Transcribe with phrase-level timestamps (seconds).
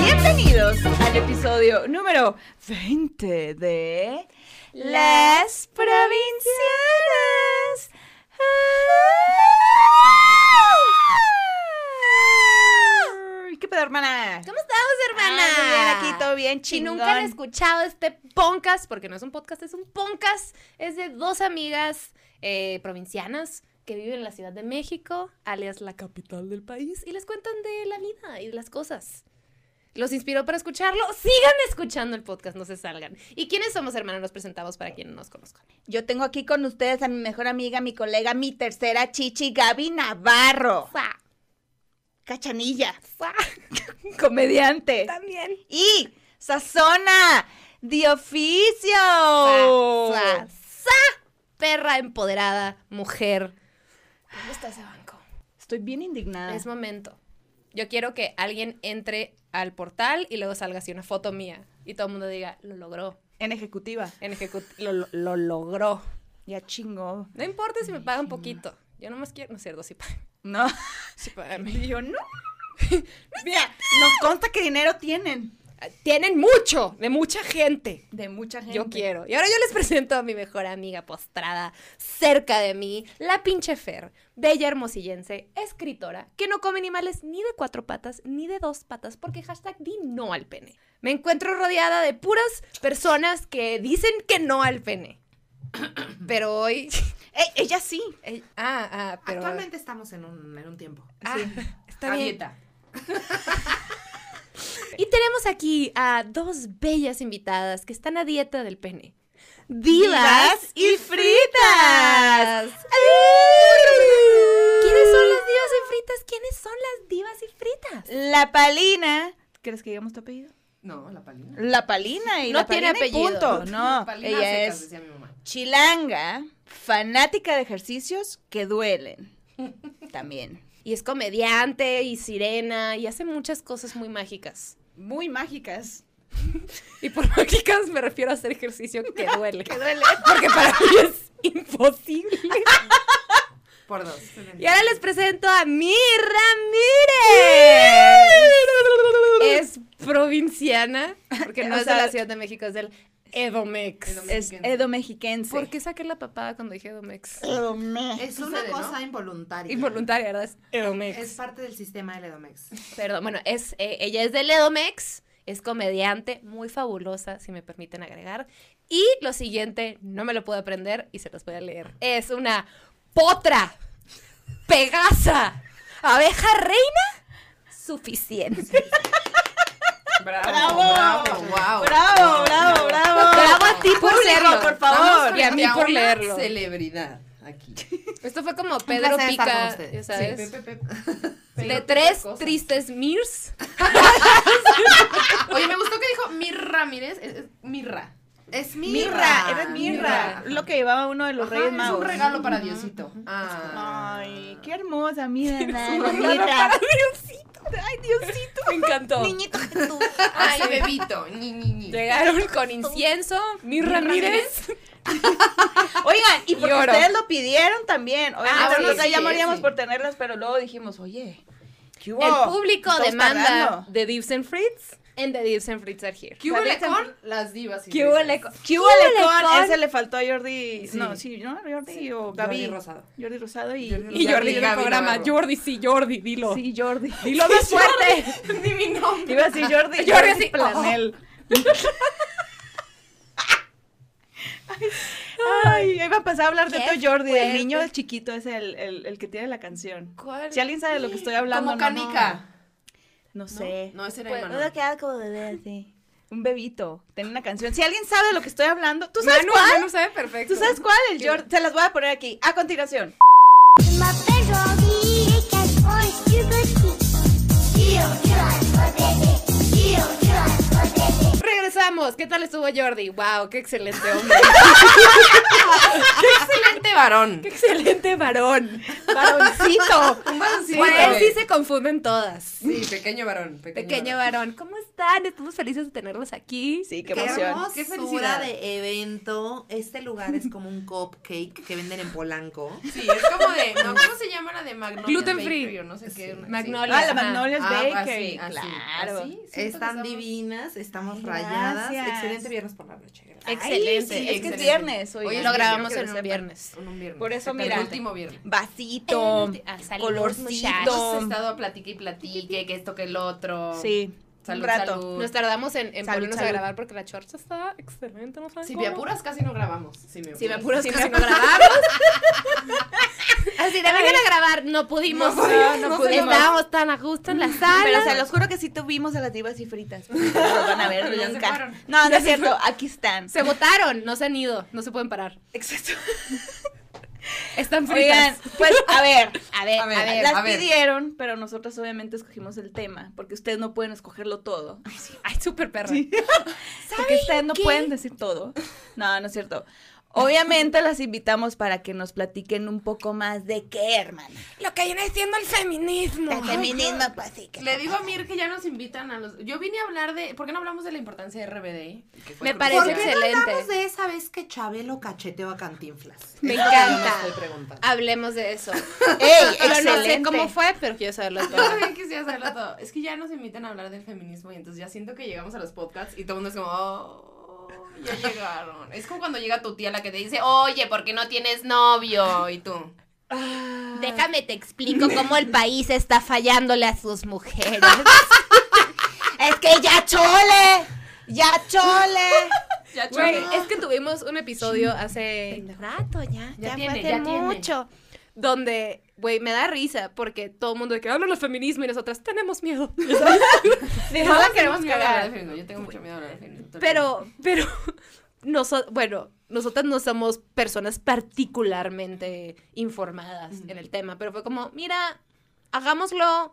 [0.00, 2.34] Bienvenidos al episodio número
[2.66, 4.26] 20 de
[4.72, 6.18] Las Provincianas.
[13.46, 14.40] Ay, ¿Qué pedo, hermana?
[14.44, 15.42] ¿Cómo estamos, hermana?
[15.46, 16.96] Ah, muy bien, aquí todo bien, Si chingón.
[16.96, 21.10] nunca han escuchado este podcast, porque no es un podcast, es un podcast, es de
[21.10, 22.10] dos amigas
[22.42, 27.12] eh, provincianas que viven en la Ciudad de México, alias la capital del país, y
[27.12, 29.24] les cuentan de la vida y de las cosas.
[29.94, 31.04] ¿Los inspiró para escucharlo?
[31.12, 33.16] Sigan escuchando el podcast, no se salgan.
[33.36, 34.18] ¿Y quiénes somos, hermana?
[34.18, 35.64] Nos presentamos para quienes nos conozcan.
[35.86, 39.90] Yo tengo aquí con ustedes a mi mejor amiga, mi colega, mi tercera chichi, Gaby
[39.90, 40.88] Navarro.
[40.92, 41.16] ¡Fa!
[42.24, 42.94] Cachanilla,
[44.18, 45.04] comediante.
[45.06, 45.52] También.
[45.68, 47.46] Y Sazona,
[47.80, 48.98] de oficio.
[51.56, 53.54] Perra empoderada, mujer.
[54.32, 55.18] ¿Dónde está ese banco?
[55.58, 56.54] Estoy bien indignada.
[56.54, 57.16] Es momento.
[57.72, 61.94] Yo quiero que alguien entre al portal y luego salga así una foto mía y
[61.94, 63.18] todo el mundo diga, lo logró.
[63.38, 64.10] En ejecutiva.
[64.20, 66.02] En ejecut lo, lo- lo logró.
[66.46, 67.28] Ya chingó.
[67.34, 68.76] No importa si me pagan poquito.
[68.98, 70.18] Yo nomás quiero, no es cierto, sí pagan.
[70.44, 70.68] No.
[71.16, 71.66] Sí pagan.
[71.66, 72.18] Y yo no.
[73.44, 75.58] Mira, nos consta que dinero tienen.
[76.02, 78.06] Tienen mucho, de mucha gente.
[78.10, 78.74] De mucha gente.
[78.74, 79.26] Yo quiero.
[79.26, 83.76] Y ahora yo les presento a mi mejor amiga postrada cerca de mí, la pinche
[83.76, 88.84] Fer, bella hermosillense, escritora, que no come animales ni de cuatro patas ni de dos
[88.84, 90.76] patas, porque hashtag di no al pene.
[91.00, 95.20] Me encuentro rodeada de puras personas que dicen que no al pene.
[96.26, 96.88] Pero hoy...
[97.34, 98.02] Ey, ella sí.
[98.22, 99.40] eh, ah, ah, pero...
[99.40, 101.02] Actualmente estamos en un, en un tiempo.
[101.24, 101.36] Ah,
[101.88, 102.28] está a bien.
[102.38, 102.56] dieta.
[104.96, 109.14] Y tenemos aquí a dos bellas invitadas que están a dieta del pene.
[109.66, 112.70] Divas y fritas.
[114.82, 116.24] ¿Quiénes son las divas y fritas?
[116.26, 118.32] ¿Quiénes son las divas y fritas?
[118.32, 119.32] La Palina.
[119.62, 120.52] ¿Quieres que digamos tu apellido?
[120.84, 121.56] No, la palina.
[121.58, 123.30] La Palina y No la tiene Palina y apellido.
[123.30, 123.64] punto.
[123.66, 125.34] No, Palina ella secas, es decía mi mamá.
[125.42, 129.34] chilanga, fanática de ejercicios que duelen.
[130.12, 130.62] También.
[130.84, 134.76] Y es comediante y sirena y hace muchas cosas muy mágicas.
[134.96, 136.04] Muy mágicas.
[137.00, 139.64] Y por mágicas me refiero a hacer ejercicio que duele.
[139.68, 140.02] que duele.
[140.26, 142.38] Porque para mí es imposible.
[143.86, 144.18] Por dos.
[144.58, 147.94] Y ahora les presento a Mi Ramírez.
[149.44, 152.90] Es provinciana, porque no O es sea, de la Ciudad de México, es del
[153.32, 154.28] Edomex.
[154.28, 155.50] Es edo mexiquense.
[155.50, 157.42] ¿Por qué saqué la papada cuando dije Edomex?
[157.42, 158.22] Edomex.
[158.22, 158.76] Es una Sucede, ¿no?
[158.76, 159.72] cosa involuntaria.
[159.72, 160.44] Involuntaria, ¿verdad?
[160.44, 161.18] Es Edomex.
[161.18, 162.68] Es parte del sistema del Edomex.
[162.96, 168.02] Perdón, bueno, es, eh, ella es del Edomex, es comediante, muy fabulosa, si me permiten
[168.04, 168.46] agregar.
[168.88, 171.94] Y lo siguiente, no me lo puedo aprender y se los voy a leer.
[172.00, 172.66] Es una
[173.14, 173.74] potra,
[174.68, 175.60] pegasa,
[176.02, 177.13] abeja reina,
[177.84, 178.84] suficiente.
[180.24, 181.22] Bravo, ¡Bravo!
[181.24, 181.82] bravo, wow.
[181.84, 183.30] Bravo, bravo, bravo.
[183.32, 184.60] Bravo a ti por leerlo.
[184.60, 185.36] por favor.
[185.38, 186.36] Y a mí por leerlo.
[186.36, 187.74] Celebridad aquí.
[188.22, 190.06] Esto fue como Pedro Pica, ustedes.
[190.06, 190.50] ya Sí, sabes.
[190.50, 191.62] pe, pe, pe.
[191.62, 192.36] de tres cosa.
[192.42, 193.52] tristes mirs.
[195.52, 197.18] Oye, me gustó que dijo Mir Ramírez.
[197.62, 198.14] Mirra.
[198.54, 199.10] Es mirra.
[199.16, 199.92] Mirra, eres mirra.
[200.40, 200.42] Mirra.
[200.46, 202.00] Lo que llevaba uno de los Ajá, Reyes es Magos.
[202.00, 203.12] un regalo para Diosito.
[203.26, 204.18] Ah.
[204.20, 206.46] Ay, qué hermosa, mira, un la regalo mirra.
[206.46, 207.60] para Diosito.
[207.66, 208.60] Ay, Diosito.
[208.68, 209.22] Me encantó.
[209.22, 209.98] Niñito Jesús.
[210.36, 211.26] Ay, bebito.
[211.32, 211.90] Ni, ni, ni.
[211.90, 214.70] Llegaron con incienso, Mir Ramírez.
[216.04, 216.92] Oigan, y porque Lloro.
[216.92, 218.34] ustedes lo pidieron también.
[218.34, 219.62] Obviamente Ah, sí, nosotros sí, ya moríamos sí.
[219.62, 221.44] por tenerlas, pero luego dijimos, oye,
[222.02, 222.22] ¿qué hubo?
[222.24, 223.92] El público demanda tardando.
[223.92, 226.36] The Dives and Fritz and The Dives and Fritz are here.
[226.36, 227.86] ¿Qué hubo con las divas?
[227.86, 229.64] y ¿Qué hubo con- ¿Qué hubo ¿Qué hubo con?
[229.64, 230.88] Ese le faltó a Jordi.
[230.88, 230.96] Sí.
[230.98, 231.58] No, sí, ¿no?
[231.64, 232.56] Jordi o Gaby.
[232.56, 233.02] Jordi Rosado.
[233.20, 233.90] Jordi Rosado y.
[233.90, 235.12] Jordi Y Jordi en el Gaby programa.
[235.12, 235.32] Navarro.
[235.34, 236.54] Jordi, sí, Jordi, dilo.
[236.54, 237.12] Sí, Jordi.
[237.22, 238.24] Dilo más fuerte.
[238.68, 239.32] Ni mi nombre.
[239.32, 239.96] Iba a decir Jordi.
[239.98, 241.14] Jordi Jordi, así, Planel.
[245.66, 247.58] Ay, iba a empezar a hablar de otro Jordi, del fuerte.
[247.58, 250.14] niño chiquito, es el, el, el que tiene la canción.
[250.16, 250.52] ¿Cuál?
[250.52, 251.72] Si alguien sabe de lo que estoy hablando.
[251.72, 252.34] Como no, canica.
[252.34, 252.53] No,
[253.34, 253.90] no sé.
[253.94, 254.60] No, ese era Pues, Emanuel.
[254.60, 255.90] Puedo quedar como bebé así.
[256.30, 257.00] Un bebito.
[257.14, 257.74] Tiene una canción.
[257.74, 259.72] Si alguien sabe de lo que estoy hablando, ¿tú sabes Manu, cuál?
[259.72, 260.54] Manu sabe perfecto.
[260.54, 260.96] ¿Tú sabes cuál?
[261.12, 261.44] El Jordi.
[261.50, 262.38] Se las voy a poner aquí.
[262.42, 263.14] A continuación.
[271.40, 272.16] Regresamos.
[272.16, 273.08] ¿Qué tal estuvo Jordi?
[273.10, 274.36] Wow, qué excelente hombre.
[276.40, 277.40] Excelente varón.
[277.42, 278.82] qué excelente varón.
[279.06, 280.22] Varoncito.
[280.32, 280.78] Un varoncito.
[280.78, 282.42] Por él sí se confunden todas.
[282.44, 283.58] Sí, pequeño varón.
[283.62, 284.32] Pequeño, Pequeño varón.
[284.32, 284.52] varón.
[284.52, 285.26] ¿Cómo están?
[285.26, 286.82] Estamos felices de tenerlos aquí.
[286.88, 287.58] Sí, qué Qué emoción.
[287.74, 288.40] Qué felicidad.
[288.40, 289.66] de evento.
[289.68, 292.78] Este lugar es como un cupcake que venden en Polanco.
[292.82, 293.74] Sí, es como de.
[293.84, 295.06] No, ¿Cómo se llama la de Magnolia?
[295.06, 295.78] Gluten Bakery free.
[295.78, 296.34] o no sé qué.
[296.34, 296.98] Magnolia.
[296.98, 297.14] Ah, la.
[297.14, 298.38] Magnolia's Ah, Bakery.
[298.38, 299.18] así, así, claro.
[299.20, 299.40] así.
[299.46, 301.50] Están estamos- divinas, estamos Gracias.
[301.50, 301.92] rayadas.
[302.08, 303.24] Excelente viernes por la noche.
[303.46, 304.18] Ay, Excelente.
[304.18, 305.14] sí, es que es viernes.
[305.16, 306.72] Hoy es Lo grabamos en un viernes.
[306.84, 307.18] En un viernes.
[307.18, 307.80] Por eso, El mira.
[307.80, 308.40] último viernes.
[308.44, 310.68] Vasito, El ah, colorcito.
[310.68, 313.74] Hemos estado a platique y platique, que esto, que el otro.
[313.80, 314.12] Sí,
[314.44, 314.92] Salud, un rato.
[314.92, 315.22] salud.
[315.22, 318.66] Nos tardamos en, en Salud, ponernos a grabar porque la chorcha está excelente, ¿no saben
[318.66, 318.86] Si cómo?
[318.86, 319.96] me apuras, casi no grabamos.
[319.96, 320.38] Si me apuras.
[320.38, 321.68] Si me apuras, Si casi me no grabamos.
[323.58, 325.34] Así de vengan a grabar, no pudimos.
[325.34, 326.32] No pudimos, no pudimos.
[326.32, 327.82] Estábamos tan a gusto en la sala.
[327.84, 330.08] Pero se los juro que sí tuvimos a las divas y fritas.
[330.08, 331.72] Los van a ver nunca.
[331.86, 332.56] No, no es cierto.
[332.64, 333.28] Aquí están.
[333.28, 335.38] Se votaron, no se han ido, no se pueden parar.
[335.52, 335.92] Exacto.
[337.56, 338.52] Están Oigan, fritas.
[338.58, 339.30] pues a ver.
[339.56, 340.22] A ver, A a ver.
[340.22, 340.58] Las a ver.
[340.58, 344.80] pidieron, pero nosotros obviamente escogimos el tema, porque ustedes no pueden escogerlo todo.
[345.22, 345.90] Ay, súper perra.
[346.96, 347.62] Porque ustedes no qué?
[347.62, 348.52] pueden decir todo.
[348.96, 349.64] No, no es cierto.
[350.14, 354.28] Obviamente las invitamos para que nos platiquen un poco más de qué, hermana.
[354.60, 356.30] Lo que viene siendo el feminismo.
[356.32, 357.48] El feminismo, pues sí.
[357.48, 359.36] que- Le digo a Mir que ya nos invitan a los.
[359.44, 360.34] Yo vine a hablar de.
[360.34, 362.04] ¿Por qué no hablamos de la importancia de RBD?
[362.42, 363.36] Me parece ¿Por qué no excelente.
[363.40, 366.36] hablamos de esa vez que Chabelo cacheteó a Cantinflas?
[366.42, 367.14] Me yo encanta.
[367.36, 367.76] preguntando.
[367.86, 368.72] Hablemos de eso.
[369.20, 371.66] ¡Ey, Yo no sé cómo fue, pero quiero saberlo Yo todo.
[371.68, 372.78] también quisiera saberlo todo.
[372.78, 375.54] Es que ya nos invitan a hablar del feminismo y entonces ya siento que llegamos
[375.54, 377.33] a los podcasts y todo el mundo es como, oh,
[378.02, 378.92] ya llegaron.
[378.92, 381.64] Es como cuando llega tu tía la que te dice, oye, ¿por qué no tienes
[381.64, 382.48] novio?
[382.48, 382.92] Y tú.
[384.00, 387.80] Déjame te explico cómo el país está fallándole a sus mujeres.
[389.38, 390.86] Es que ya chole,
[391.26, 392.30] ya chole.
[392.94, 393.52] Ya Güey, cholo.
[393.52, 397.40] es que tuvimos un episodio hace rato ya, Ya ya, tiene, fue hace ya tiene.
[397.40, 397.88] mucho,
[398.36, 401.88] donde, güey, me da risa porque todo el mundo de que hablan de feminismo y
[401.88, 402.92] nosotras tenemos miedo.
[404.12, 405.30] No la queremos cagar.
[405.32, 405.56] del.
[405.56, 406.80] Yo tengo mucho miedo de hablar del feminismo.
[406.80, 407.64] Pero, pero,
[408.42, 415.20] noso- bueno, nosotras no somos personas particularmente informadas en el tema, pero fue como, mira,
[415.72, 416.52] hagámoslo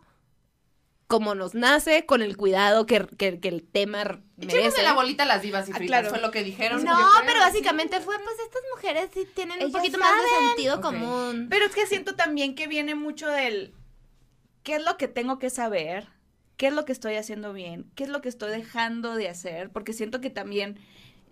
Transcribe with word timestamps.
como 1.12 1.34
nos 1.34 1.52
nace, 1.54 2.06
con 2.06 2.22
el 2.22 2.38
cuidado 2.38 2.86
que, 2.86 3.06
que- 3.18 3.38
que 3.38 3.48
el 3.48 3.62
tema 3.62 4.22
merece. 4.38 4.78
de 4.78 4.82
la 4.82 4.94
bolita 4.94 5.24
a 5.24 5.26
las 5.26 5.42
divas 5.42 5.68
y 5.68 5.72
Ah, 5.72 5.76
fritas, 5.76 6.00
claro. 6.00 6.08
fue 6.08 6.20
lo 6.22 6.30
que 6.30 6.42
dijeron. 6.42 6.82
No, 6.82 6.96
pero 7.26 7.38
básicamente 7.40 8.00
fue, 8.00 8.16
pues 8.18 8.34
estas 8.42 8.62
mujeres 8.74 9.10
sí 9.12 9.28
tienen 9.34 9.62
un 9.62 9.70
poquito 9.72 9.98
más 9.98 10.10
de 10.10 10.46
sentido 10.48 10.80
común. 10.80 11.48
Pero 11.50 11.66
es 11.66 11.74
que 11.74 11.86
siento 11.86 12.14
también 12.14 12.54
que 12.54 12.66
viene 12.66 12.94
mucho 12.94 13.28
del 13.28 13.74
qué 14.62 14.76
es 14.76 14.82
lo 14.82 14.96
que 14.96 15.06
tengo 15.06 15.38
que 15.38 15.50
saber, 15.50 16.08
qué 16.56 16.68
es 16.68 16.72
lo 16.72 16.86
que 16.86 16.92
estoy 16.92 17.16
haciendo 17.16 17.52
bien, 17.52 17.90
qué 17.94 18.04
es 18.04 18.08
lo 18.08 18.22
que 18.22 18.30
estoy 18.30 18.50
dejando 18.50 19.14
de 19.14 19.28
hacer, 19.28 19.68
porque 19.68 19.92
siento 19.92 20.22
que 20.22 20.30
también 20.30 20.78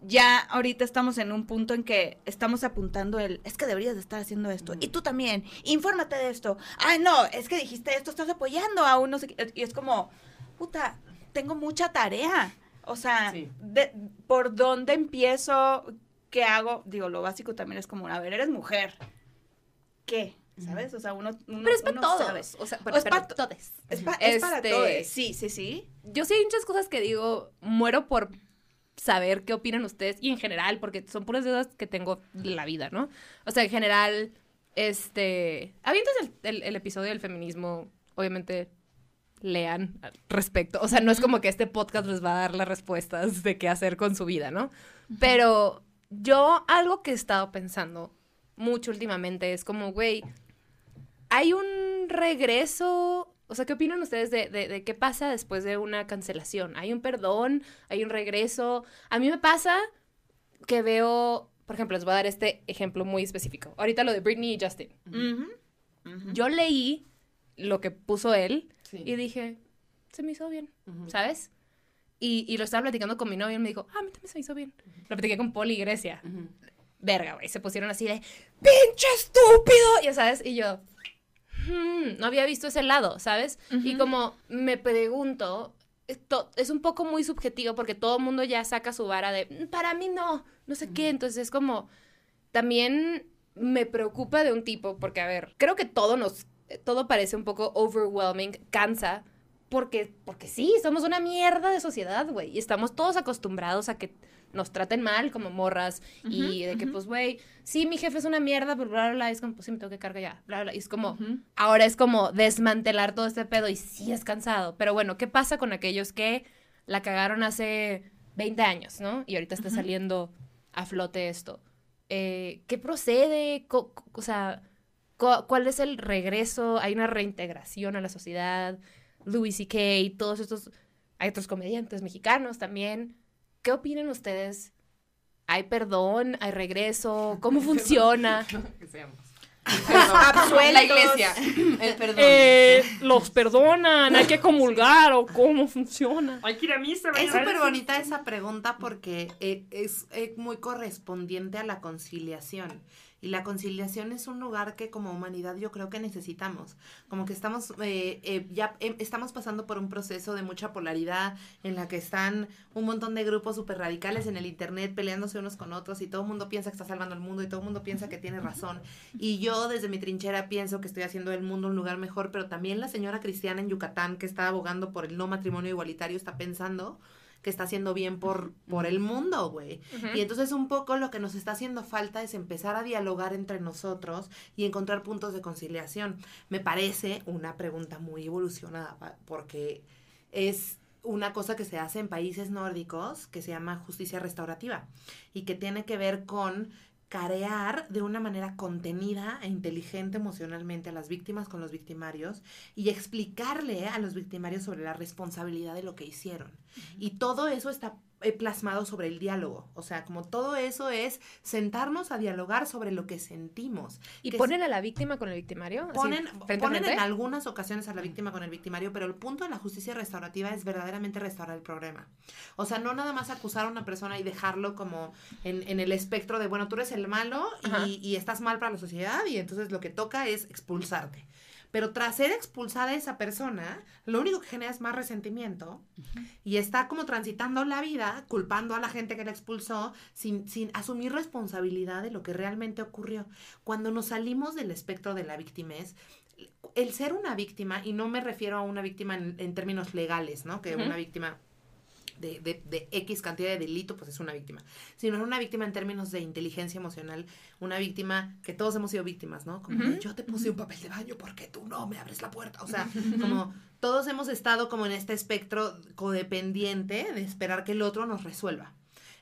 ya 0.03 0.39
ahorita 0.39 0.85
estamos 0.85 1.19
en 1.19 1.31
un 1.33 1.47
punto 1.47 1.75
en 1.75 1.85
que 1.85 2.19
estamos 2.25 2.65
apuntando 2.65 3.19
el, 3.19 3.41
es 3.45 3.57
que 3.57 3.67
deberías 3.67 3.95
de 3.95 4.01
estar 4.01 4.21
haciendo 4.21 4.51
esto, 4.51 4.75
y 4.81 4.89
tú 4.89 5.03
también, 5.03 5.45
infórmate 5.65 6.17
de 6.17 6.31
esto, 6.31 6.57
ay 6.79 6.99
no, 6.99 7.27
es 7.27 7.49
que 7.49 7.59
dijiste 7.59 7.95
esto, 7.95 8.11
estás 8.11 8.29
apoyando 8.29 8.85
a 8.87 8.99
uno, 8.99 9.19
y 9.55 9.63
es 9.63 9.73
como, 9.73 10.11
puta, 10.59 10.99
tengo 11.33 11.55
mucha 11.55 11.93
tarea, 11.93 12.55
o 12.83 12.97
sea, 12.97 13.31
Sí. 13.33 13.51
de- 13.61 13.93
¿por 14.27 14.55
dónde 14.55 14.95
empiezo? 14.95 15.85
¿Qué 16.31 16.45
hago? 16.45 16.83
Digo, 16.87 17.09
lo 17.09 17.23
básico 17.23 17.55
también 17.55 17.79
es 17.79 17.87
como, 17.87 18.09
a 18.09 18.21
ver, 18.21 18.33
eres 18.33 18.49
mujer, 18.51 18.95
¿qué? 20.07 20.37
¿Sabes? 20.59 20.93
O 20.93 21.01
sea, 21.01 21.15
uno, 21.15 21.31
uno 21.49 21.63
Pero 21.65 21.75
es 21.75 21.81
para 21.83 22.01
todos. 22.03 22.19
sabe. 22.27 22.41
O 22.59 22.67
sea, 22.67 22.79
O 22.81 22.85
para, 22.85 22.99
es 22.99 23.05
pa' 23.05 23.27
to- 23.27 23.35
todos. 23.35 23.51
Es, 23.89 24.03
pa- 24.03 24.13
es 24.21 24.41
para 24.43 24.57
Este- 24.59 24.71
todos. 24.71 25.07
Sí, 25.07 25.33
sí, 25.33 25.49
sí. 25.49 25.89
Yo 26.05 26.27
sí 26.27 26.35
hay 26.35 26.45
muchas 26.45 26.67
cosas 26.67 26.87
que 26.89 27.01
digo, 27.01 27.51
muero 27.63 28.09
por 28.09 28.29
saber 29.01 29.45
qué 29.45 29.55
opinan 29.55 29.85
ustedes 29.85 30.19
y 30.21 30.29
en 30.31 30.37
general, 30.39 30.79
porque 30.79 31.05
son 31.09 31.25
puras 31.25 31.45
dudas 31.45 31.69
que 31.79 31.87
tengo 31.87 32.21
de 32.35 32.51
la 32.51 32.67
vida, 32.67 32.91
¿no? 32.91 33.09
O 33.47 33.51
sea, 33.51 33.63
en 33.65 33.71
general, 33.71 34.33
este... 34.77 35.75
Avientas 35.83 36.13
el, 36.21 36.33
el- 36.57 36.63
el 36.63 36.77
episodio 36.77 37.09
del 37.09 37.21
feminismo, 37.21 37.91
obviamente 38.15 38.69
lean 39.41 39.99
al 40.03 40.13
respecto. 40.29 40.81
O 40.83 40.89
sea, 40.89 41.01
no 41.01 41.11
es 41.13 41.21
como 41.21 41.41
que 41.41 41.49
este 41.49 41.67
podcast 41.67 42.07
les 42.07 42.23
va 42.23 42.33
a 42.37 42.41
dar 42.43 42.55
las 42.55 42.69
respuestas 42.69 43.43
de 43.43 43.57
qué 43.57 43.71
hacer 43.71 43.97
con 43.97 44.15
su 44.15 44.27
vida, 44.27 44.51
¿no? 44.51 44.71
Pero 45.19 45.83
yo 46.11 46.63
algo 46.69 47.03
que 47.03 47.13
he 47.13 47.15
estado 47.15 47.51
pensando 47.53 48.15
mucho 48.57 48.91
últimamente 48.91 49.55
es 49.55 49.65
como, 49.65 49.93
güey, 49.93 50.23
hay 51.31 51.55
un 51.55 52.09
regreso, 52.09 53.35
o 53.51 53.55
sea, 53.55 53.67
¿qué 53.67 53.73
opinan 53.75 54.01
ustedes 54.01 54.31
de, 54.31 54.49
de- 54.49 54.69
de 54.69 54.85
qué 54.85 54.95
pasa 54.95 55.29
después 55.31 55.65
de 55.65 55.77
una 55.77 56.07
cancelación? 56.07 56.77
¿Hay 56.77 56.93
un 56.93 57.01
perdón? 57.03 57.63
¿Hay 57.89 58.03
un 58.05 58.11
regreso? 58.11 58.85
A 59.11 59.19
mí 59.19 59.29
me 59.29 59.39
pasa 59.39 59.77
que 60.67 60.83
veo, 60.83 61.51
por 61.67 61.75
ejemplo, 61.77 61.97
les 61.97 62.05
voy 62.05 62.13
a 62.13 62.17
dar 62.17 62.27
este 62.27 62.63
ejemplo 62.67 63.05
muy 63.05 63.23
específico. 63.23 63.75
Ahorita 63.77 64.05
lo 64.05 64.13
de 64.13 64.21
Britney 64.21 64.55
y 64.55 64.59
Justin. 64.61 64.89
Yo 66.33 66.49
leí 66.49 67.07
lo 67.57 67.81
que 67.81 67.91
puso 67.91 68.35
él 68.35 68.73
Sí. 68.83 69.03
y 69.05 69.15
dije, 69.17 69.59
se 70.13 70.23
me 70.23 70.33
hizo 70.33 70.49
bien. 70.49 70.71
¿sabes? 71.09 71.51
Y, 72.19 72.45
y 72.49 72.57
lo 72.59 72.65
estaba 72.65 72.83
platicando 72.83 73.17
con 73.17 73.29
mi 73.31 73.37
novio 73.37 73.57
y 73.57 73.59
me 73.59 73.69
dijo, 73.69 73.87
ah, 73.95 73.99
a 74.01 74.03
mí 74.03 74.11
también 74.11 74.29
se 74.29 74.39
me 74.39 74.41
hizo 74.41 74.55
bien. 74.55 74.73
Lo 75.09 75.17
platiqué 75.17 75.37
con 75.37 75.53
Poli 75.53 75.75
y 75.75 75.79
Grecia. 75.79 76.23
Verga, 76.99 77.35
güey. 77.35 77.49
Se 77.49 77.61
pusieron 77.61 77.89
así 77.91 78.05
de, 78.07 78.15
pinche 78.61 79.07
estúpido. 79.17 80.03
Ya 80.03 80.13
sabes, 80.13 80.43
y 80.45 80.55
yo, 80.55 80.81
"Hmm, 81.67 82.19
no 82.19 82.27
había 82.27 82.47
visto 82.47 82.67
ese 82.69 82.83
lado, 82.83 83.19
¿sabes? 83.19 83.59
Y 83.71 83.97
como 83.97 84.35
me 84.49 84.77
pregunto, 84.79 85.75
esto 86.09 86.51
es 86.57 86.71
un 86.71 86.81
poco 86.81 87.05
muy 87.05 87.23
subjetivo 87.25 87.75
porque 87.75 87.95
todo 87.95 88.17
el 88.19 88.23
mundo 88.25 88.43
ya 88.45 88.65
saca 88.65 88.93
su 88.93 89.07
vara 89.07 89.31
de, 89.33 89.47
"Mm, 89.47 89.67
para 89.69 89.95
mí 89.95 90.09
no, 90.09 90.45
no 90.67 90.75
sé 90.75 90.91
qué. 90.93 91.09
Entonces 91.09 91.39
es 91.39 91.51
como, 91.51 91.89
también 92.51 93.27
me 93.55 93.87
preocupa 93.87 94.43
de 94.45 94.53
un 94.53 94.65
tipo, 94.65 94.99
porque 94.99 95.21
a 95.21 95.27
ver, 95.27 95.55
creo 95.59 95.77
que 95.77 95.85
todo 95.85 96.17
nos, 96.17 96.47
todo 96.85 97.07
parece 97.07 97.37
un 97.37 97.45
poco 97.45 97.73
overwhelming, 97.75 98.53
cansa, 98.71 99.25
porque, 99.69 100.13
porque 100.25 100.49
sí, 100.49 100.75
somos 100.83 101.05
una 101.05 101.21
mierda 101.21 101.71
de 101.71 101.81
sociedad, 101.81 102.27
güey, 102.29 102.51
y 102.51 102.59
estamos 102.59 102.97
todos 102.97 103.17
acostumbrados 103.17 103.89
a 103.89 103.99
que 103.99 104.15
nos 104.53 104.73
traten 104.73 105.01
mal 105.03 105.31
como 105.31 105.51
morras 105.51 106.03
y 106.25 106.63
de 106.65 106.77
que, 106.77 106.87
pues, 106.93 107.07
güey, 107.07 107.39
sí, 107.63 107.87
mi 107.87 107.99
jefe 107.99 108.19
es 108.19 108.25
una 108.25 108.41
mierda, 108.41 108.77
pero 108.77 108.91
bla, 108.91 109.07
bla, 109.09 109.15
bla, 109.15 109.31
es 109.31 109.41
como, 109.41 109.55
pues 109.55 109.67
sí, 109.67 109.73
me 109.73 109.79
tengo 109.79 109.91
que 109.91 109.99
cargar 109.99 110.23
ya, 110.23 110.43
bla, 110.47 110.63
bla, 110.63 110.75
y 110.75 110.79
es 110.79 110.89
como, 110.89 111.17
ahora 111.57 111.85
es 111.85 111.97
como 111.97 112.33
desmantelar 112.33 113.15
todo 113.15 113.27
este 113.27 113.45
pedo 113.45 113.69
y 113.69 113.77
sí 113.77 114.13
es 114.13 114.25
cansado, 114.25 114.77
pero 114.77 114.93
bueno, 114.93 115.17
¿qué 115.17 115.27
pasa 115.29 115.57
con 115.59 115.73
aquellos 115.73 116.13
que 116.13 116.45
la 116.87 117.03
cagaron 117.03 117.43
hace 117.43 118.11
20 118.37 118.63
años, 118.63 119.01
¿no? 119.01 119.23
Y 119.27 119.35
ahorita 119.37 119.55
está 119.55 119.69
saliendo 119.71 120.33
a 120.73 120.87
flote 120.87 121.29
esto. 121.29 121.61
Eh, 122.09 122.63
¿Qué 122.67 122.79
procede? 122.79 123.67
Co- 123.69 123.95
o 124.13 124.23
sea, 124.23 124.63
cu- 125.17 125.47
¿cuál 125.47 125.67
es 125.69 125.79
el 125.79 125.97
regreso? 125.99 126.79
¿Hay 126.81 126.93
una 126.95 127.07
reintegración 127.07 127.95
a 127.95 128.01
la 128.01 128.09
sociedad? 128.09 128.79
Louis 129.25 129.57
C.K., 129.57 130.17
todos 130.19 130.41
estos... 130.41 130.71
Hay 131.19 131.29
otros 131.29 131.47
comediantes 131.47 132.03
mexicanos 132.03 132.59
también. 132.59 133.15
¿Qué 133.63 133.73
opinan 133.73 134.09
ustedes? 134.09 134.73
¿Hay 135.47 135.65
perdón? 135.65 136.37
¿Hay 136.41 136.51
regreso? 136.51 137.39
¿Cómo 137.43 137.61
funciona? 137.61 138.47
que 138.79 138.87
seamos. 138.87 139.19
Absueltos. 139.65 140.73
La 140.73 140.83
iglesia. 140.83 141.35
El 141.81 141.95
perdón. 141.97 142.17
Eh, 142.19 142.83
los 143.03 143.31
perdonan, 143.31 144.17
hay 144.17 144.27
que 144.27 144.41
comulgar 144.41 145.13
o 145.13 145.27
cómo 145.27 145.69
funciona. 145.69 146.41
Hay 146.43 146.57
que 146.57 146.67
ir 146.67 146.73
a 146.73 146.79
misa, 146.79 147.11
Es 147.11 147.31
súper 147.31 147.59
bonita 147.59 147.99
esa 147.99 148.25
pregunta 148.25 148.79
porque 148.79 149.31
eh, 149.41 149.67
es 149.71 150.07
eh, 150.13 150.35
muy 150.39 150.57
correspondiente 150.57 151.59
a 151.59 151.65
la 151.65 151.81
conciliación. 151.81 152.81
Y 153.21 153.29
la 153.29 153.45
conciliación 153.45 154.13
es 154.13 154.27
un 154.27 154.41
lugar 154.41 154.77
que 154.77 154.91
como 154.91 155.11
humanidad 155.11 155.57
yo 155.57 155.71
creo 155.71 155.91
que 155.91 156.01
necesitamos. 156.01 156.77
Como 157.09 157.27
que 157.27 157.33
estamos, 157.33 157.73
eh, 157.83 158.21
eh, 158.23 158.49
ya 158.53 158.77
eh, 158.81 158.97
estamos 158.99 159.33
pasando 159.33 159.67
por 159.67 159.79
un 159.79 159.89
proceso 159.89 160.35
de 160.35 160.43
mucha 160.43 160.73
polaridad 160.73 161.37
en 161.63 161.75
la 161.75 161.89
que 161.89 161.97
están 161.97 162.49
un 162.73 162.85
montón 162.85 163.15
de 163.15 163.25
grupos 163.25 163.57
súper 163.57 163.79
radicales 163.79 164.27
en 164.27 164.37
el 164.37 164.47
internet 164.47 164.95
peleándose 164.95 165.39
unos 165.39 165.57
con 165.57 165.73
otros 165.73 166.01
y 166.01 166.07
todo 166.07 166.23
el 166.23 166.29
mundo 166.29 166.49
piensa 166.49 166.71
que 166.71 166.77
está 166.77 166.87
salvando 166.87 167.15
el 167.15 167.21
mundo 167.21 167.43
y 167.43 167.47
todo 167.47 167.61
el 167.61 167.65
mundo 167.65 167.83
piensa 167.83 168.09
que 168.09 168.19
tiene 168.19 168.41
razón. 168.41 168.81
Y 169.19 169.39
yo 169.39 169.69
desde 169.69 169.89
mi 169.89 169.99
trinchera 169.99 170.49
pienso 170.49 170.81
que 170.81 170.87
estoy 170.87 171.03
haciendo 171.03 171.33
el 171.33 171.43
mundo 171.43 171.69
un 171.69 171.77
lugar 171.77 171.99
mejor, 171.99 172.31
pero 172.31 172.47
también 172.47 172.81
la 172.81 172.89
señora 172.89 173.21
cristiana 173.21 173.61
en 173.61 173.69
Yucatán 173.69 174.17
que 174.17 174.27
está 174.27 174.49
abogando 174.49 174.93
por 174.93 175.05
el 175.05 175.17
no 175.17 175.27
matrimonio 175.27 175.71
igualitario 175.71 176.17
está 176.17 176.37
pensando 176.37 176.99
que 177.43 177.51
está 177.51 177.65
haciendo 177.65 177.95
bien 177.95 178.21
por, 178.21 178.53
por 178.69 178.87
el 178.87 179.01
mundo, 179.01 179.51
güey. 179.51 179.81
Y 180.15 180.21
entonces 180.21 180.53
un 180.53 180.69
poco 180.69 180.97
lo 180.97 181.11
que 181.11 181.21
nos 181.21 181.35
está 181.35 181.53
haciendo 181.53 181.83
falta 181.85 182.23
es 182.23 182.35
empezar 182.35 182.77
a 182.77 182.83
dialogar 182.83 183.33
entre 183.33 183.61
nosotros 183.61 184.31
y 184.57 184.65
encontrar 184.65 185.03
puntos 185.03 185.33
de 185.33 185.41
conciliación. 185.41 186.19
Me 186.49 186.61
parece 186.61 187.23
una 187.27 187.57
pregunta 187.57 187.99
muy 187.99 188.27
evolucionada 188.27 188.97
porque 189.25 189.83
es 190.33 190.79
una 191.03 191.33
cosa 191.33 191.57
que 191.57 191.65
se 191.65 191.79
hace 191.79 191.99
en 191.99 192.09
países 192.09 192.51
nórdicos 192.51 193.27
que 193.27 193.43
se 193.43 193.53
llama 193.53 193.83
justicia 193.87 194.19
restaurativa 194.19 194.87
y 195.33 195.43
que 195.43 195.55
tiene 195.55 195.85
que 195.85 195.97
ver 195.97 196.27
con 196.27 196.71
carear 197.11 197.89
de 197.89 198.03
una 198.03 198.21
manera 198.21 198.55
contenida 198.55 199.41
e 199.43 199.49
inteligente 199.49 200.19
emocionalmente 200.19 200.91
a 200.91 200.93
las 200.93 201.09
víctimas 201.09 201.49
con 201.49 201.61
los 201.61 201.73
victimarios 201.73 202.43
y 202.77 202.89
explicarle 202.89 203.89
a 203.89 203.99
los 203.99 204.15
victimarios 204.15 204.63
sobre 204.63 204.85
la 204.85 204.95
responsabilidad 204.95 205.75
de 205.75 205.83
lo 205.83 205.97
que 205.97 206.07
hicieron. 206.07 206.53
Y 206.99 207.19
todo 207.19 207.49
eso 207.49 207.69
está 207.69 207.97
plasmado 208.39 208.85
sobre 208.85 209.09
el 209.09 209.19
diálogo. 209.19 209.69
O 209.75 209.83
sea, 209.83 210.05
como 210.05 210.25
todo 210.25 210.57
eso 210.57 210.91
es 210.91 211.21
sentarnos 211.43 212.11
a 212.13 212.19
dialogar 212.19 212.67
sobre 212.67 212.93
lo 212.93 213.07
que 213.07 213.19
sentimos. 213.19 214.01
¿Y 214.23 214.31
Que 214.31 214.39
ponen 214.39 214.63
a 214.63 214.69
la 214.69 214.81
víctima 214.81 215.17
con 215.17 215.29
el 215.29 215.37
victimario? 215.37 215.85
Así, 215.85 215.93
Ponen, 215.95 216.27
frente 216.27 216.59
ponen 216.59 216.83
frente? 216.83 216.93
en 216.93 216.99
algunas 217.01 217.47
ocasiones 217.47 217.89
a 217.89 217.95
la 217.95 218.03
víctima 218.03 218.33
con 218.33 218.43
el 218.43 218.51
victimario, 218.51 218.93
pero 218.93 219.07
el 219.07 219.15
punto 219.15 219.45
de 219.45 219.51
la 219.51 219.59
justicia 219.59 219.95
restaurativa 219.95 220.51
es 220.51 220.65
verdaderamente 220.65 221.19
restaurar 221.19 221.57
el 221.57 221.63
problema. 221.63 222.07
O 222.57 222.67
sea, 222.67 222.79
no 222.79 222.95
nada 222.95 223.13
más 223.13 223.31
acusar 223.31 223.67
a 223.67 223.69
una 223.69 223.85
persona 223.85 224.19
y 224.19 224.23
dejarlo 224.23 224.75
como 224.75 225.13
en, 225.45 225.67
en 225.69 225.81
el 225.81 225.93
espectro 225.93 226.39
de, 226.39 226.47
bueno, 226.47 226.69
tú 226.69 226.77
eres 226.77 226.93
el 226.93 227.09
malo 227.09 227.49
y 227.87 228.17
estás 228.17 228.41
mal 228.41 228.59
para 228.59 228.73
la 228.73 228.79
sociedad 228.79 229.25
y 229.27 229.39
entonces 229.39 229.71
lo 229.73 229.81
que 229.81 229.91
toca 229.91 230.29
es 230.29 230.45
expulsarte. 230.45 231.27
Pero 231.71 231.93
tras 231.93 232.17
ser 232.17 232.31
expulsada 232.33 232.95
esa 232.95 233.19
persona, 233.19 233.83
lo 234.05 234.21
único 234.21 234.41
que 234.41 234.49
genera 234.49 234.73
es 234.73 234.81
más 234.81 234.95
resentimiento 234.95 235.81
y 236.45 236.57
está 236.57 236.89
como 236.89 237.07
transitando 237.07 237.65
la 237.65 237.81
vida 237.81 238.25
culpando 238.29 238.75
a 238.75 238.81
la 238.81 238.89
gente 238.89 239.17
que 239.17 239.25
la 239.25 239.31
expulsó 239.31 239.93
sin, 240.13 240.49
sin 240.49 240.71
asumir 240.75 241.13
responsabilidad 241.13 242.03
de 242.03 242.11
lo 242.11 242.23
que 242.23 242.33
realmente 242.33 242.83
ocurrió. 242.83 243.27
Cuando 243.65 243.91
nos 243.91 244.07
salimos 244.07 244.55
del 244.55 244.71
espectro 244.71 245.15
de 245.15 245.25
la 245.25 245.37
victimez, 245.37 245.95
el 246.75 246.93
ser 246.93 247.13
una 247.13 247.35
víctima, 247.35 247.83
y 247.85 247.93
no 247.93 248.09
me 248.09 248.21
refiero 248.21 248.57
a 248.57 248.63
una 248.63 248.83
víctima 248.83 249.17
en, 249.17 249.35
en 249.39 249.55
términos 249.55 249.95
legales, 249.95 250.47
¿no? 250.47 250.63
Que 250.63 250.77
una 250.77 250.97
víctima 250.97 251.39
de, 252.21 252.41
de, 252.41 252.63
de 252.67 252.89
X 252.93 253.23
cantidad 253.23 253.49
de 253.49 253.59
delito, 253.59 253.97
pues 253.97 254.11
es 254.11 254.21
una 254.21 254.33
víctima. 254.33 254.63
Sino 254.97 255.23
una 255.23 255.39
víctima 255.39 255.65
en 255.65 255.73
términos 255.73 256.11
de 256.11 256.21
inteligencia 256.21 256.79
emocional, 256.79 257.27
una 257.59 257.79
víctima 257.79 258.37
que 258.43 258.53
todos 258.53 258.77
hemos 258.77 258.91
sido 258.91 259.05
víctimas, 259.05 259.47
¿no? 259.47 259.63
Como 259.63 259.79
Ujú. 259.83 259.99
yo 259.99 260.15
te 260.15 260.23
puse 260.23 260.51
un 260.51 260.57
papel 260.57 260.81
de 260.81 260.89
baño 260.89 261.17
porque 261.19 261.47
tú 261.47 261.67
no 261.67 261.87
me 261.87 261.99
abres 261.99 262.23
la 262.23 262.31
puerta. 262.31 262.63
O 262.63 262.67
sea, 262.67 262.89
como 263.21 263.53
todos 263.81 264.07
hemos 264.07 264.29
estado 264.29 264.69
como 264.69 264.87
en 264.87 264.93
este 264.93 265.13
espectro 265.13 265.77
codependiente 265.95 267.13
de 267.13 267.23
esperar 267.23 267.65
que 267.65 267.73
el 267.73 267.83
otro 267.83 268.07
nos 268.07 268.25
resuelva. 268.25 268.73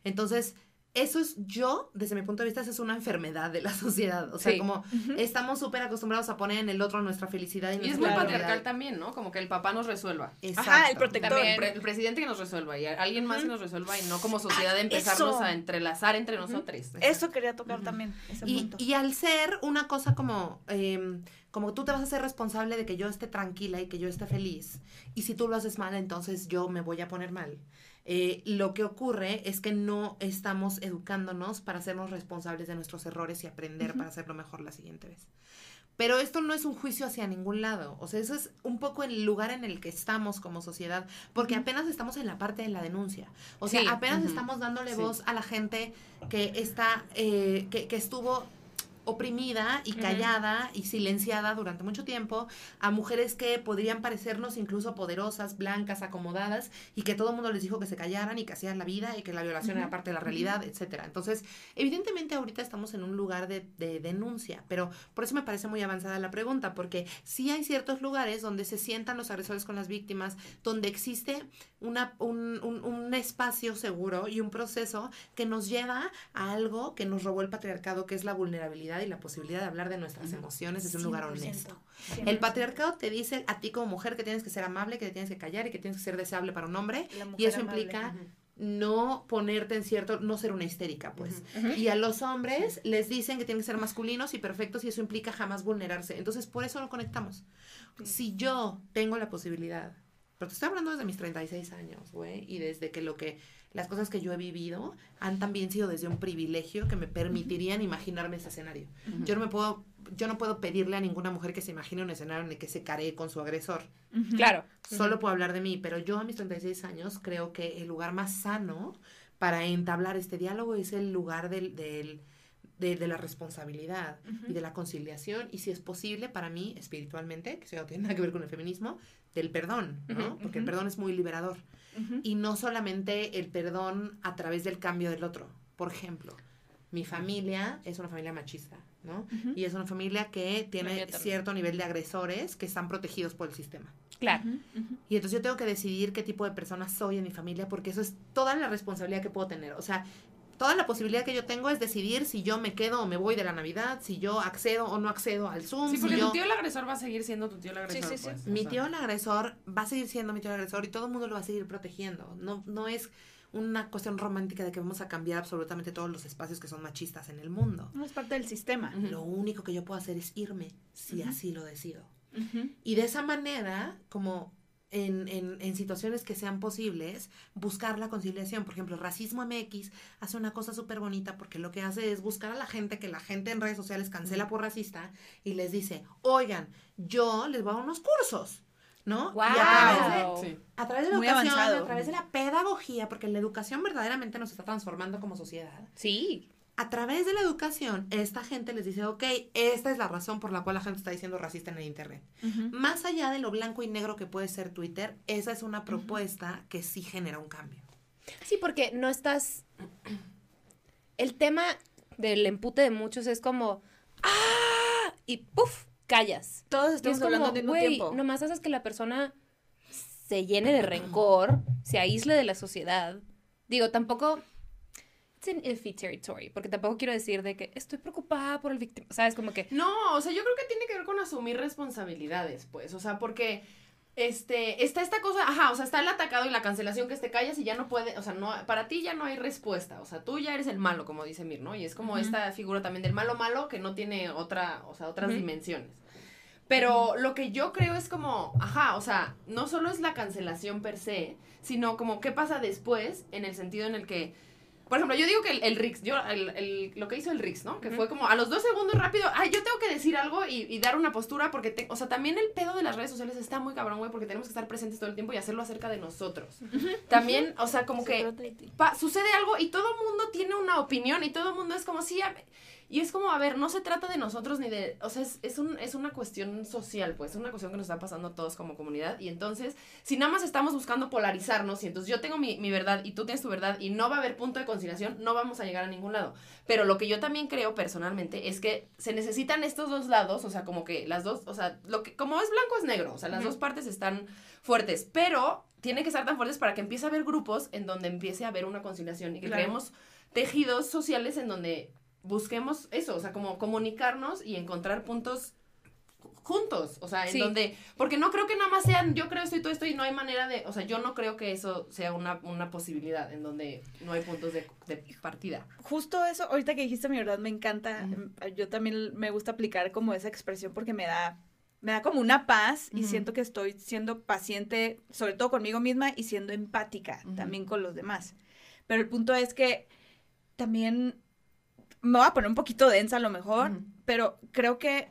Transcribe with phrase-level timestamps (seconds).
[0.04, 0.54] Entonces,
[1.02, 4.32] eso es yo, desde mi punto de vista, eso es una enfermedad de la sociedad.
[4.34, 4.58] O sea, Sí.
[4.58, 4.84] como
[5.16, 8.62] estamos súper acostumbrados a poner en el otro nuestra felicidad y, Y es muy patriarcal
[8.62, 9.12] también, ¿no?
[9.12, 10.32] Como que el papá nos resuelva.
[10.42, 10.70] Exacto.
[10.70, 11.30] Ajá, el protector.
[11.32, 14.18] También, pre- el presidente que nos resuelva y alguien más que nos resuelva y no
[14.20, 15.42] como sociedad empezarnos eso.
[15.42, 16.92] a entrelazar entre nosotros.
[17.00, 18.76] Eso quería tocar también, ese Y, punto.
[18.80, 22.84] y al ser una cosa como, em, como tú te vas a ser responsable de
[22.86, 24.80] que yo esté tranquila y que yo esté feliz,
[25.14, 27.58] y si tú lo haces mal, entonces yo me voy a poner mal.
[28.10, 33.44] Eh, lo que ocurre es que no estamos educándonos para hacernos responsables de nuestros errores
[33.44, 35.26] y aprender para hacerlo mejor la siguiente vez.
[35.98, 37.96] Pero esto no es un juicio hacia ningún lado.
[38.00, 41.54] O sea, eso es un poco el lugar en el que estamos como sociedad, porque
[41.54, 43.28] apenas estamos en la parte de la denuncia.
[43.58, 43.86] O sea, Sí.
[43.90, 45.00] apenas estamos dándole Sí.
[45.02, 45.92] voz a la gente
[46.30, 48.46] que está, eh, que, que estuvo
[49.08, 52.46] oprimida y callada y silenciada durante mucho tiempo,
[52.80, 57.62] a mujeres que podrían parecernos incluso poderosas, blancas, acomodadas, y que todo el mundo les
[57.62, 60.10] dijo que se callaran y que hacían la vida y que la violación era parte
[60.10, 61.04] de la realidad, etcétera.
[61.04, 61.44] Entonces,
[61.76, 65.82] evidentemente ahorita estamos en un lugar de, de denuncia, pero por eso me parece muy
[65.82, 69.88] avanzada la pregunta, porque sí hay ciertos lugares donde se sientan los agresores con las
[69.88, 71.44] víctimas, donde existe
[71.80, 77.06] una, un, un- un espacio seguro y un proceso que nos lleva a algo que
[77.06, 80.32] nos robó el patriarcado, que es la vulnerabilidad y la posibilidad de hablar de nuestras
[80.32, 81.80] emociones desde un lugar 100%, honesto.
[82.16, 82.28] 100%.
[82.28, 85.12] El patriarcado te dice a ti como mujer que tienes que ser amable, que te
[85.12, 87.08] tienes que callar y que tienes que ser deseable para un hombre.
[87.36, 87.82] Y eso amable.
[87.82, 88.14] implica
[88.58, 91.42] no ponerte en cierto, no ser una histérica, pues.
[91.76, 95.00] Y a los hombres les dicen que tienen que ser masculinos y perfectos y eso
[95.00, 96.18] implica jamás vulnerarse.
[96.18, 97.44] Entonces, por eso no conectamos.
[98.04, 99.96] Si yo tengo la posibilidad,
[100.38, 103.38] pero te estoy hablando desde mis 36 años, güey, y desde que lo que,
[103.72, 107.82] las cosas que yo he vivido han también sido desde un privilegio que me permitirían
[107.82, 108.86] imaginarme ese escenario.
[109.24, 109.84] Yo no me puedo,
[110.16, 112.68] yo no puedo pedirle a ninguna mujer que se imagine un escenario en el que
[112.68, 113.82] se caree con su agresor.
[114.36, 114.64] Claro.
[114.88, 118.12] Solo puedo hablar de mí, pero yo a mis 36 años creo que el lugar
[118.14, 118.94] más sano
[119.38, 122.20] para entablar este diálogo es el lugar del, del-
[122.78, 124.18] de, de la responsabilidad
[124.48, 128.04] y de la conciliación y si es posible para mí espiritualmente, que eso no tiene
[128.04, 128.98] nada que ver con el feminismo,
[129.34, 130.38] del perdón, ¿no?
[130.38, 131.58] Porque el perdón es muy liberador
[132.22, 135.48] y no solamente el perdón a través del cambio del otro.
[135.76, 136.36] Por ejemplo,
[136.90, 139.26] mi familia es una familia machista, ¿no?
[139.54, 143.54] Y es una familia que tiene cierto nivel de agresores que están protegidos por el
[143.54, 143.92] sistema.
[144.18, 144.44] Claro.
[145.08, 147.90] Y entonces yo tengo que decidir qué tipo de persona soy en mi familia porque
[147.90, 149.72] eso es toda la responsabilidad que puedo tener.
[149.74, 150.04] O sea,
[150.58, 153.36] toda la posibilidad que yo tengo es decidir si yo me quedo o me voy
[153.36, 155.90] de la Navidad, si yo accedo o no accedo al Zoom.
[155.90, 156.26] Sí, si porque yo...
[156.26, 158.10] tu tío el agresor va a seguir siendo tu tío el agresor.
[158.10, 158.24] sí, sí.
[158.24, 160.88] pues, o Mi tío el agresor va a seguir siendo mi tío el agresor y
[160.88, 162.36] todo el mundo lo va a seguir protegiendo.
[162.40, 163.08] No, no es
[163.52, 167.28] una cuestión romántica de que vamos a cambiar absolutamente todos los espacios que son machistas
[167.28, 167.90] en el mundo.
[167.94, 168.94] No es parte del sistema.
[168.94, 172.04] Lo único que yo puedo hacer es irme, si así lo decido.
[172.84, 174.52] Y de esa manera, como
[174.90, 178.64] en, en, en situaciones que sean posibles, buscar la conciliación.
[178.64, 179.90] Por ejemplo, Racismo MX
[180.20, 183.08] hace una cosa súper bonita porque lo que hace es buscar a la gente que
[183.08, 185.12] la gente en redes sociales cancela por racista
[185.44, 188.62] y les dice, oigan, yo les voy a dar unos cursos,
[189.04, 189.32] ¿no?
[189.34, 190.42] Y a través de, Wow.
[190.42, 190.58] Sí.
[190.76, 191.82] a través de la Muy educación, avanzado.
[191.82, 195.88] a través de la pedagogía, porque la educación verdaderamente nos está transformando como sociedad.
[195.94, 196.50] Sí.
[196.78, 200.52] A través de la educación, esta gente les dice, ok, esta es la razón por
[200.52, 202.22] la cual la gente está diciendo racista en el Internet.
[202.70, 206.64] Más allá de lo blanco y negro que puede ser Twitter, esa es una propuesta
[206.68, 207.82] que sí genera un cambio.
[208.44, 209.64] Sí, porque no estás.
[211.16, 211.64] El tema
[212.16, 213.82] del empute de muchos es como.
[214.22, 215.14] ¡Ah!
[215.26, 215.88] Y ¡puf!
[216.08, 216.64] callas.
[216.68, 218.12] Todos estamos es hablando mismo güey, tiempo.
[218.14, 219.34] nomás haces que la persona
[220.26, 223.20] se llene de rencor, se aísle de la sociedad.
[223.68, 224.40] Digo, tampoco.
[225.38, 229.06] It's an iffy territory, porque tampoco quiero decir de que estoy preocupada por el víctima.
[229.10, 229.36] ¿Sabes?
[229.36, 229.68] Como que.
[229.70, 232.92] No, o sea, yo creo que tiene que ver con asumir responsabilidades, pues.
[232.92, 233.62] O sea, porque
[234.16, 237.30] este, está esta cosa, ajá, o sea, está el atacado y la cancelación que te
[237.30, 240.00] callas y ya no puede, o sea, no, para ti ya no hay respuesta.
[240.00, 241.76] O sea, tú ya eres el malo, como dice Mir, ¿no?
[241.76, 245.08] Y es como esta figura también del malo malo que no tiene otra, o sea,
[245.08, 245.92] otras dimensiones.
[246.66, 250.82] Pero lo que yo creo es como, ajá, o sea, no solo es la cancelación
[250.82, 254.34] per se, sino como qué pasa después en el sentido en el que,
[254.88, 257.38] por ejemplo, yo digo que el, el Rix, yo, el, el- lo que hizo el
[257.38, 257.80] Rix, ¿no?
[257.80, 260.62] Que fue como a los dos segundos rápido, ay, yo tengo que decir algo y,
[260.68, 263.36] y dar una postura porque, te- o sea, también el pedo de las redes sociales
[263.36, 265.88] está muy cabrón, güey, porque tenemos que estar presentes todo el tiempo y hacerlo acerca
[265.88, 266.58] de nosotros.
[267.08, 268.22] También, o sea, como Se que
[268.76, 271.84] pa- sucede algo y todo el mundo tiene una opinión y todo el mundo es
[271.84, 272.34] como, sí, a-
[272.90, 275.38] y es como, a ver, no se trata de nosotros ni de, o sea, es,
[275.42, 278.34] es, un, es una cuestión social, pues, es una cuestión que nos está pasando a
[278.34, 282.38] todos como comunidad y entonces, si nada más estamos buscando polarizarnos y entonces yo tengo
[282.38, 284.64] mi, mi verdad y tú tienes tu verdad y no va a haber punto de
[284.66, 286.32] conciliación, no vamos a llegar a ningún lado.
[286.66, 290.50] Pero lo que yo también creo personalmente es que se necesitan estos dos lados, o
[290.50, 293.18] sea, como que las dos, o sea, lo que, como es blanco es negro, o
[293.18, 294.26] sea, las dos partes están
[294.62, 298.08] fuertes, pero tiene que estar tan fuertes para que empiece a haber grupos en donde
[298.08, 299.62] empiece a haber una conciliación y que Claro.
[299.62, 299.92] creemos
[300.32, 305.54] tejidos sociales en donde busquemos eso, o sea, como comunicarnos y encontrar puntos
[306.22, 307.38] ju- juntos, o sea, en Sí.
[307.38, 309.94] donde, porque no creo que nada más sean yo creo esto y todo esto y
[309.94, 313.32] no hay manera de, o sea, yo no creo que eso sea una, una posibilidad
[313.32, 315.66] en donde no hay puntos de, de partida.
[315.82, 318.06] Justo eso, ahorita que dijiste mi verdad, me encanta.
[318.56, 321.38] Yo también me gusta aplicar como esa expresión porque me da,
[321.80, 326.12] me da como una paz y siento que estoy siendo paciente, sobre todo conmigo misma
[326.16, 328.34] y siendo empática también con los demás.
[328.88, 329.86] Pero el punto es que
[330.56, 331.20] también
[332.00, 335.08] me voy a poner un poquito densa a lo mejor, pero creo que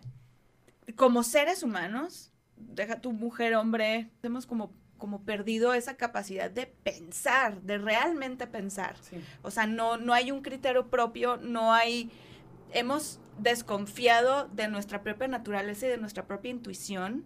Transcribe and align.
como 0.95 1.23
seres 1.23 1.63
humanos, 1.63 2.31
deja 2.55 3.01
tu 3.01 3.11
mujer, 3.11 3.55
hombre, 3.55 4.09
hemos 4.23 4.45
como, 4.45 4.71
como 4.97 5.23
perdido 5.23 5.73
esa 5.73 5.97
capacidad 5.97 6.49
de 6.49 6.65
pensar, 6.65 7.61
de 7.61 7.77
realmente 7.77 8.47
pensar. 8.47 8.95
Sí. 9.01 9.17
O 9.41 9.51
sea, 9.51 9.67
no, 9.67 9.97
no 9.97 10.13
hay 10.13 10.31
un 10.31 10.41
criterio 10.41 10.87
propio, 10.89 11.37
no 11.37 11.73
hay... 11.73 12.11
Hemos 12.73 13.19
desconfiado 13.39 14.47
de 14.49 14.67
nuestra 14.67 15.03
propia 15.03 15.27
naturaleza 15.27 15.85
y 15.85 15.89
de 15.89 15.97
nuestra 15.97 16.25
propia 16.25 16.51
intuición 16.51 17.25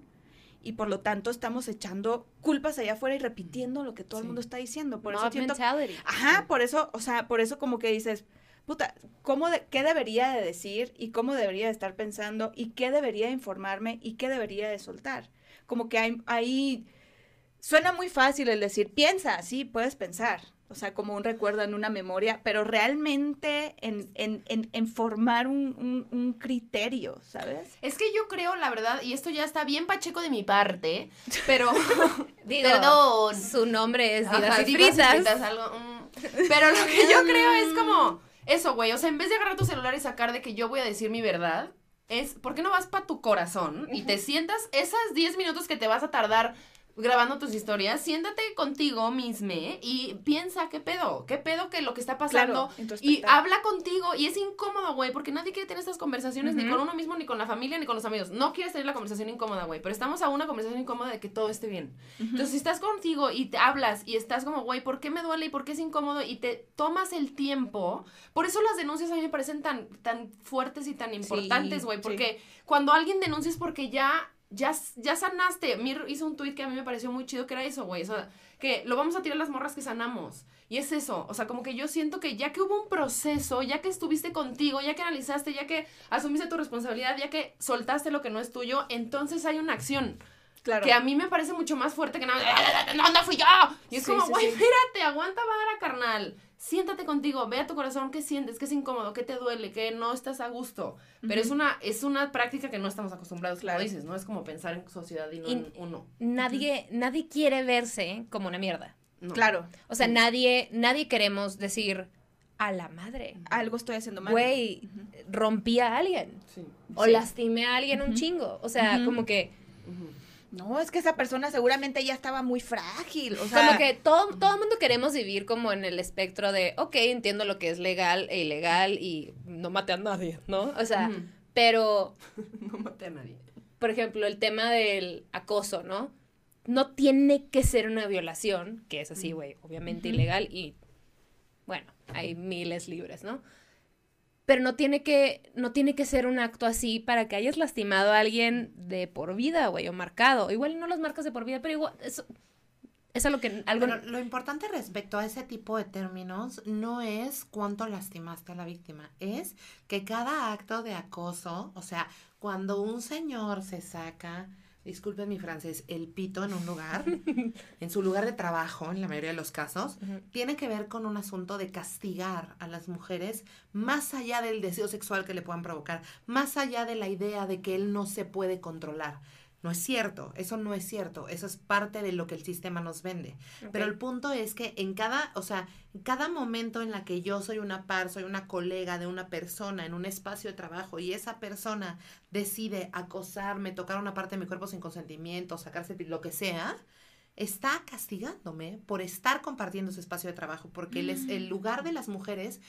y 0.64 0.74
por 0.74 0.88
lo 0.88 1.00
tanto 1.00 1.32
estamos 1.32 1.68
echando 1.68 2.28
culpas 2.42 2.78
allá 2.78 2.94
afuera 2.94 3.16
y 3.16 3.20
repitiendo 3.20 3.84
lo 3.84 3.96
que 3.96 4.04
todo 4.04 4.20
el 4.22 4.28
mundo 4.28 4.42
está 4.42 4.58
diciendo. 4.58 5.02
Por 5.02 5.16
eso 5.16 5.32
siento... 5.32 5.54
mentality. 5.54 5.96
Ajá, 6.06 6.46
por 6.48 6.62
eso, 6.62 6.92
o 6.94 7.00
sea, 7.00 7.28
por 7.28 7.42
eso 7.42 7.58
como 7.58 7.80
que 7.80 7.92
dices, 7.92 8.26
puta, 8.72 8.96
¿cómo 9.22 9.50
de- 9.50 9.66
¿qué 9.70 9.84
debería 9.84 10.32
de 10.32 10.42
decir 10.46 10.94
y 10.98 11.12
cómo 11.12 11.34
debería 11.36 11.66
de 11.66 11.74
estar 11.74 11.94
pensando 11.96 12.54
y 12.56 12.70
qué 12.70 12.90
debería 12.90 13.28
de 13.28 13.34
informarme 13.34 14.00
y 14.02 14.14
qué 14.14 14.30
debería 14.30 14.70
de 14.70 14.80
soltar? 14.80 15.30
Como 15.66 15.90
que 15.90 16.00
hay, 16.00 16.22
ahí 16.26 16.86
suena 17.60 17.92
muy 17.92 18.08
fácil 18.08 18.48
el 18.48 18.62
decir, 18.62 18.94
piensa, 18.94 19.42
sí, 19.42 19.66
puedes 19.66 19.96
pensar, 19.98 20.42
o 20.70 20.76
sea, 20.76 20.94
como 20.94 21.16
un 21.18 21.26
recuerdo 21.26 21.64
en 21.64 21.74
una 21.74 21.90
memoria, 21.90 22.40
pero 22.44 22.64
realmente 22.64 23.76
en, 23.82 24.10
en, 24.16 24.42
en, 24.48 24.70
en 24.72 24.88
formar 24.88 25.48
un, 25.48 25.76
un, 25.78 26.08
un 26.18 26.32
criterio, 26.32 27.20
¿sabes? 27.28 27.68
Es 27.82 27.98
que 27.98 28.06
yo 28.16 28.30
creo, 28.30 28.56
la 28.56 28.70
verdad, 28.70 29.02
y 29.02 29.12
esto 29.12 29.30
ya 29.30 29.44
está 29.44 29.66
bien 29.66 29.86
pacheco 29.86 30.22
de 30.22 30.30
mi 30.30 30.44
parte, 30.44 31.10
pero... 31.46 31.70
Digo, 32.46 32.70
Perdón. 32.70 33.36
su 33.42 33.66
nombre 33.66 34.18
es 34.20 34.32
Divas 34.32 34.50
Ajá, 34.52 34.62
y 34.62 34.66
divas 34.66 34.88
y 34.88 34.92
Fritas. 34.94 35.16
fritas, 35.16 35.42
algo, 35.42 35.78
mm. 35.78 36.02
Pero 36.48 36.70
lo 36.72 36.86
que 36.86 37.08
yo 37.12 37.22
creo 37.24 37.52
es 37.54 37.74
como 37.78 38.31
eso, 38.54 38.76
güey. 38.76 38.92
O 38.92 38.98
sea, 38.98 39.10
en 39.10 39.18
vez 39.18 39.30
de 39.30 39.36
agarrar 39.36 39.58
tu 39.58 39.66
celular 39.66 39.94
y 39.94 40.00
sacar 40.00 40.34
de 40.34 40.42
que 40.42 40.54
yo 40.54 40.70
voy 40.70 40.80
a 40.80 40.86
decir 40.86 41.10
mi 41.10 41.22
verdad, 41.22 41.72
es 42.08 42.34
¿por 42.34 42.54
qué 42.54 42.62
no 42.62 42.70
vas 42.70 42.88
para 42.88 43.08
tu 43.08 43.22
corazón 43.22 43.88
y 43.92 44.04
te 44.04 44.18
sientas 44.18 44.70
esas 44.74 45.00
10 45.14 45.38
minutos 45.38 45.68
que 45.68 45.78
te 45.78 45.88
vas 45.88 46.04
a 46.04 46.12
tardar 46.12 46.56
grabando 46.96 47.40
tus 47.40 47.54
historias? 47.54 48.02
Siéntate 48.02 48.42
contigo 48.56 49.12
misme 49.12 49.80
y 49.82 50.16
piensa 50.24 50.70
qué 50.70 50.80
pedo, 50.80 51.26
qué 51.26 51.38
pedo 51.38 51.70
que 51.70 51.82
lo 51.82 51.94
que 51.94 52.02
está 52.02 52.18
pasando. 52.18 52.70
Claro, 52.76 52.96
Y 53.02 53.24
habla 53.28 53.62
contigo 53.62 54.16
y 54.16 54.26
es 54.26 54.38
incómodo, 54.38 54.94
güey, 54.96 55.12
porque 55.12 55.32
nadie 55.32 55.52
quiere 55.52 55.68
tener 55.68 55.80
estas 55.80 55.98
conversaciones 55.98 56.56
ni 56.56 56.68
con 56.68 56.80
uno 56.80 56.94
mismo, 56.94 57.16
ni 57.16 57.26
con 57.26 57.38
la 57.38 57.46
familia, 57.46 57.80
ni 57.80 57.86
con 57.86 57.96
los 57.96 58.06
amigos. 58.06 58.32
No 58.32 58.54
quieres 58.54 58.74
tener 58.74 58.86
la 58.86 58.94
conversación 58.94 59.30
incómoda, 59.30 59.66
güey, 59.66 59.82
pero 59.82 59.94
estamos 59.94 60.22
a 60.22 60.30
una 60.30 60.48
conversación 60.48 60.82
incómoda 60.82 61.12
de 61.12 61.20
que 61.20 61.30
todo 61.30 61.50
esté 61.50 61.68
bien. 61.68 61.94
Entonces, 62.20 62.50
si 62.52 62.58
estás 62.58 62.80
contigo 62.80 63.32
y 63.32 63.46
te 63.46 63.58
hablas 63.58 64.04
y 64.06 64.16
estás 64.16 64.44
como, 64.46 64.62
güey, 64.62 64.84
¿por 64.84 65.00
qué 65.00 65.10
me 65.10 65.22
duele 65.22 65.48
y 65.48 65.50
por 65.50 65.64
qué 65.66 65.74
es 65.74 65.80
incómodo? 65.80 66.22
Y 66.22 66.38
te 66.38 66.68
tomas 66.76 67.14
el 67.14 67.36
tiempo. 67.36 68.06
Por 68.34 68.46
eso 68.46 68.62
las 68.62 68.78
denuncias 68.78 69.12
a 69.12 69.16
mí 69.16 69.22
me 69.22 69.30
parecen 69.30 69.62
tan, 69.62 69.88
tan 70.02 70.32
fuertes 70.44 70.88
y 70.88 70.94
tan 70.94 71.14
importantes, 71.14 71.86
güey. 71.86 71.98
sí. 71.98 72.04
Porque 72.04 72.42
cuando 72.66 72.94
alguien 72.94 73.20
denuncia 73.20 73.50
es 73.50 73.58
porque 73.58 73.90
ya, 73.90 74.31
ya, 74.52 74.72
ya 74.98 75.16
sanaste. 75.16 75.78
Mir 75.78 76.06
hizo 76.08 76.26
un 76.26 76.36
tweet 76.36 76.54
que 76.54 76.64
a 76.64 76.68
mí 76.68 76.76
me 76.76 76.84
pareció 76.84 77.12
muy 77.12 77.26
chido 77.26 77.48
que 77.48 77.54
era 77.56 77.64
eso, 77.64 77.86
güey. 77.86 78.04
O 78.04 78.06
sea, 78.06 78.30
que 78.60 78.84
lo 78.86 78.96
vamos 78.96 79.16
a 79.16 79.22
tirar 79.22 79.38
las 79.38 79.50
morras 79.50 79.74
que 79.74 79.82
sanamos. 79.82 80.46
Y 80.70 80.78
es 80.78 80.92
eso. 80.92 81.26
O 81.28 81.34
sea, 81.34 81.48
como 81.48 81.64
que 81.64 81.76
yo 81.76 81.88
siento 81.88 82.20
que 82.20 82.38
ya 82.38 82.54
que 82.54 82.62
hubo 82.62 82.84
un 82.84 82.90
proceso, 82.90 83.62
ya 83.64 83.82
que 83.82 83.90
estuviste 83.90 84.32
contigo, 84.32 84.80
ya 84.82 84.94
que 84.94 85.02
analizaste, 85.02 85.54
ya 85.54 85.68
que 85.68 85.88
asumiste 86.10 86.48
tu 86.48 86.58
responsabilidad, 86.58 87.18
ya 87.18 87.30
que 87.30 87.56
soltaste 87.60 88.12
lo 88.12 88.22
que 88.22 88.30
no 88.30 88.40
es 88.40 88.52
tuyo, 88.52 88.86
entonces 88.90 89.46
hay 89.46 89.58
una 89.58 89.74
acción. 89.74 90.20
Claro. 90.64 90.86
Que 90.86 90.94
a 90.94 91.00
mí 91.00 91.16
me 91.16 91.28
parece 91.28 91.54
mucho 91.54 91.76
más 91.76 91.94
fuerte 91.96 92.20
que 92.20 92.26
nada 92.28 92.40
más, 92.44 92.96
no, 92.96 93.10
no 93.12 93.24
fui 93.24 93.36
yo. 93.36 93.46
Y 93.90 93.96
es 93.96 94.04
Sí, 94.04 94.12
como, 94.12 94.26
sí, 94.26 94.32
güey, 94.32 94.46
sí. 94.46 94.52
espérate, 94.52 95.02
aguanta 95.04 95.42
vara, 95.42 95.80
carnal. 95.80 96.36
Siéntate 96.58 97.06
contigo, 97.06 97.48
ve 97.48 97.60
a 97.60 97.66
tu 97.66 97.74
corazón 97.74 98.12
qué 98.12 98.22
sientes, 98.22 98.60
qué 98.60 98.66
es 98.66 98.72
incómodo, 98.72 99.14
qué 99.14 99.24
te 99.24 99.34
duele, 99.38 99.72
qué 99.72 99.90
no 99.92 100.14
estás 100.14 100.40
a 100.40 100.48
gusto. 100.50 100.98
Pero 101.28 101.42
es 101.42 101.50
una 101.50 101.78
es 101.82 102.04
una 102.04 102.32
práctica 102.32 102.70
que 102.70 102.78
no 102.78 102.88
estamos 102.88 103.12
acostumbrados, 103.12 103.62
Claro. 103.62 103.80
como 103.80 103.90
dices, 103.90 104.04
¿no? 104.06 104.16
Es 104.16 104.26
como 104.26 104.44
pensar 104.44 104.76
en 104.76 104.88
sociedad 104.88 105.32
y 105.32 105.40
no 105.40 105.48
Y- 105.50 105.52
en 105.54 105.74
uno. 105.78 106.06
Nadie, 106.20 106.88
nadie 106.92 107.28
quiere 107.28 107.64
verse 107.64 108.26
como 108.30 108.48
una 108.48 108.60
mierda. 108.60 108.96
No. 109.20 109.34
Claro, 109.34 109.66
O 109.88 109.96
sea, 109.96 110.08
nadie, 110.08 110.70
nadie 110.72 111.08
queremos 111.08 111.58
decir 111.58 112.08
a 112.60 112.72
la 112.72 112.90
madre. 112.90 113.38
algo 113.50 113.76
estoy 113.78 113.96
haciendo 113.96 114.22
mal. 114.22 114.32
Güey, 114.32 114.88
rompí 115.32 115.80
a 115.80 115.98
alguien. 115.98 116.40
Sí. 116.54 116.64
O 116.94 117.06
Sí. 117.06 117.12
lastimé 117.12 117.66
a 117.66 117.78
alguien 117.78 118.04
un 118.04 118.14
chingo. 118.14 118.60
O 118.62 118.70
sea, 118.70 119.04
como 119.04 119.26
que. 119.26 119.52
No, 120.52 120.80
es 120.82 120.92
que 120.92 121.00
esa 121.00 121.16
persona 121.16 121.50
seguramente 121.50 122.04
ya 122.04 122.14
estaba 122.14 122.44
muy 122.44 122.60
frágil. 122.60 123.38
O 123.38 123.48
sea, 123.48 123.68
como 123.68 123.78
que 123.78 123.94
todo, 123.94 124.38
todo 124.38 124.54
el 124.56 124.60
mundo 124.60 124.76
queremos 124.80 125.14
vivir 125.14 125.46
como 125.46 125.72
en 125.72 125.86
el 125.86 125.98
espectro 125.98 126.52
de, 126.52 126.74
ok, 126.78 126.96
entiendo 126.96 127.46
lo 127.46 127.58
que 127.58 127.70
es 127.70 127.80
legal 127.80 128.28
e 128.30 128.42
ilegal 128.44 128.94
y 128.94 129.34
no 129.46 129.70
maté 129.70 129.94
a 129.94 129.98
nadie, 129.98 130.40
¿no? 130.48 130.74
O 130.78 130.86
sea, 130.86 131.10
pero, 131.54 132.16
No 132.60 132.78
maté 132.80 133.06
a 133.06 133.10
nadie. 133.12 133.38
por 133.80 133.90
ejemplo, 133.90 134.28
el 134.28 134.38
tema 134.38 134.70
del 134.72 135.26
acoso, 135.32 135.84
¿no? 135.84 136.12
No 136.68 136.92
tiene 136.92 137.48
que 137.48 137.64
ser 137.64 137.88
una 137.88 138.06
violación, 138.08 138.86
que 138.90 139.02
es 139.02 139.10
así, 139.10 139.32
güey, 139.32 139.56
obviamente 139.62 140.10
ilegal 140.10 140.48
y, 140.52 140.76
bueno, 141.66 141.92
hay 142.14 142.36
miles 142.36 142.88
libres, 142.88 143.24
¿no? 143.24 143.42
Pero 144.52 144.64
no 144.64 144.76
tiene 144.76 145.02
que, 145.02 145.50
no 145.56 145.72
tiene 145.72 145.96
que 145.96 146.04
ser 146.04 146.28
un 146.28 146.38
acto 146.38 146.66
así 146.66 147.00
para 147.00 147.30
que 147.30 147.38
hayas 147.38 147.56
lastimado 147.56 148.12
a 148.12 148.20
alguien 148.20 148.74
de 148.76 149.08
por 149.08 149.34
vida, 149.34 149.68
güey, 149.68 149.88
o 149.88 149.94
marcado. 149.94 150.52
Igual 150.52 150.78
no 150.78 150.88
los 150.88 151.00
marcas 151.00 151.24
de 151.24 151.32
por 151.32 151.46
vida, 151.46 151.62
pero 151.62 151.72
igual, 151.72 151.94
eso, 152.02 152.26
es 153.14 153.26
algo 153.26 153.40
que, 153.40 153.64
algo, 153.66 153.86
Pero 153.86 154.06
lo 154.08 154.20
importante 154.20 154.68
respecto 154.68 155.18
a 155.18 155.26
ese 155.26 155.44
tipo 155.44 155.78
de 155.78 155.86
términos 155.86 156.62
no 156.66 157.00
es 157.00 157.46
cuánto 157.46 157.88
lastimaste 157.88 158.52
a 158.52 158.56
la 158.56 158.66
víctima, 158.66 159.10
es 159.22 159.56
que 159.88 160.04
cada 160.04 160.52
acto 160.52 160.84
de 160.84 160.96
acoso, 160.96 161.72
o 161.74 161.82
sea, 161.82 162.10
cuando 162.40 162.82
un 162.82 163.02
señor 163.02 163.64
se 163.64 163.80
saca, 163.80 164.50
disculpen 164.86 165.30
mi 165.30 165.40
francés, 165.40 165.84
el 165.88 166.08
pito 166.08 166.44
en 166.44 166.54
un 166.54 166.66
lugar, 166.66 167.06
en 167.80 167.90
su 167.90 168.02
lugar 168.02 168.26
de 168.26 168.34
trabajo, 168.34 168.92
en 168.92 169.02
la 169.02 169.08
mayoría 169.08 169.32
de 169.32 169.36
los 169.36 169.52
casos, 169.52 169.98
tiene 170.32 170.56
que 170.56 170.68
ver 170.68 170.88
con 170.88 171.06
un 171.06 171.18
asunto 171.18 171.58
de 171.58 171.72
castigar 171.72 172.56
a 172.60 172.68
las 172.68 172.88
mujeres 172.88 173.46
más 173.74 174.14
allá 174.14 174.42
del 174.42 174.62
deseo 174.62 174.88
sexual 174.88 175.26
que 175.26 175.34
le 175.34 175.42
puedan 175.42 175.62
provocar, 175.62 176.02
más 176.26 176.58
allá 176.58 176.86
de 176.86 176.96
la 176.96 177.10
idea 177.10 177.48
de 177.48 177.62
que 177.62 177.76
él 177.76 177.94
no 177.94 178.06
se 178.06 178.26
puede 178.26 178.60
controlar. 178.60 179.20
No 179.64 179.70
es 179.72 179.78
cierto, 179.78 180.34
eso 180.36 180.58
no 180.58 180.74
es 180.74 180.88
cierto, 180.88 181.28
eso 181.28 181.46
es 181.46 181.56
parte 181.58 182.02
de 182.02 182.12
lo 182.12 182.26
que 182.28 182.34
el 182.36 182.44
sistema 182.44 182.82
nos 182.82 183.04
vende. 183.04 183.38
Pero 183.72 183.86
el 183.86 183.98
punto 183.98 184.32
es 184.32 184.56
que 184.56 184.74
en 184.78 184.94
cada, 184.96 185.32
o 185.36 185.44
sea, 185.44 185.68
cada 186.04 186.30
momento 186.30 186.82
en 186.82 186.90
la 186.92 187.06
que 187.06 187.22
yo 187.22 187.42
soy 187.42 187.60
una 187.60 187.86
par, 187.86 188.10
soy 188.10 188.24
una 188.24 188.48
colega 188.48 188.98
de 188.98 189.06
una 189.08 189.30
persona 189.30 189.86
en 189.86 189.94
un 189.94 190.06
espacio 190.06 190.50
de 190.50 190.56
trabajo 190.56 190.98
y 191.00 191.14
esa 191.14 191.40
persona 191.40 192.00
decide 192.32 192.90
acosarme, 192.94 193.72
tocar 193.72 194.00
una 194.00 194.14
parte 194.16 194.36
de 194.36 194.40
mi 194.42 194.48
cuerpo 194.48 194.66
sin 194.68 194.80
consentimiento, 194.80 195.58
sacarse 195.60 195.96
lo 196.06 196.22
que 196.22 196.32
sea, 196.32 196.78
está 197.36 197.84
castigándome 197.90 198.80
por 198.86 199.02
estar 199.02 199.42
compartiendo 199.42 199.92
ese 199.92 200.00
espacio 200.02 200.30
de 200.30 200.36
trabajo, 200.36 200.70
porque 200.74 201.00
el, 201.00 201.10
es- 201.10 201.28
el 201.30 201.48
lugar 201.48 201.84
de 201.84 201.92
las 201.92 202.08
mujeres 202.10 202.62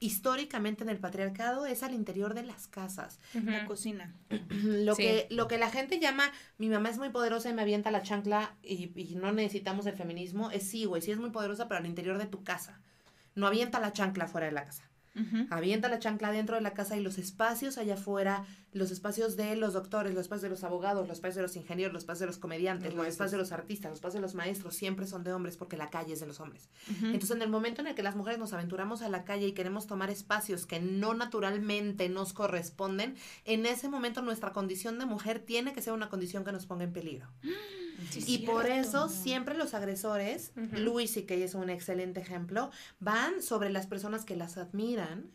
históricamente 0.00 0.84
en 0.84 0.90
el 0.90 0.98
patriarcado 0.98 1.66
es 1.66 1.82
al 1.82 1.94
interior 1.94 2.34
de 2.34 2.42
las 2.44 2.68
casas. 2.68 3.18
la 3.34 3.66
cocina. 3.66 4.14
Lo, 4.50 4.94
Sí. 4.94 5.02
que, 5.02 5.26
lo 5.30 5.48
que 5.48 5.58
la 5.58 5.70
gente 5.70 5.98
llama, 5.98 6.30
mi 6.58 6.68
mamá 6.68 6.88
es 6.90 6.98
muy 6.98 7.10
poderosa 7.10 7.50
y 7.50 7.54
me 7.54 7.62
avienta 7.62 7.90
la 7.90 8.02
chancla 8.02 8.54
y, 8.62 8.92
y 9.00 9.14
no 9.16 9.32
necesitamos 9.32 9.86
el 9.86 9.96
feminismo, 9.96 10.50
es 10.50 10.68
sí, 10.68 10.84
güey, 10.84 11.02
sí 11.02 11.10
es 11.10 11.18
muy 11.18 11.30
poderosa, 11.30 11.68
pero 11.68 11.78
al 11.80 11.86
interior 11.86 12.18
de 12.18 12.26
tu 12.26 12.44
casa. 12.44 12.80
No 13.34 13.46
avienta 13.46 13.80
la 13.80 13.92
chancla 13.92 14.26
fuera 14.26 14.46
de 14.46 14.52
la 14.52 14.64
casa. 14.64 14.84
Avienta 15.50 15.88
la 15.88 15.98
chancla 15.98 16.30
dentro 16.30 16.54
de 16.54 16.60
la 16.62 16.74
casa 16.74 16.96
y 16.96 17.00
los 17.00 17.18
espacios 17.18 17.76
allá 17.76 17.94
afuera, 17.94 18.44
los 18.72 18.90
espacios 18.90 19.36
de 19.36 19.56
los 19.56 19.72
doctores, 19.72 20.12
los 20.12 20.22
espacios 20.22 20.42
de 20.42 20.48
los 20.50 20.64
abogados, 20.64 21.08
los 21.08 21.16
espacios 21.16 21.36
de 21.36 21.42
los 21.42 21.56
ingenieros, 21.56 21.92
los 21.92 22.02
espacios 22.02 22.20
de 22.20 22.26
los 22.26 22.38
comediantes, 22.38 22.88
Los 22.88 22.98
los, 22.98 23.06
espacios 23.08 23.32
de 23.32 23.38
los 23.38 23.52
artistas, 23.52 23.90
los 23.90 23.98
espacios 23.98 24.14
de 24.14 24.20
los 24.20 24.34
maestros, 24.34 24.74
siempre 24.74 25.06
son 25.06 25.24
de 25.24 25.32
hombres 25.32 25.56
porque 25.56 25.76
la 25.76 25.88
calle 25.88 26.12
es 26.12 26.20
de 26.20 26.26
los 26.26 26.40
hombres. 26.40 26.68
Entonces, 27.02 27.30
en 27.30 27.42
el 27.42 27.48
momento 27.48 27.80
en 27.80 27.86
el 27.86 27.94
que 27.94 28.02
las 28.02 28.16
mujeres 28.16 28.38
nos 28.38 28.52
aventuramos 28.52 29.02
a 29.02 29.08
la 29.08 29.24
calle 29.24 29.46
y 29.46 29.52
queremos 29.52 29.86
tomar 29.86 30.10
espacios 30.10 30.66
que 30.66 30.80
no 30.80 31.14
naturalmente 31.14 32.08
nos 32.08 32.32
corresponden, 32.32 33.16
en 33.44 33.66
ese 33.66 33.88
momento 33.88 34.22
nuestra 34.22 34.52
condición 34.52 34.98
de 34.98 35.06
mujer 35.06 35.38
tiene 35.38 35.72
que 35.72 35.80
ser 35.80 35.92
una 35.92 36.08
condición 36.08 36.44
que 36.44 36.52
nos 36.52 36.66
ponga 36.66 36.84
en 36.84 36.92
peligro. 36.92 37.26
y 38.26 38.38
por 38.38 38.66
eso 38.66 39.08
siempre 39.08 39.56
los 39.56 39.74
agresores, 39.74 40.52
Ujú. 40.56 40.76
Luis 40.78 41.16
y 41.16 41.22
que 41.22 41.42
es 41.42 41.54
un 41.54 41.70
excelente 41.70 42.20
ejemplo, 42.20 42.70
van 43.00 43.42
sobre 43.42 43.70
las 43.70 43.86
personas 43.86 44.24
que 44.24 44.36
las 44.36 44.56
admiran 44.56 45.30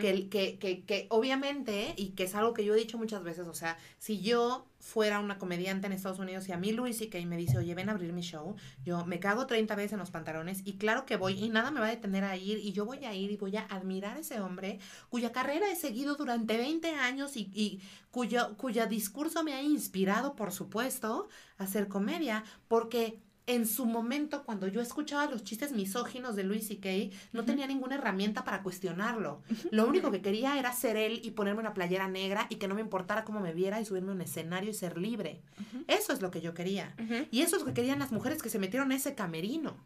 Que, 0.00 0.28
que, 0.28 0.58
que, 0.58 0.84
que 0.84 1.06
obviamente, 1.10 1.92
y 1.96 2.10
que 2.10 2.24
es 2.24 2.34
algo 2.34 2.54
que 2.54 2.64
yo 2.64 2.74
he 2.74 2.78
dicho 2.78 2.96
muchas 2.96 3.22
veces, 3.22 3.46
o 3.46 3.54
sea, 3.54 3.76
si 3.98 4.20
yo 4.20 4.66
fuera 4.80 5.18
una 5.18 5.38
comediante 5.38 5.86
en 5.86 5.92
Estados 5.92 6.18
Unidos 6.18 6.48
y 6.48 6.52
a 6.52 6.56
mí 6.56 6.72
Luis 6.72 7.02
y 7.02 7.26
me 7.26 7.36
dice, 7.36 7.58
oye, 7.58 7.74
ven 7.74 7.88
a 7.88 7.92
abrir 7.92 8.12
mi 8.12 8.22
show, 8.22 8.54
yo 8.84 9.04
me 9.04 9.18
cago 9.18 9.46
30 9.46 9.74
veces 9.74 9.92
en 9.94 9.98
los 9.98 10.10
pantalones 10.10 10.62
y 10.64 10.74
claro 10.74 11.04
que 11.04 11.16
voy 11.16 11.34
y 11.34 11.48
nada 11.48 11.70
me 11.70 11.80
va 11.80 11.86
a 11.86 11.90
detener 11.90 12.24
a 12.24 12.36
ir 12.36 12.58
y 12.58 12.72
yo 12.72 12.84
voy 12.84 13.04
a 13.04 13.12
ir 13.14 13.32
y 13.32 13.36
voy 13.36 13.56
a 13.56 13.62
admirar 13.62 14.16
a 14.16 14.20
ese 14.20 14.40
hombre 14.40 14.78
cuya 15.10 15.32
carrera 15.32 15.70
he 15.70 15.76
seguido 15.76 16.14
durante 16.14 16.56
20 16.56 16.88
años 16.94 17.36
y, 17.36 17.50
y 17.52 17.80
cuyo, 18.10 18.86
discurso 18.88 19.44
me 19.44 19.52
ha 19.52 19.62
inspirado, 19.62 20.36
por 20.36 20.52
supuesto, 20.52 21.28
a 21.58 21.64
hacer 21.64 21.88
comedia, 21.88 22.44
porque 22.68 23.18
en 23.46 23.66
su 23.66 23.86
momento, 23.86 24.44
cuando 24.44 24.66
yo 24.66 24.80
escuchaba 24.80 25.26
los 25.26 25.44
chistes 25.44 25.72
misóginos 25.72 26.34
de 26.34 26.42
Luis 26.42 26.66
C.K., 26.66 27.16
no 27.32 27.44
tenía 27.44 27.66
ninguna 27.66 27.94
herramienta 27.94 28.44
para 28.44 28.62
cuestionarlo. 28.62 29.42
Lo 29.70 29.86
único 29.86 30.10
que 30.10 30.20
quería 30.20 30.58
era 30.58 30.72
ser 30.72 30.96
él 30.96 31.20
y 31.22 31.30
ponerme 31.30 31.60
una 31.60 31.74
playera 31.74 32.08
negra 32.08 32.46
y 32.50 32.56
que 32.56 32.66
no 32.66 32.74
me 32.74 32.80
importara 32.80 33.24
cómo 33.24 33.40
me 33.40 33.52
viera 33.52 33.80
y 33.80 33.84
subirme 33.84 34.10
a 34.10 34.14
un 34.14 34.20
escenario 34.20 34.70
y 34.70 34.74
ser 34.74 34.98
libre. 34.98 35.42
Eso 35.86 36.12
es 36.12 36.20
lo 36.20 36.30
que 36.30 36.40
yo 36.40 36.54
quería. 36.54 36.94
Y 37.30 37.42
eso 37.42 37.56
es 37.56 37.62
lo 37.62 37.68
que 37.68 37.74
querían 37.74 38.00
las 38.00 38.12
mujeres 38.12 38.42
que 38.42 38.50
se 38.50 38.58
metieron 38.58 38.90
a 38.90 38.96
ese 38.96 39.14
camerino. 39.14 39.76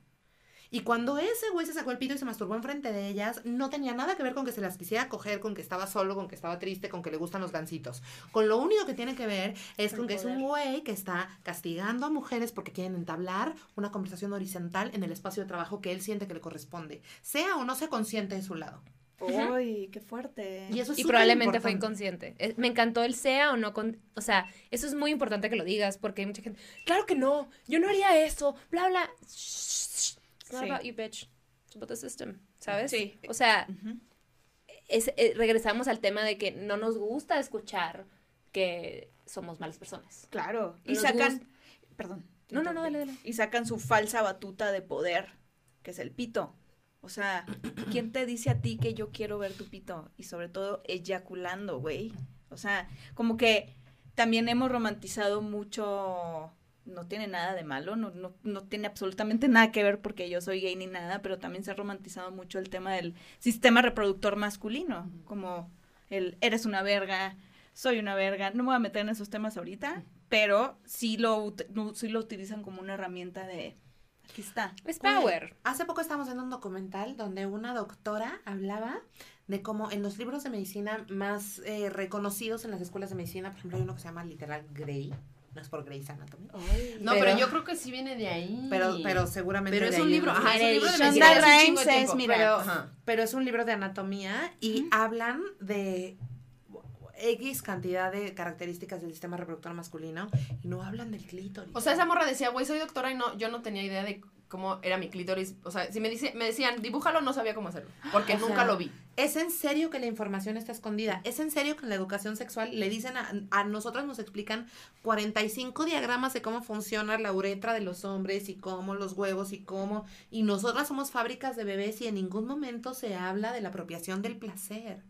Y 0.71 0.83
cuando 0.83 1.19
ese 1.19 1.51
güey 1.53 1.67
se 1.67 1.73
sacó 1.73 1.91
el 1.91 1.99
pito 1.99 2.15
y 2.15 2.19
se 2.19 2.25
masturbó 2.25 2.55
enfrente 2.55 2.93
de 2.93 3.09
ellas, 3.09 3.41
no 3.45 3.71
tenía 3.71 3.93
nada 3.93 4.17
que 4.17 4.23
ver 4.23 4.35
con 4.35 4.45
que 4.45 4.53
se 4.53 4.61
las 4.61 4.77
quisiera 4.77 5.09
coger, 5.09 5.41
con 5.41 5.55
que 5.55 5.63
estaba 5.63 5.87
solo, 5.87 6.15
con 6.15 6.29
que 6.29 6.35
estaba 6.35 6.59
triste, 6.59 6.89
con 6.89 7.03
que 7.03 7.11
le 7.11 7.17
gustan 7.17 7.41
los 7.41 7.53
gancitos. 7.53 8.03
Con 8.31 8.49
lo 8.49 8.59
único 8.59 8.87
que 8.87 8.95
tiene 8.95 9.15
que 9.17 9.27
ver 9.27 9.55
es 9.77 9.95
con 9.95 10.07
que 10.07 10.15
es 10.15 10.25
un 10.25 10.41
güey 10.41 10.83
que 10.83 10.93
está 10.93 11.29
castigando 11.43 12.07
a 12.07 12.11
mujeres 12.11 12.53
porque 12.53 12.73
quieren 12.73 12.95
entablar 12.95 13.55
una 13.77 13.91
conversación 13.91 14.33
horizontal 14.33 14.91
en 14.95 15.03
el 15.03 15.13
espacio 15.13 15.43
de 15.43 15.49
trabajo 15.49 15.81
que 15.81 15.93
él 15.93 16.01
siente 16.01 16.29
que 16.29 16.35
le 16.35 16.41
corresponde, 16.41 17.03
sea 17.23 17.57
o 17.57 17.65
no 17.65 17.75
sea 17.75 17.89
consciente 17.89 18.35
de 18.37 18.43
su 18.43 18.55
lado. 18.55 18.83
Uy, 19.21 19.91
qué 19.93 20.01
fuerte. 20.01 20.69
Y 20.73 20.81
eso 20.81 20.93
es 20.93 20.99
Y 20.99 21.05
probablemente 21.05 21.61
fue 21.61 21.73
inconsciente. 21.73 22.35
Eh, 22.39 22.55
Me 22.57 22.69
encantó 22.69 23.05
el 23.05 23.15
sea 23.15 23.53
o 23.53 23.57
no 23.57 23.75
con, 23.75 23.99
o 24.15 24.21
sea, 24.21 24.47
eso 24.71 24.87
es 24.87 24.95
muy 24.95 25.11
importante 25.11 25.51
que 25.51 25.57
lo 25.57 25.65
digas 25.65 25.99
porque 25.99 26.23
hay 26.23 26.27
mucha 26.27 26.43
gente, 26.43 26.59
claro 26.87 27.05
que 27.05 27.17
no, 27.17 27.51
yo 27.69 27.81
no 27.81 27.89
haría 27.89 28.25
eso, 28.25 28.55
bla 28.71 28.89
bla. 28.89 29.11
Shh, 29.29 30.20
It's 30.51 30.55
not 30.55 30.65
Sí. 30.65 30.71
about 30.71 30.83
you, 30.85 30.95
bitch. 30.95 31.29
It's 31.67 31.77
about 31.77 31.89
the 31.89 31.97
system, 31.97 32.41
¿sabes? 32.59 32.91
Sí. 32.91 33.19
O 33.29 33.35
sea, 33.35 33.69
es- 34.89 35.13
eh, 35.17 35.35
regresamos 35.37 35.89
al 35.89 36.01
tema 36.01 36.25
de 36.25 36.37
que 36.39 36.51
no 36.51 36.77
nos 36.77 36.99
gusta 36.99 37.39
escuchar 37.39 38.07
que 38.53 39.13
somos 39.27 39.61
malas 39.61 39.79
personas. 39.79 40.27
Claro. 40.31 40.77
Y 40.85 40.97
sacan. 40.97 41.47
Perdón. 41.97 42.27
No, 42.51 42.63
no, 42.65 42.73
no, 42.73 42.83
dale, 42.83 42.99
dale. 42.99 43.15
Y 43.23 43.35
sacan 43.35 43.65
su 43.67 43.79
falsa 43.79 44.23
batuta 44.23 44.73
de 44.73 44.83
poder, 44.83 45.29
que 45.85 45.93
es 45.93 46.01
el 46.01 46.11
pito. 46.11 46.57
O 47.01 47.09
sea, 47.09 47.47
¿quién 47.93 48.11
te 48.11 48.27
dice 48.27 48.51
a 48.51 48.61
ti 48.61 48.77
que 48.77 48.95
yo 48.95 49.11
quiero 49.13 49.39
ver 49.39 49.53
tu 49.53 49.67
pito? 49.69 50.11
Y 50.17 50.25
sobre 50.25 50.49
todo, 50.49 50.83
eyaculando, 50.87 51.79
güey. 51.79 52.13
O 52.49 52.57
sea, 52.57 52.89
como 53.15 53.37
que 53.37 53.77
también 54.17 54.49
hemos 54.49 54.73
romantizado 54.73 55.41
mucho. 55.43 56.53
No 56.85 57.07
tiene 57.07 57.27
nada 57.27 57.55
de 57.55 57.63
malo, 57.63 57.95
no, 57.97 58.11
no, 58.11 58.35
no 58.43 58.63
tiene 58.63 58.87
absolutamente 58.87 59.49
nada 59.49 59.71
que 59.71 59.83
ver 59.83 60.01
porque 60.01 60.29
yo 60.29 60.41
soy 60.41 60.61
gay 60.61 60.75
ni 60.77 60.87
nada, 60.87 61.23
pero 61.23 61.39
también 61.39 61.63
se 61.63 61.71
ha 61.71 61.75
romantizado 61.75 62.31
mucho 62.31 62.59
el 62.59 62.71
tema 62.71 62.95
del 62.95 63.15
sistema 63.39 63.83
reproductor 63.83 64.37
masculino, 64.37 65.11
como 65.25 65.71
el 66.09 66.37
eres 66.41 66.67
una 66.67 66.83
verga, 66.83 67.37
soy 67.73 67.99
una 67.99 68.15
verga. 68.15 68.51
No 68.51 68.63
me 68.63 68.69
voy 68.69 68.77
a 68.77 68.81
meter 68.81 69.03
en 69.03 69.11
esos 69.11 69.31
temas 69.31 69.57
ahorita, 69.57 70.03
pero 70.29 70.79
sí 70.85 71.17
lo, 71.17 71.55
sí 71.95 72.09
lo 72.09 72.21
utilizan 72.21 72.63
como 72.63 72.81
una 72.81 72.95
herramienta 72.95 73.47
de 73.47 73.77
aquí 74.31 74.43
está. 74.43 74.75
Es 74.85 75.01
Oye, 75.03 75.15
power. 75.15 75.57
Hace 75.65 75.85
poco 75.85 76.01
estábamos 76.01 76.29
viendo 76.29 76.45
un 76.45 76.51
documental 76.51 77.17
donde 77.17 77.47
una 77.47 77.75
doctora 77.75 78.41
hablaba 78.45 79.01
de 79.49 79.63
cómo 79.63 79.91
en 79.91 80.03
los 80.03 80.19
libros 80.19 80.45
de 80.45 80.51
medicina 80.51 81.05
más 81.09 81.61
eh, 81.65 81.91
reconocidos 81.91 82.65
en 82.65 82.71
las 82.71 82.81
escuelas 82.81 83.11
de 83.11 83.17
medicina, 83.17 83.51
por 83.51 83.59
ejemplo, 83.59 83.79
hay 83.79 83.83
uno 83.83 83.95
que 83.95 84.01
se 84.01 84.09
llama 84.09 84.25
literal 84.25 84.65
Grey, 84.73 85.13
no 85.55 85.61
es 85.61 85.69
por 85.69 85.85
Grey's 85.85 86.09
Anatomy, 86.11 86.47
No, 87.01 87.13
pero, 87.13 87.25
Pero- 87.25 87.39
yo 87.39 87.49
creo 87.51 87.65
que 87.65 87.75
sí 87.77 87.91
viene 87.91 88.17
de 88.17 88.29
ahí. 88.29 88.67
pero, 88.71 88.97
pero 89.03 89.27
seguramente 89.27 89.79
Pero 89.79 89.91
de 89.91 89.97
es 89.97 90.01
un 90.01 90.07
ahí 90.09 90.13
libro, 90.15 90.33
viene. 90.33 90.47
ajá, 90.49 90.57
es 90.57 90.63
un 90.63 90.69
libro 90.71 90.93
de 90.93 90.99
medicina. 90.99 91.27
tiempo, 91.97 92.15
mira, 92.17 92.57
ajá. 92.57 92.89
pero 93.05 93.23
es 93.23 93.35
un 93.35 93.45
libro 93.45 93.65
de 93.65 93.73
anatomía 93.73 94.53
y 94.61 94.87
hablan 94.93 95.43
de 95.61 96.17
X 97.23 97.63
cantidad 97.63 98.11
de 98.13 98.33
características 98.35 99.03
del 99.03 99.11
sistema 99.11 99.37
reproductor 99.37 99.75
masculino 99.75 100.29
y 100.63 100.69
no 100.69 100.83
hablan 100.83 101.11
del 101.11 101.23
clítoris. 101.25 101.71
O 101.75 101.81
sea, 101.81 101.93
esa 101.93 102.07
morra 102.07 102.25
decía, 102.25 102.49
güey, 102.51 102.65
soy 102.65 102.79
doctora 102.79 103.11
y 103.11 103.15
no, 103.15 103.37
yo 103.37 103.51
no 103.51 103.61
tenía 103.61 103.83
idea 103.83 104.03
de 104.05 104.23
cómo 104.51 104.81
era 104.83 104.99
mi 104.99 105.09
clítoris. 105.09 105.55
O 105.63 105.71
sea, 105.71 105.91
si 105.91 106.01
me, 106.01 106.11
dice, 106.11 106.35
me 106.37 106.45
decían, 106.45 106.83
dibújalo, 106.83 107.23
no 107.23 107.33
sabía 107.33 107.55
cómo 107.55 107.69
hacerlo. 107.69 107.89
Porque 108.13 108.35
O 108.35 108.39
nunca 108.39 108.57
sea, 108.57 108.65
lo 108.67 108.77
vi. 108.77 108.91
¿Es 109.17 109.37
en 109.37 109.51
serio 109.51 109.91
que 109.91 109.99
la 109.99 110.07
información 110.07 110.57
está 110.57 110.73
escondida? 110.73 111.21
¿Es 111.25 111.41
en 111.41 111.51
serio 111.51 111.77
que 111.77 111.85
en 111.85 111.91
la 111.91 111.95
educación 111.95 112.37
sexual 112.37 112.79
le 112.79 112.91
dicen 112.91 113.17
a, 113.17 113.33
a 113.51 113.65
nosotros 113.65 114.05
nos 114.05 114.19
explican 114.19 114.67
45 115.03 115.85
diagramas 115.85 116.33
de 116.35 116.43
cómo 116.43 116.63
funciona 116.63 117.17
la 117.17 117.33
uretra 117.33 117.73
de 117.73 117.81
los 117.81 118.05
hombres 118.05 118.49
y 118.49 118.57
cómo 118.57 118.95
los 118.95 119.13
huevos 119.13 119.53
y 119.53 119.61
cómo 119.61 120.05
y 120.31 120.43
nosotras 120.43 120.89
somos 120.89 121.11
fábricas 121.11 121.57
de 121.57 121.65
bebés 121.65 122.01
y 122.01 122.09
en 122.09 122.17
ningún 122.17 122.47
momento 122.47 122.93
se 122.93 123.15
habla 123.15 123.53
de 123.53 123.61
la 123.61 123.69
apropiación 123.69 124.21
del 124.21 124.37
placer. 124.37 125.03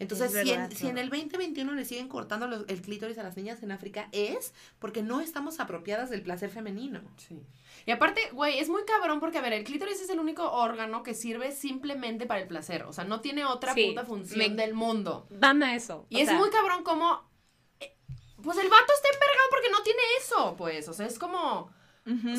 Entonces, 0.00 0.34
Es 0.34 0.42
si, 0.42 0.50
en, 0.52 0.70
si 0.74 0.86
en 0.88 0.98
el 0.98 1.08
2021 1.10 1.72
le 1.74 1.84
siguen 1.84 2.08
cortando 2.08 2.48
los- 2.48 2.64
el 2.68 2.82
clítoris 2.82 3.18
a 3.18 3.22
las 3.22 3.36
niñas 3.36 3.62
en 3.62 3.70
África 3.70 4.08
es 4.10 4.52
porque 4.80 5.02
no 5.02 5.20
estamos 5.20 5.60
apropiadas 5.60 6.10
del 6.10 6.22
placer 6.22 6.50
femenino. 6.50 7.00
Sí. 7.18 7.40
Y 7.86 7.90
aparte, 7.92 8.20
güey, 8.32 8.58
es 8.58 8.68
muy 8.68 8.82
cabrón 8.84 9.20
porque, 9.20 9.38
a 9.38 9.42
ver, 9.42 9.52
el 9.52 9.62
clítoris 9.64 10.00
es 10.00 10.10
el 10.10 10.18
único 10.18 10.50
órgano 10.50 11.02
que 11.02 11.14
sirve 11.14 11.52
simplemente 11.52 12.26
para 12.26 12.40
el 12.40 12.48
placer. 12.48 12.82
O 12.84 12.92
sea, 12.92 13.04
no 13.04 13.20
tiene 13.20 13.44
otra 13.44 13.74
Sí, 13.74 13.88
puta 13.88 14.04
función 14.04 14.38
me- 14.38 14.48
del 14.48 14.74
mundo. 14.74 15.28
Mama 15.30 15.74
eso. 15.76 16.06
Y 16.08 16.16
o 16.16 16.18
es 16.20 16.28
sea, 16.28 16.38
muy 16.38 16.50
cabrón 16.50 16.82
como... 16.82 17.30
eh, 17.78 17.94
Pues 18.42 18.56
el 18.58 18.68
vato 18.68 18.92
está 18.94 19.08
envergado 19.12 19.48
porque 19.50 19.70
no 19.70 19.82
tiene 19.82 20.00
eso, 20.18 20.54
pues. 20.56 20.88
O 20.88 20.92
sea, 20.94 21.06
es 21.06 21.18
como... 21.18 21.70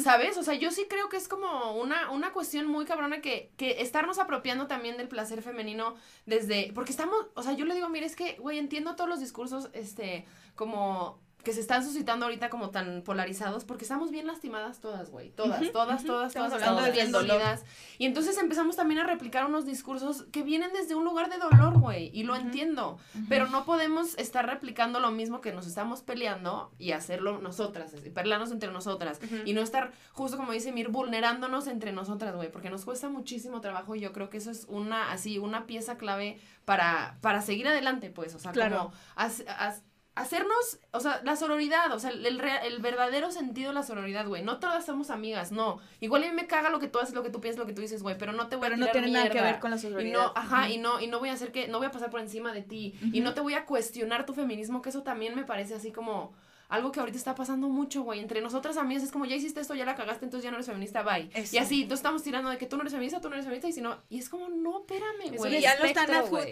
¿Sabes? 0.04 0.38
O 0.38 0.44
sea, 0.44 0.56
yo 0.56 0.72
sí 0.72 0.88
creo 0.90 1.08
que 1.08 1.18
es 1.18 1.28
como 1.28 1.76
una, 1.80 2.12
una 2.12 2.34
cuestión 2.34 2.68
muy 2.68 2.86
cabrona 2.86 3.22
que, 3.22 3.52
que 3.58 3.82
estarnos 3.82 4.20
apropiando 4.20 4.68
también 4.68 4.98
del 4.98 5.08
placer 5.08 5.42
femenino 5.42 5.96
desde... 6.26 6.72
Porque 6.74 6.92
estamos, 6.92 7.16
o 7.36 7.44
sea, 7.44 7.54
yo 7.54 7.66
le 7.66 7.76
digo, 7.76 7.88
mire, 7.88 8.06
es 8.06 8.16
que, 8.16 8.34
güey, 8.40 8.58
entiendo 8.58 8.96
todos 8.96 9.10
los 9.10 9.20
discursos, 9.20 9.70
este, 9.74 10.26
como 10.56 11.22
que 11.44 11.54
se 11.54 11.60
están 11.60 11.84
suscitando 11.84 12.26
ahorita 12.26 12.50
como 12.50 12.70
tan 12.70 13.02
polarizados, 13.04 13.66
porque 13.66 13.84
estamos 13.84 14.12
bien 14.12 14.28
lastimadas 14.28 14.80
todas, 14.80 15.10
güey. 15.10 15.32
Todas, 15.32 15.72
todas, 15.72 16.04
todas, 16.04 16.28
Estamos 16.30 16.50
todas. 16.52 16.54
hablando 16.68 16.82
del 16.84 16.92
bien 16.94 17.12
dolidas. 17.12 17.64
Y 17.98 18.06
entonces 18.06 18.38
empezamos 18.38 18.76
también 18.76 19.00
a 19.00 19.04
replicar 19.06 19.46
unos 19.46 19.66
discursos 19.66 20.26
que 20.32 20.44
vienen 20.44 20.72
desde 20.74 20.96
un 20.96 21.04
lugar 21.04 21.30
de 21.30 21.38
dolor, 21.38 21.80
güey. 21.80 22.12
Y 22.14 22.24
lo 22.24 22.36
entiendo. 22.36 22.98
Pero 23.30 23.48
no 23.48 23.66
podemos 23.66 24.18
estar 24.18 24.46
replicando 24.46 25.00
lo 25.00 25.12
mismo 25.12 25.42
que 25.42 25.52
nos 25.52 25.66
estamos 25.68 26.02
peleando 26.02 26.72
y 26.78 26.92
hacerlo 26.92 27.40
nosotras, 27.40 27.94
y 28.06 28.10
pelearnos 28.10 28.52
entre 28.52 28.72
nosotras. 28.72 29.20
Y 29.46 29.54
no 29.54 29.62
estar, 29.62 29.92
justo 30.14 30.38
como 30.38 30.52
dice 30.52 30.72
Mir, 30.72 30.90
vulnerándonos 30.90 31.68
entre 31.68 31.92
nosotras, 31.92 32.36
güey, 32.36 32.52
porque 32.52 32.70
nos 32.70 32.86
cuesta 32.86 33.10
muchísimo 33.10 33.62
trabajo 33.62 33.96
y 33.96 34.00
yo 34.00 34.14
creo 34.14 34.30
que 34.30 34.38
eso 34.38 34.52
es 34.52 34.66
una, 34.70 35.12
así, 35.12 35.38
una 35.40 35.66
pieza 35.66 35.98
clave 35.98 36.40
para, 36.66 37.18
para 37.22 37.42
seguir 37.42 37.68
adelante, 37.68 38.10
pues, 38.12 38.36
o 38.36 38.40
sea, 38.40 38.52
Claro. 38.52 38.78
como 38.78 38.92
hac- 39.16 39.82
hacernos, 40.16 40.80
o 40.92 41.00
sea, 41.00 41.22
la 41.24 41.36
sororidad, 41.36 41.92
o 41.94 42.00
sea, 42.00 42.10
el, 42.12 42.38
rea- 42.40 42.66
el 42.66 42.80
verdadero 42.80 43.32
sentido 43.32 43.70
de 43.70 43.76
la 43.76 43.84
sororidad, 43.84 44.28
güey, 44.28 44.44
no 44.44 44.60
todas 44.60 44.86
somos 44.86 45.10
amigas, 45.10 45.52
no. 45.52 45.80
Igual 46.02 46.24
a 46.24 46.28
mí 46.28 46.34
me 46.34 46.48
caga 46.48 46.70
lo 46.70 46.80
que 46.80 46.88
tú 46.88 47.00
haces, 47.00 47.16
lo 47.16 47.24
que 47.24 47.30
tú 47.30 47.40
piensas, 47.40 47.60
lo 47.60 47.66
que 47.66 47.74
tú 47.74 47.82
dices, 47.82 48.04
güey, 48.04 48.18
pero 48.18 48.34
no 48.34 48.48
te 48.50 48.56
voy 48.58 48.64
Pero 48.66 48.76
a 48.76 48.78
no 48.78 48.86
tirar 48.88 48.94
tiene 49.04 49.12
nada 49.12 49.28
que 49.28 49.34
mierda. 49.36 49.52
ver 49.52 49.60
con 49.62 49.72
la 49.72 49.78
Y 49.78 49.80
sororidad. 49.80 50.14
no, 50.20 50.34
ajá, 50.36 50.70
y 50.70 50.78
no, 50.78 51.00
y 51.00 51.08
no 51.08 51.20
voy 51.20 51.30
a 51.30 51.34
hacer 51.34 51.52
que, 51.52 51.68
no 51.70 51.78
voy 51.78 51.88
a 51.88 51.92
pasar 51.92 52.10
por 52.10 52.20
encima 52.20 52.52
de 52.54 52.62
ti. 52.62 52.94
Y 53.14 53.22
no 53.22 53.34
te 53.34 53.42
voy 53.42 53.54
a 53.54 53.66
cuestionar 53.66 54.26
tu 54.26 54.34
feminismo, 54.34 54.82
que 54.82 54.90
eso 54.90 55.02
también 55.04 55.36
me 55.36 55.44
parece 55.46 55.76
así 55.76 55.92
como 55.92 56.34
algo 56.68 56.94
que 56.94 57.02
ahorita 57.02 57.18
está 57.18 57.36
pasando 57.36 57.68
mucho, 57.68 58.02
güey. 58.04 58.20
Entre 58.22 58.40
nosotras 58.42 58.78
amigas 58.78 59.04
es 59.04 59.12
como, 59.12 59.26
ya 59.26 59.36
hiciste 59.36 59.60
esto, 59.60 59.76
ya 59.76 59.84
la 59.84 59.96
cagaste, 59.96 60.24
entonces 60.24 60.44
ya 60.46 60.52
no 60.52 60.56
eres 60.58 60.68
feminista, 60.68 61.04
bye. 61.04 61.30
Eso. 61.34 61.54
Y 61.56 61.60
así, 61.60 61.86
tú 61.86 61.94
estamos 61.96 62.24
tirando 62.24 62.50
de 62.50 62.58
que 62.58 62.66
tú 62.66 62.78
no 62.78 62.84
eres 62.84 62.94
feminista, 62.94 63.20
tú 63.20 63.28
no 63.30 63.36
eres 63.36 63.46
feminista, 63.46 63.68
y 63.68 63.74
si 63.74 63.82
no, 63.82 63.98
y 64.10 64.20
es 64.20 64.30
como, 64.30 64.48
no, 64.48 64.80
espérame, 64.82 65.34
Es 65.34 65.38
güey. 65.38 65.56
un 65.56 65.62
ya 65.62 65.78
lo 65.78 65.84
están 65.86 66.08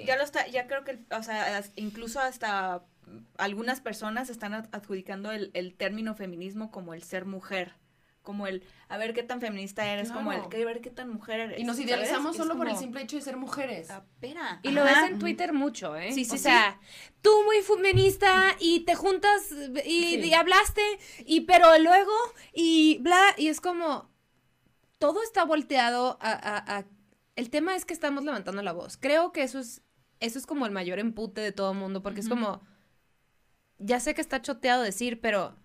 ya 0.05 0.17
lo 0.17 0.23
está 0.23 0.45
ya 0.47 0.67
creo 0.67 0.83
que 0.83 0.99
o 1.11 1.23
sea 1.23 1.63
incluso 1.77 2.19
hasta 2.19 2.81
algunas 3.37 3.81
personas 3.81 4.29
están 4.29 4.53
ad- 4.53 4.69
adjudicando 4.71 5.31
el, 5.31 5.51
el 5.53 5.75
término 5.75 6.15
feminismo 6.15 6.71
como 6.71 6.93
el 6.93 7.03
ser 7.03 7.25
mujer 7.25 7.75
como 8.21 8.45
el 8.45 8.63
a 8.89 8.97
ver 8.97 9.13
qué 9.13 9.23
tan 9.23 9.39
feminista 9.41 9.87
eres 9.91 10.11
como 10.11 10.31
el 10.33 10.49
que 10.49 10.63
ver 10.63 10.81
qué 10.81 10.91
tan 10.91 11.09
mujer 11.09 11.39
eres 11.39 11.59
Y 11.59 11.63
nos 11.63 11.79
idealizamos 11.79 12.35
solo 12.35 12.57
por 12.57 12.67
el 12.69 12.75
simple 12.77 13.01
hecho 13.01 13.15
de 13.15 13.23
ser 13.23 13.37
mujeres. 13.37 13.89
"Ah, 13.89 14.03
espera 14.13 14.59
Y 14.61 14.69
lo 14.71 14.83
Ajá. 14.83 15.01
ves 15.03 15.11
en 15.11 15.19
Twitter 15.19 15.51
mucho, 15.53 15.95
¿eh? 15.95 16.11
Sí, 16.11 16.25
sí, 16.25 16.31
o 16.35 16.37
sí. 16.37 16.43
sea, 16.43 16.79
tú 17.23 17.31
muy 17.45 17.61
feminista 17.63 18.55
y 18.59 18.81
te 18.81 18.93
juntas 18.93 19.49
y, 19.83 20.01
Sí. 20.21 20.21
y 20.25 20.33
hablaste 20.33 20.81
y 21.25 21.41
pero 21.41 21.75
luego 21.79 22.11
y 22.53 22.99
bla 23.01 23.19
y 23.37 23.47
es 23.47 23.61
como 23.61 24.11
todo 24.99 25.23
está 25.23 25.43
volteado 25.45 26.17
a, 26.21 26.31
a- 26.31 26.77
a- 26.79 26.85
el 27.35 27.49
tema 27.49 27.75
es 27.75 27.85
que 27.85 27.93
estamos 27.93 28.25
levantando 28.25 28.61
la 28.61 28.73
voz. 28.73 28.97
Creo 28.97 29.31
que 29.31 29.43
eso 29.43 29.59
es 29.59 29.81
eso 30.19 30.37
es 30.37 30.45
como 30.45 30.65
el 30.65 30.71
mayor 30.73 30.99
empute 30.99 31.39
de 31.39 31.53
todo 31.53 31.71
el 31.71 31.77
mundo 31.77 32.03
porque 32.03 32.19
es 32.19 32.27
como 32.27 32.61
ya 33.79 33.99
sé 33.99 34.13
que 34.13 34.21
está 34.21 34.41
choteado 34.41 34.83
decir, 34.83 35.19
pero 35.21 35.55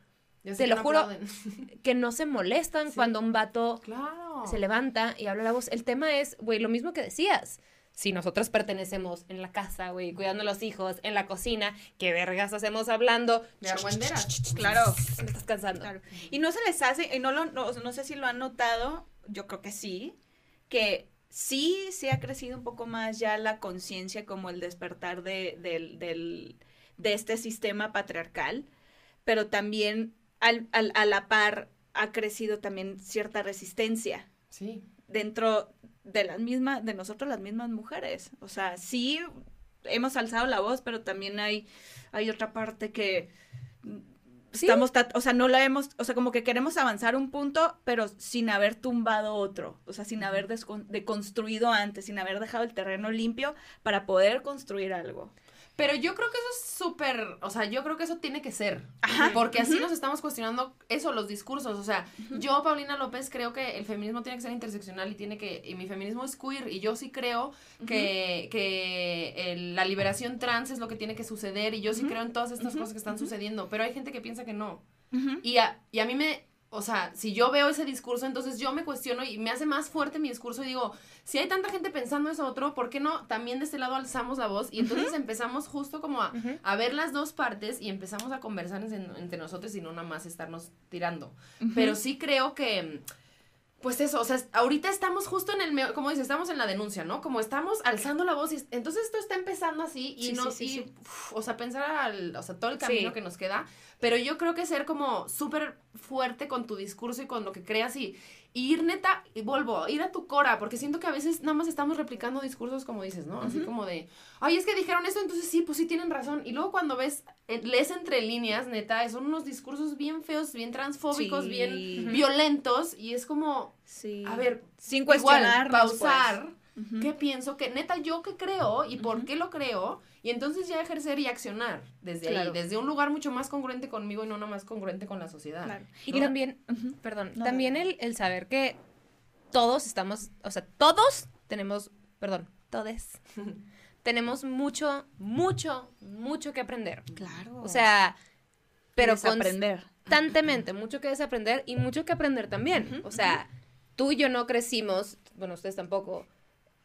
Te 0.42 0.54
que 0.56 0.66
lo 0.66 0.76
no 0.76 0.82
juro. 0.82 0.98
aplauden. 1.00 1.28
que 1.82 1.94
no 1.94 2.12
se 2.12 2.26
molestan 2.26 2.88
Sí. 2.88 2.94
cuando 2.94 3.20
un 3.20 3.32
vato 3.32 3.80
Claro. 3.84 4.44
se 4.50 4.58
levanta 4.58 5.14
y 5.18 5.26
habla 5.26 5.42
la 5.44 5.52
voz. 5.52 5.68
El 5.68 5.84
tema 5.84 6.18
es, 6.18 6.36
güey, 6.40 6.58
lo 6.58 6.68
mismo 6.68 6.92
que 6.92 7.02
decías. 7.02 7.60
Si 7.96 8.10
nosotros 8.10 8.50
pertenecemos 8.50 9.24
en 9.28 9.40
la 9.40 9.52
casa, 9.52 9.90
güey, 9.90 10.12
cuidando 10.14 10.40
a 10.42 10.44
los 10.44 10.64
hijos, 10.64 10.96
en 11.04 11.14
la 11.14 11.26
cocina, 11.26 11.76
¿qué 11.96 12.12
vergas 12.12 12.52
hacemos 12.52 12.88
hablando? 12.88 13.46
De 13.60 13.70
argüenderas. 13.70 14.52
claro 14.56 14.80
Me 15.18 15.26
estás 15.26 15.44
cansando. 15.44 15.80
Claro. 15.80 16.00
Y 16.32 16.40
no 16.40 16.50
se 16.50 16.58
les 16.66 16.82
hace, 16.82 17.14
y 17.14 17.20
no, 17.20 17.30
lo, 17.30 17.44
no, 17.46 17.70
no 17.72 17.92
sé 17.92 18.02
si 18.02 18.16
lo 18.16 18.26
han 18.26 18.38
notado, 18.40 19.06
yo 19.28 19.46
creo 19.46 19.62
que 19.62 19.70
sí, 19.70 20.18
que 20.68 21.08
sí, 21.28 21.76
sí 21.92 22.08
ha 22.08 22.18
crecido 22.18 22.58
un 22.58 22.64
poco 22.64 22.84
más 22.86 23.20
ya 23.20 23.38
la 23.38 23.60
conciencia 23.60 24.26
como 24.26 24.50
el 24.50 24.58
despertar 24.58 25.22
de, 25.22 25.56
del, 25.62 26.00
del- 26.00 26.56
de 26.96 27.12
este 27.14 27.36
sistema 27.36 27.92
patriarcal, 27.92 28.64
pero 29.24 29.46
también 29.48 30.14
al, 30.40 30.66
al- 30.72 30.92
a 30.94 31.04
la 31.06 31.28
par 31.28 31.68
ha 31.94 32.12
crecido 32.12 32.58
también 32.58 32.98
cierta 32.98 33.42
resistencia 33.42 34.28
Sí. 34.50 34.82
dentro 35.08 35.72
de 36.04 36.24
las 36.24 36.38
mismas, 36.40 36.84
de 36.84 36.94
nosotros 36.94 37.28
las 37.28 37.40
mismas 37.40 37.70
mujeres. 37.70 38.30
O 38.40 38.48
sea, 38.48 38.76
sí 38.76 39.20
hemos 39.84 40.16
alzado 40.16 40.46
la 40.46 40.60
voz, 40.60 40.80
pero 40.82 41.02
también 41.02 41.38
hay, 41.40 41.66
hay 42.12 42.30
otra 42.30 42.52
parte 42.52 42.92
que 42.92 43.30
Sí. 44.52 44.66
estamos, 44.66 44.92
o 45.14 45.20
sea, 45.20 45.32
no 45.32 45.48
la 45.48 45.64
hemos, 45.64 45.90
o 45.98 46.04
sea, 46.04 46.14
como 46.14 46.30
que 46.30 46.44
queremos 46.44 46.76
avanzar 46.76 47.16
un 47.16 47.32
punto, 47.32 47.76
pero 47.82 48.06
sin 48.06 48.50
haber 48.50 48.76
tumbado 48.76 49.34
otro, 49.34 49.80
o 49.84 49.92
sea, 49.92 50.04
sin 50.04 50.22
haber 50.22 50.46
deconstruido 50.46 51.72
antes, 51.72 52.04
sin 52.04 52.20
haber 52.20 52.38
dejado 52.38 52.62
el 52.62 52.72
terreno 52.72 53.10
limpio 53.10 53.56
para 53.82 54.06
poder 54.06 54.42
construir 54.42 54.92
algo. 54.92 55.32
Pero 55.76 55.94
yo 55.96 56.14
creo 56.14 56.30
que 56.30 56.36
eso 56.38 56.46
es 56.60 56.70
súper, 56.78 57.26
o 57.42 57.50
sea, 57.50 57.64
yo 57.64 57.82
creo 57.82 57.96
que 57.96 58.04
eso 58.04 58.18
tiene 58.18 58.40
que 58.40 58.52
ser. 58.52 58.86
Ajá. 59.02 59.30
Porque 59.34 59.58
así 59.58 59.78
nos 59.80 59.90
estamos 59.90 60.20
cuestionando 60.20 60.76
eso, 60.88 61.12
los 61.12 61.26
discursos. 61.26 61.76
O 61.78 61.82
sea, 61.82 62.06
yo, 62.38 62.62
Paulina 62.62 62.96
López, 62.96 63.28
creo 63.28 63.52
que 63.52 63.76
el 63.78 63.84
feminismo 63.84 64.22
tiene 64.22 64.36
que 64.38 64.42
ser 64.42 64.52
interseccional 64.52 65.10
y 65.10 65.16
tiene 65.16 65.36
que, 65.36 65.62
y 65.64 65.74
mi 65.74 65.88
feminismo 65.88 66.24
es 66.24 66.36
queer, 66.36 66.68
y 66.72 66.78
yo 66.78 66.94
sí 66.94 67.10
creo 67.10 67.52
que, 67.86 68.48
que 68.52 69.52
el- 69.52 69.74
la 69.74 69.84
liberación 69.84 70.38
trans 70.38 70.70
es 70.70 70.78
lo 70.78 70.86
que 70.88 70.96
tiene 70.96 71.16
que 71.16 71.24
suceder, 71.24 71.74
y 71.74 71.80
yo 71.80 71.92
sí 71.92 72.04
creo 72.04 72.22
en 72.22 72.32
todas 72.32 72.52
estas 72.52 72.74
cosas 72.74 72.92
que 72.92 72.98
están 72.98 73.18
sucediendo. 73.18 73.68
Pero 73.68 73.82
hay 73.84 73.92
gente 73.92 74.12
que 74.12 74.20
piensa 74.20 74.44
que 74.44 74.52
no. 74.52 74.82
Y 75.42 75.58
a, 75.58 75.80
y 75.92 75.98
a 76.00 76.06
mí 76.06 76.14
me, 76.14 76.44
o 76.76 76.82
sea, 76.82 77.12
si 77.14 77.32
yo 77.32 77.50
veo 77.52 77.68
ese 77.68 77.84
discurso, 77.84 78.26
entonces 78.26 78.58
yo 78.58 78.72
me 78.72 78.84
cuestiono 78.84 79.22
y 79.24 79.38
me 79.38 79.50
hace 79.50 79.64
más 79.64 79.88
fuerte 79.88 80.18
mi 80.18 80.28
discurso 80.28 80.62
y 80.64 80.66
digo, 80.66 80.92
si 81.22 81.38
hay 81.38 81.46
tanta 81.48 81.70
gente 81.70 81.90
pensando 81.90 82.30
eso 82.30 82.44
otro, 82.46 82.74
¿por 82.74 82.90
qué 82.90 82.98
no 83.00 83.26
también 83.26 83.60
de 83.60 83.64
este 83.66 83.78
lado 83.78 83.94
alzamos 83.94 84.38
la 84.38 84.48
voz? 84.48 84.68
Y 84.72 84.80
entonces 84.80 85.12
empezamos 85.14 85.68
justo 85.68 86.00
como 86.00 86.20
a, 86.20 86.76
ver 86.76 86.92
las 86.94 87.12
dos 87.12 87.32
partes 87.32 87.80
y 87.80 87.88
empezamos 87.88 88.32
a 88.32 88.40
conversar 88.40 88.82
en- 88.82 89.12
entre 89.16 89.38
nosotros 89.38 89.74
y 89.76 89.80
no 89.80 89.92
nada 89.92 90.06
más 90.08 90.26
estarnos 90.26 90.70
tirando. 90.88 91.32
Pero 91.74 91.94
sí 91.94 92.18
creo 92.18 92.54
que, 92.54 93.00
pues 93.84 94.00
eso, 94.00 94.18
o 94.18 94.24
sea, 94.24 94.40
ahorita 94.52 94.88
estamos 94.88 95.26
justo 95.26 95.52
en 95.52 95.60
el, 95.60 95.92
como 95.92 96.08
dices, 96.08 96.22
estamos 96.22 96.48
en 96.48 96.56
la 96.56 96.66
denuncia, 96.66 97.04
¿no? 97.04 97.20
Como 97.20 97.38
estamos 97.38 97.82
alzando 97.84 98.24
la 98.24 98.32
voz 98.32 98.50
y 98.54 98.66
entonces 98.70 99.04
esto 99.04 99.18
está 99.18 99.34
empezando 99.34 99.82
así 99.84 100.14
y 100.16 100.28
Sí, 100.28 100.32
no, 100.32 100.50
sí, 100.50 100.64
y, 100.64 100.68
sí. 100.70 100.94
uf, 101.02 101.34
o 101.34 101.42
sea, 101.42 101.58
pensar 101.58 101.82
al, 101.90 102.34
o 102.34 102.42
sea, 102.42 102.58
todo 102.58 102.70
el 102.70 102.78
camino 102.78 103.12
que 103.12 103.20
nos 103.20 103.36
queda, 103.36 103.66
pero 104.00 104.16
yo 104.16 104.38
creo 104.38 104.54
que 104.54 104.64
ser 104.64 104.86
como 104.86 105.28
súper 105.28 105.76
fuerte 105.96 106.48
con 106.48 106.66
tu 106.66 106.76
discurso 106.76 107.20
y 107.20 107.26
con 107.26 107.44
lo 107.44 107.52
que 107.52 107.62
creas 107.62 107.94
y 107.96 108.16
ir 108.56 108.84
neta, 108.84 109.24
y 109.34 109.42
vuelvo, 109.42 109.88
ir 109.88 110.00
a 110.00 110.12
tu 110.12 110.28
cora, 110.28 110.60
porque 110.60 110.76
siento 110.76 111.00
que 111.00 111.08
a 111.08 111.10
veces 111.10 111.40
nada 111.42 111.54
más 111.54 111.66
estamos 111.66 111.96
replicando 111.96 112.40
discursos 112.40 112.84
como 112.84 113.02
dices, 113.02 113.26
¿no? 113.26 113.42
Así 113.42 113.58
como 113.60 113.84
de, 113.84 114.08
ay, 114.38 114.56
es 114.56 114.64
que 114.64 114.76
dijeron 114.76 115.04
esto, 115.06 115.20
entonces 115.20 115.48
sí, 115.50 115.62
pues 115.62 115.76
sí 115.76 115.86
tienen 115.86 116.08
razón. 116.08 116.42
Y 116.44 116.52
luego 116.52 116.70
cuando 116.70 116.96
ves, 116.96 117.24
eh, 117.48 117.60
lees 117.64 117.90
entre 117.90 118.22
líneas, 118.22 118.68
neta, 118.68 119.06
son 119.08 119.26
unos 119.26 119.44
discursos 119.44 119.96
bien 119.96 120.22
feos, 120.22 120.52
bien 120.52 120.70
transfóbicos, 120.70 121.44
Sí. 121.44 121.50
bien 121.50 122.12
violentos, 122.12 122.94
y 122.96 123.14
es 123.14 123.26
como, 123.26 123.74
Sí. 123.84 124.22
a 124.24 124.36
ver, 124.36 124.62
sin 124.78 125.02
igual, 125.02 125.20
cuestionarnos, 125.20 125.80
pausar, 125.80 126.42
pues. 126.44 126.54
Qué 127.00 127.12
pienso, 127.12 127.56
que 127.56 127.70
neta 127.70 127.98
yo 127.98 128.22
qué 128.22 128.36
creo 128.36 128.84
y 128.84 128.96
por 128.96 129.24
qué 129.24 129.36
lo 129.36 129.48
creo, 129.50 130.02
y 130.24 130.30
entonces 130.30 130.66
ya 130.66 130.80
ejercer 130.80 131.20
y 131.20 131.26
accionar 131.28 131.82
desde 132.02 132.28
Claro. 132.28 132.50
ahí, 132.52 132.62
desde 132.62 132.76
un 132.76 132.86
lugar 132.86 133.10
mucho 133.10 133.30
más 133.30 133.48
congruente 133.48 133.88
conmigo 133.88 134.24
y 134.24 134.26
no 134.26 134.36
nada 134.38 134.50
más 134.50 134.64
congruente 134.64 135.06
con 135.06 135.20
la 135.20 135.28
sociedad. 135.28 135.64
Claro. 135.64 135.86
Y 136.04 136.18
también, 136.20 136.58
perdón, 137.00 137.30
No, 137.36 137.44
también 137.44 137.74
no, 137.74 137.80
el, 137.80 137.96
el 138.00 138.16
saber 138.16 138.48
que 138.48 138.76
todos 139.52 139.86
estamos, 139.86 140.30
o 140.42 140.50
sea, 140.50 140.66
todos 140.78 141.28
tenemos, 141.46 141.92
perdón, 142.18 142.48
todes, 142.70 143.20
tenemos 144.02 144.42
mucho, 144.42 145.06
mucho, 145.18 145.92
mucho 146.00 146.52
que 146.52 146.60
aprender. 146.60 147.04
Claro. 147.14 147.62
O 147.62 147.68
sea, 147.68 148.16
pero 148.96 149.12
aprender. 149.12 149.84
constantemente, 150.02 150.72
mucho 150.72 151.00
que 151.00 151.08
desaprender 151.08 151.62
y 151.66 151.76
mucho 151.76 152.04
que 152.04 152.12
aprender 152.12 152.48
también. 152.48 153.00
O 153.04 153.10
sea, 153.12 153.48
tú 153.94 154.10
y 154.12 154.16
yo 154.16 154.28
no 154.28 154.46
crecimos, 154.46 155.18
bueno, 155.36 155.54
ustedes 155.54 155.76
tampoco, 155.76 156.26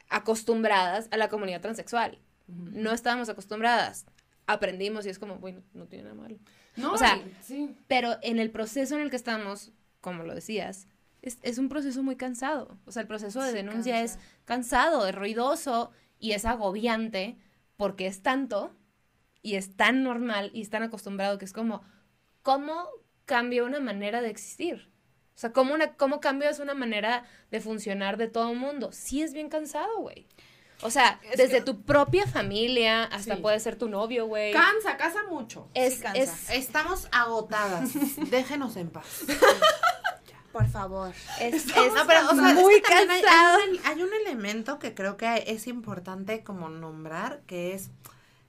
acostumbradas 0.09 1.07
a 1.11 1.17
la 1.17 1.29
comunidad 1.29 1.61
transexual. 1.61 2.19
No 2.47 2.91
estábamos 2.91 3.29
acostumbradas. 3.29 4.05
Aprendimos 4.47 5.05
y 5.05 5.09
es 5.09 5.19
como, 5.19 5.35
bueno, 5.37 5.61
no 5.73 5.85
tiene 5.85 6.05
nada 6.05 6.15
malo. 6.15 6.37
No, 6.75 6.93
O 6.93 6.97
sea, 6.97 7.21
sí. 7.41 7.75
Pero 7.87 8.17
en 8.21 8.39
el 8.39 8.49
proceso 8.51 8.95
en 8.95 9.01
el 9.01 9.09
que 9.09 9.15
estamos, 9.15 9.71
como 10.01 10.23
lo 10.23 10.33
decías, 10.33 10.87
es, 11.21 11.37
es 11.43 11.57
un 11.57 11.69
proceso 11.69 12.01
muy 12.01 12.15
cansado. 12.15 12.77
O 12.85 12.91
sea, 12.91 13.01
el 13.01 13.07
proceso 13.07 13.41
de 13.41 13.49
Sí, 13.51 13.55
denuncia 13.57 13.93
cansa. 13.99 14.15
es 14.15 14.19
cansado, 14.45 15.07
es 15.07 15.13
ruidoso 15.13 15.91
y 16.17 16.31
es 16.31 16.45
agobiante 16.45 17.37
porque 17.77 18.07
es 18.07 18.21
tanto 18.23 18.73
y 19.41 19.55
es 19.55 19.75
tan 19.75 20.03
normal 20.03 20.49
y 20.53 20.61
es 20.61 20.69
tan 20.69 20.83
acostumbrado 20.83 21.37
que 21.37 21.45
es 21.45 21.53
como, 21.53 21.81
¿cómo 22.41 22.87
cambia 23.25 23.63
una 23.63 23.79
manera 23.79 24.21
de 24.21 24.29
existir? 24.29 24.89
O 25.39 25.41
sea, 25.41 25.53
¿cómo, 25.53 25.73
una, 25.73 25.93
cómo 25.93 26.19
cambias 26.19 26.59
una 26.59 26.73
manera 26.73 27.23
de 27.49 27.61
funcionar 27.61 28.17
de 28.17 28.27
todo 28.27 28.51
el 28.51 28.57
mundo? 28.57 28.89
Sí 28.91 29.21
es 29.21 29.31
bien 29.31 29.47
cansado, 29.47 29.99
güey. 29.99 30.27
O 30.81 30.89
sea, 30.91 31.17
Es 31.31 31.37
desde 31.37 31.59
que- 31.59 31.61
tu 31.61 31.81
propia 31.83 32.27
familia 32.27 33.05
hasta 33.05 33.37
Sí. 33.37 33.41
puede 33.41 33.57
ser 33.61 33.77
tu 33.77 33.87
novio, 33.87 34.25
güey. 34.27 34.51
Cansa, 34.51 34.97
casa 34.97 35.23
mucho. 35.29 35.69
Es, 35.73 35.93
Sí 35.95 36.01
cansa. 36.01 36.19
es, 36.21 36.49
Estamos 36.49 37.07
agotadas. 37.13 37.91
Déjenos 38.29 38.75
en 38.75 38.89
paz. 38.89 39.23
Por 40.51 40.67
favor. 40.67 41.13
es, 41.39 41.67
No, 41.67 41.73
pero, 42.05 42.31
o 42.31 42.35
sea, 42.35 42.49
es 42.49 42.55
muy 42.55 42.75
que 42.75 42.81
también 42.81 43.09
hay- 43.11 43.21
cansado. 43.21 43.59
Hay, 43.63 43.69
un, 43.69 43.79
hay 43.85 44.03
un 44.03 44.13
elemento 44.25 44.77
que 44.77 44.93
creo 44.93 45.15
que 45.15 45.45
es 45.47 45.67
importante 45.67 46.43
como 46.43 46.67
nombrar, 46.67 47.43
que 47.47 47.73
es 47.75 47.91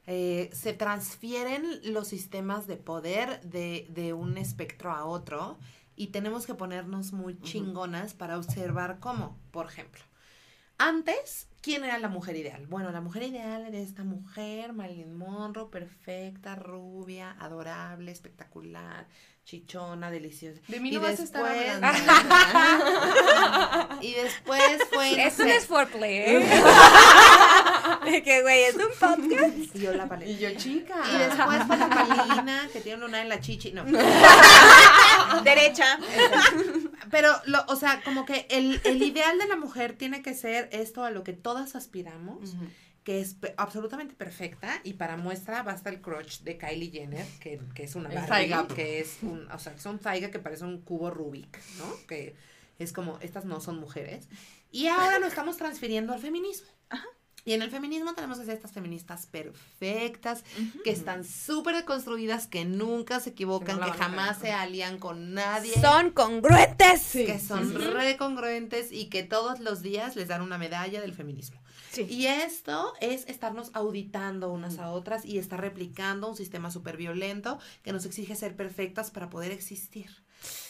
eh, 0.08 0.50
se 0.52 0.72
transfieren 0.72 1.62
los 1.84 2.08
sistemas 2.08 2.66
de 2.66 2.76
poder 2.76 3.40
de, 3.42 3.86
de 3.90 4.12
un 4.12 4.38
espectro 4.38 4.90
a 4.92 5.04
otro 5.04 5.56
y 6.00 6.06
tenemos 6.06 6.46
que 6.46 6.54
ponernos 6.54 7.12
muy 7.12 7.38
chingonas 7.42 8.14
para 8.14 8.38
observar 8.38 9.00
cómo, 9.00 9.36
por 9.50 9.66
ejemplo. 9.66 10.02
Antes, 10.78 11.46
¿quién 11.60 11.84
era 11.84 11.98
la 11.98 12.08
mujer 12.08 12.36
ideal? 12.36 12.66
Bueno, 12.68 12.90
la 12.90 13.02
mujer 13.02 13.24
ideal 13.24 13.66
era 13.66 13.76
esta 13.76 14.02
mujer, 14.02 14.72
Marilyn 14.72 15.14
Monroe, 15.14 15.68
perfecta, 15.70 16.54
rubia, 16.56 17.36
adorable, 17.38 18.10
espectacular, 18.10 19.06
chichona, 19.44 20.10
deliciosa. 20.10 20.58
De 20.68 20.80
mí 20.80 20.88
Y 20.88 20.92
no 20.94 21.02
vas 21.02 21.20
a 21.20 21.22
estar 21.22 21.42
después- 21.44 21.70
hablando. 21.84 21.98
y 24.00 24.14
después 24.14 24.62
fue. 24.90 25.22
es 25.22 25.66
foreplay, 25.66 26.16
¿eh? 26.16 26.62
De 28.04 28.22
que, 28.22 28.40
güey, 28.40 28.62
es 28.64 28.74
un 28.76 28.88
podcast. 28.98 29.76
Y 29.76 29.80
yo 29.80 29.92
la 29.92 30.08
paleta. 30.08 30.30
Y 30.30 30.38
yo, 30.38 30.48
chica. 30.56 31.02
Y 31.12 31.18
después 31.18 31.62
fue 31.66 31.76
la 31.76 31.90
palina 31.90 32.68
que 32.72 32.80
tiene 32.80 33.04
una 33.04 33.20
en 33.20 33.28
la 33.28 33.38
chichi. 33.40 33.72
No. 33.72 33.84
Derecha. 35.44 35.98
Pero, 37.10 37.32
lo, 37.46 37.64
o 37.68 37.76
sea, 37.76 38.02
como 38.04 38.24
que 38.24 38.46
el, 38.50 38.80
el 38.84 39.02
ideal 39.02 39.38
de 39.38 39.48
la 39.48 39.56
mujer 39.56 39.94
tiene 39.96 40.22
que 40.22 40.34
ser 40.34 40.68
esto 40.72 41.04
a 41.04 41.10
lo 41.10 41.24
que 41.24 41.32
todas 41.32 41.74
aspiramos, 41.74 42.54
Ujú. 42.54 42.66
que 43.04 43.20
es 43.20 43.36
absolutamente 43.56 44.14
perfecta. 44.14 44.80
Y 44.84 44.94
para 44.94 45.16
muestra 45.16 45.62
basta 45.62 45.90
el 45.90 46.00
crotch 46.00 46.40
de 46.40 46.56
Kylie 46.58 46.90
Jenner, 46.90 47.26
que, 47.40 47.60
que 47.74 47.84
es 47.84 47.94
una 47.94 48.10
gap. 48.10 48.72
que 48.74 49.00
es 49.00 49.18
un, 49.22 49.50
o 49.50 49.58
sea, 49.58 49.72
es 49.72 49.84
un 49.86 49.98
thigh 49.98 50.30
que 50.30 50.38
parece 50.38 50.64
un 50.64 50.82
cubo 50.82 51.10
Rubik, 51.10 51.58
¿no? 51.78 51.86
Que 52.06 52.34
es 52.78 52.92
como, 52.92 53.18
estas 53.20 53.44
no 53.44 53.60
son 53.60 53.78
mujeres. 53.80 54.28
Y 54.70 54.86
ahora 54.86 55.18
lo 55.18 55.26
estamos 55.26 55.56
transfiriendo 55.56 56.12
al 56.12 56.20
feminismo. 56.20 56.68
Y 57.44 57.52
en 57.52 57.62
el 57.62 57.70
feminismo 57.70 58.14
tenemos 58.14 58.38
que 58.38 58.44
ser 58.44 58.54
estas 58.54 58.72
feministas 58.72 59.26
perfectas, 59.26 60.44
que 60.84 60.90
están 60.90 61.24
súper 61.24 61.76
deconstruidas, 61.76 62.46
que 62.46 62.64
nunca 62.64 63.20
se 63.20 63.30
equivocan, 63.30 63.78
Que 63.78 63.86
no 63.86 63.92
jamás 63.92 64.38
se 64.38 64.52
alían 64.52 64.98
con 64.98 65.34
nadie. 65.34 65.72
Son 65.80 66.10
congruentes. 66.10 67.10
que 67.12 67.38
son 67.38 67.74
recongruentes 67.74 68.92
y 68.92 69.06
que 69.06 69.22
todos 69.22 69.60
los 69.60 69.82
días 69.82 70.16
les 70.16 70.28
dan 70.28 70.42
una 70.42 70.58
medalla 70.58 71.00
del 71.00 71.14
feminismo. 71.14 71.60
Sí. 71.92 72.06
Y 72.08 72.26
esto 72.26 72.92
es 73.00 73.26
estarnos 73.28 73.70
auditando 73.72 74.52
unas 74.52 74.78
a 74.78 74.90
otras 74.90 75.24
y 75.24 75.38
estar 75.38 75.60
replicando 75.60 76.28
un 76.28 76.36
sistema 76.36 76.70
súper 76.70 76.96
violento 76.96 77.58
que 77.82 77.92
nos 77.92 78.04
exige 78.04 78.36
ser 78.36 78.54
perfectas 78.54 79.10
para 79.10 79.28
poder 79.28 79.50
existir. 79.50 80.10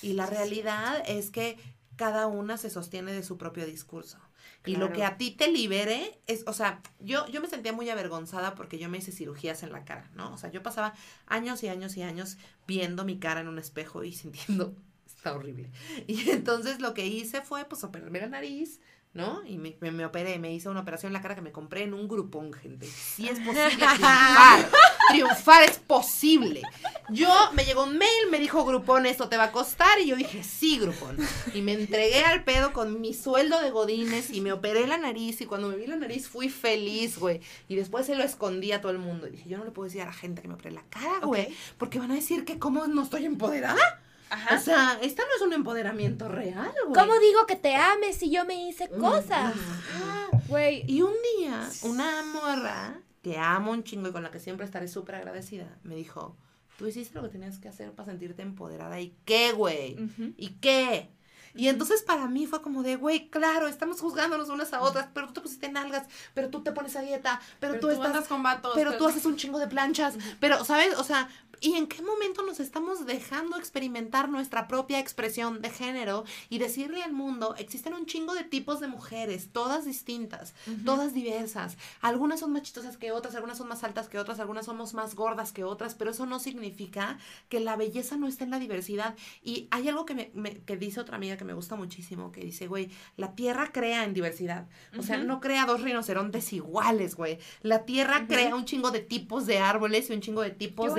Y 0.03 0.15
la 0.15 0.27
realidad 0.27 1.03
es 1.07 1.31
que 1.31 1.59
cada 1.97 2.27
una 2.27 2.57
se 2.57 2.71
sostiene 2.71 3.13
de 3.13 3.23
su 3.23 3.37
propio 3.37 3.67
discurso. 3.67 4.19
Y 4.67 4.77
lo 4.77 4.93
que 4.93 5.05
a 5.05 5.17
ti 5.17 5.31
te 5.31 5.49
libere 5.49 6.21
es, 6.27 6.45
o 6.47 6.53
sea, 6.53 6.83
yo, 6.99 7.27
yo 7.29 7.41
me 7.41 7.49
sentía 7.49 7.73
muy 7.73 7.89
avergonzada 7.89 8.55
porque 8.55 8.79
yo 8.79 8.91
me 8.91 8.99
hice 8.99 9.11
cirugías 9.11 9.63
en 9.63 9.73
la 9.73 9.85
cara, 9.85 10.11
¿no? 10.15 10.35
O 10.35 10.37
sea, 10.37 10.51
yo 10.51 10.63
pasaba 10.63 10.93
años 11.27 11.63
y 11.63 11.69
años 11.69 11.97
y 11.97 12.03
años 12.03 12.37
viendo 12.67 13.05
mi 13.05 13.19
cara 13.19 13.41
en 13.41 13.49
un 13.49 13.59
espejo 13.59 14.05
y 14.05 14.13
sintiendo, 14.13 14.75
está 15.07 15.35
horrible. 15.35 15.71
Y 16.07 16.29
entonces 16.31 16.81
lo 16.81 16.93
que 16.93 17.07
hice 17.07 17.41
fue, 17.41 17.65
pues, 17.65 17.85
operarme 17.85 18.21
la 18.21 18.27
nariz, 18.27 18.81
¿no? 19.15 19.43
Y 19.47 19.57
me, 19.57 19.77
me, 19.81 19.91
me 19.93 20.05
operé, 20.05 20.39
me 20.39 20.53
hice 20.53 20.69
una 20.69 20.81
operación 20.81 21.11
en 21.11 21.15
la 21.15 21.23
cara 21.23 21.35
que 21.35 21.43
me 21.43 21.53
compré 21.53 21.85
en 21.85 21.95
un 21.95 22.07
grupón, 22.07 22.53
gente. 22.53 22.87
Sí 22.87 23.29
es 23.29 23.41
posible 23.41 23.77
triunfar. 23.77 24.71
triunfar 25.11 25.65
es 25.65 25.79
posible. 25.79 26.63
Yo, 27.11 27.29
me 27.55 27.65
llegó 27.65 27.85
un 27.85 27.99
mail, 27.99 28.31
me 28.31 28.39
dijo 28.39 28.65
Grupón, 28.65 29.07
esto 29.07 29.29
te 29.29 29.37
va 29.37 29.45
a 29.45 29.53
costar. 29.53 30.01
Y 30.01 30.07
yo 30.07 30.17
dije, 30.17 30.43
sí, 30.45 30.79
Grupón. 30.79 31.17
Y 31.55 31.63
me 31.63 31.73
entregué 31.73 32.25
al 32.25 32.45
pedo 32.45 32.73
con 32.73 33.01
mi 33.01 33.15
sueldo 33.15 33.61
de 33.61 33.71
godines 33.71 34.31
y 34.31 34.41
me 34.41 34.53
operé 34.53 34.87
la 34.87 34.99
nariz. 34.99 35.41
Y 35.41 35.47
cuando 35.47 35.69
me 35.69 35.77
vi 35.77 35.87
la 35.87 35.97
nariz 35.97 36.29
fui 36.29 36.49
feliz, 36.49 37.19
güey. 37.19 37.41
Y 37.69 37.77
después 37.77 38.07
se 38.07 38.15
lo 38.15 38.23
escondí 38.23 38.73
a 38.73 38.81
todo 38.81 38.93
el 38.93 38.99
mundo. 38.99 39.27
Y 39.27 39.31
dije, 39.31 39.49
yo 39.49 39.59
no 39.59 39.65
le 39.65 39.71
puedo 39.71 39.87
decir 39.87 40.03
a 40.03 40.07
la 40.07 40.13
gente 40.13 40.43
que 40.43 40.49
me 40.49 40.55
operé 40.55 40.73
la 40.73 40.85
cara, 40.89 41.25
güey. 41.25 41.55
Porque 41.79 41.99
van 41.99 42.13
a 42.13 42.15
decir 42.15 42.45
que 42.45 42.59
cómo 42.59 42.87
no 42.87 43.03
estoy 43.03 43.25
empoderada. 43.25 44.03
Ajá. 44.31 44.55
O 44.55 44.61
sea, 44.61 44.99
esta 45.03 45.25
no 45.25 45.29
es 45.35 45.43
un 45.43 45.53
empoderamiento 45.53 46.29
real, 46.29 46.73
güey. 46.87 46.95
¿Cómo 46.95 47.19
digo 47.19 47.47
que 47.47 47.57
te 47.57 47.75
ames 47.75 48.17
si 48.17 48.31
yo 48.31 48.45
me 48.45 48.69
hice 48.69 48.89
cosas? 48.89 49.55
Ajá. 49.55 50.29
Güey, 50.47 50.85
Y 50.87 51.03
un 51.03 51.15
día, 51.39 51.69
una 51.83 52.23
morra 52.23 53.01
que 53.23 53.39
amo 53.39 53.73
un 53.73 53.85
chingo 53.85 54.09
y 54.09 54.13
con 54.13 54.23
la 54.23 54.31
que 54.31 54.41
siempre 54.41 54.65
estaré 54.65 54.89
súper 54.89 55.17
agradecida, 55.17 55.79
me 55.83 55.95
dijo, 55.95 56.37
tú 56.79 56.87
hiciste 56.87 57.15
lo 57.17 57.23
que 57.23 57.29
tenías 57.29 57.59
que 57.59 57.69
hacer 57.69 57.93
para 57.93 58.11
sentirte 58.11 58.43
empoderada. 58.43 59.01
¿Y 59.01 59.15
qué, 59.25 59.53
güey? 59.53 59.97
¿Y 60.37 60.51
qué? 60.61 61.11
Y 61.55 61.67
entonces 61.67 62.03
para 62.03 62.29
mí 62.29 62.47
fue 62.47 62.63
como 62.63 62.83
de, 62.85 62.95
güey, 62.97 63.29
claro, 63.29 63.67
estamos 63.67 64.01
juzgándonos 64.01 64.49
unas 64.51 64.73
a 64.73 64.81
otras, 64.83 65.09
pero 65.13 65.27
tú 65.27 65.33
te 65.35 65.41
pusiste 65.41 65.69
nalgas, 65.69 66.07
pero 66.33 66.49
tú 66.49 66.63
te 66.63 66.71
pones 66.71 66.95
a 66.95 67.01
dieta, 67.03 67.41
pero, 67.59 67.73
Pero 67.73 67.81
tú, 67.81 67.87
tú 67.89 67.93
estás 67.93 68.07
andas 68.07 68.29
con 68.29 68.43
vatos, 68.45 68.73
pero 68.77 68.97
tú- 68.97 69.07
haces 69.09 69.25
un 69.27 69.37
chingo 69.37 69.59
de 69.59 69.67
planchas, 69.67 70.17
pero, 70.39 70.65
¿sabes? 70.65 70.97
O 70.97 71.03
sea, 71.03 71.29
¿y 71.61 71.75
en 71.75 71.87
qué 71.87 72.03
momento 72.03 72.43
nos 72.45 72.59
estamos 72.61 73.07
dejando 73.07 73.57
experimentar 73.59 74.29
nuestra 74.29 74.67
propia 74.69 74.99
expresión 74.99 75.61
de 75.63 75.71
género 75.71 76.25
y 76.49 76.59
decirle 76.59 77.03
al 77.03 77.13
mundo, 77.13 77.55
existen 77.59 77.95
un 77.95 78.07
chingo 78.07 78.35
de 78.35 78.45
tipos 78.45 78.81
de 78.81 78.89
mujeres, 78.89 79.49
todas 79.53 79.85
distintas, 79.85 80.55
todas 80.85 81.13
diversas, 81.15 81.77
algunas 82.01 82.41
son 82.41 82.53
más 82.53 82.63
chistosas 82.63 82.97
que 82.97 83.13
otras, 83.13 83.35
algunas 83.35 83.59
son 83.59 83.69
más 83.69 83.85
altas 83.85 84.09
que 84.09 84.19
otras, 84.19 84.41
algunas 84.41 84.67
somos 84.67 84.95
más 84.95 85.15
gordas 85.15 85.53
que 85.53 85.65
otras, 85.65 85.95
pero 85.95 86.11
eso 86.11 86.27
no 86.27 86.39
significa 86.41 87.19
que 87.49 87.61
la 87.61 87.77
belleza 87.77 88.17
no 88.17 88.27
esté 88.27 88.45
en 88.45 88.51
la 88.51 88.59
diversidad. 88.59 89.15
Y 89.43 89.69
hay 89.71 89.89
algo 89.89 90.05
que, 90.07 90.15
me, 90.15 90.31
me- 90.35 90.59
que 90.63 90.77
dice 90.77 91.01
otra 91.01 91.17
amiga 91.17 91.37
que 91.37 91.45
me 91.45 91.53
gusta 91.53 91.77
muchísimo, 91.77 92.33
que 92.33 92.41
dice, 92.41 92.67
güey, 92.67 92.91
la 93.17 93.35
tierra 93.35 93.71
crea 93.73 94.05
en 94.05 94.15
diversidad. 94.15 94.67
O 94.99 95.03
sea, 95.03 95.17
no 95.19 95.41
crea 95.41 95.67
dos 95.67 95.83
rinocerontes 95.83 96.53
iguales, 96.53 97.15
güey. 97.17 97.39
La 97.63 97.85
tierra 97.85 98.27
crea 98.27 98.55
un 98.55 98.65
chingo 98.65 98.91
de 98.91 99.01
tipos 99.01 99.47
de 99.47 99.59
árboles 99.59 100.09
y 100.11 100.13
un 100.15 100.21
chingo 100.21 100.43
de 100.43 100.51
tipos 100.51 100.95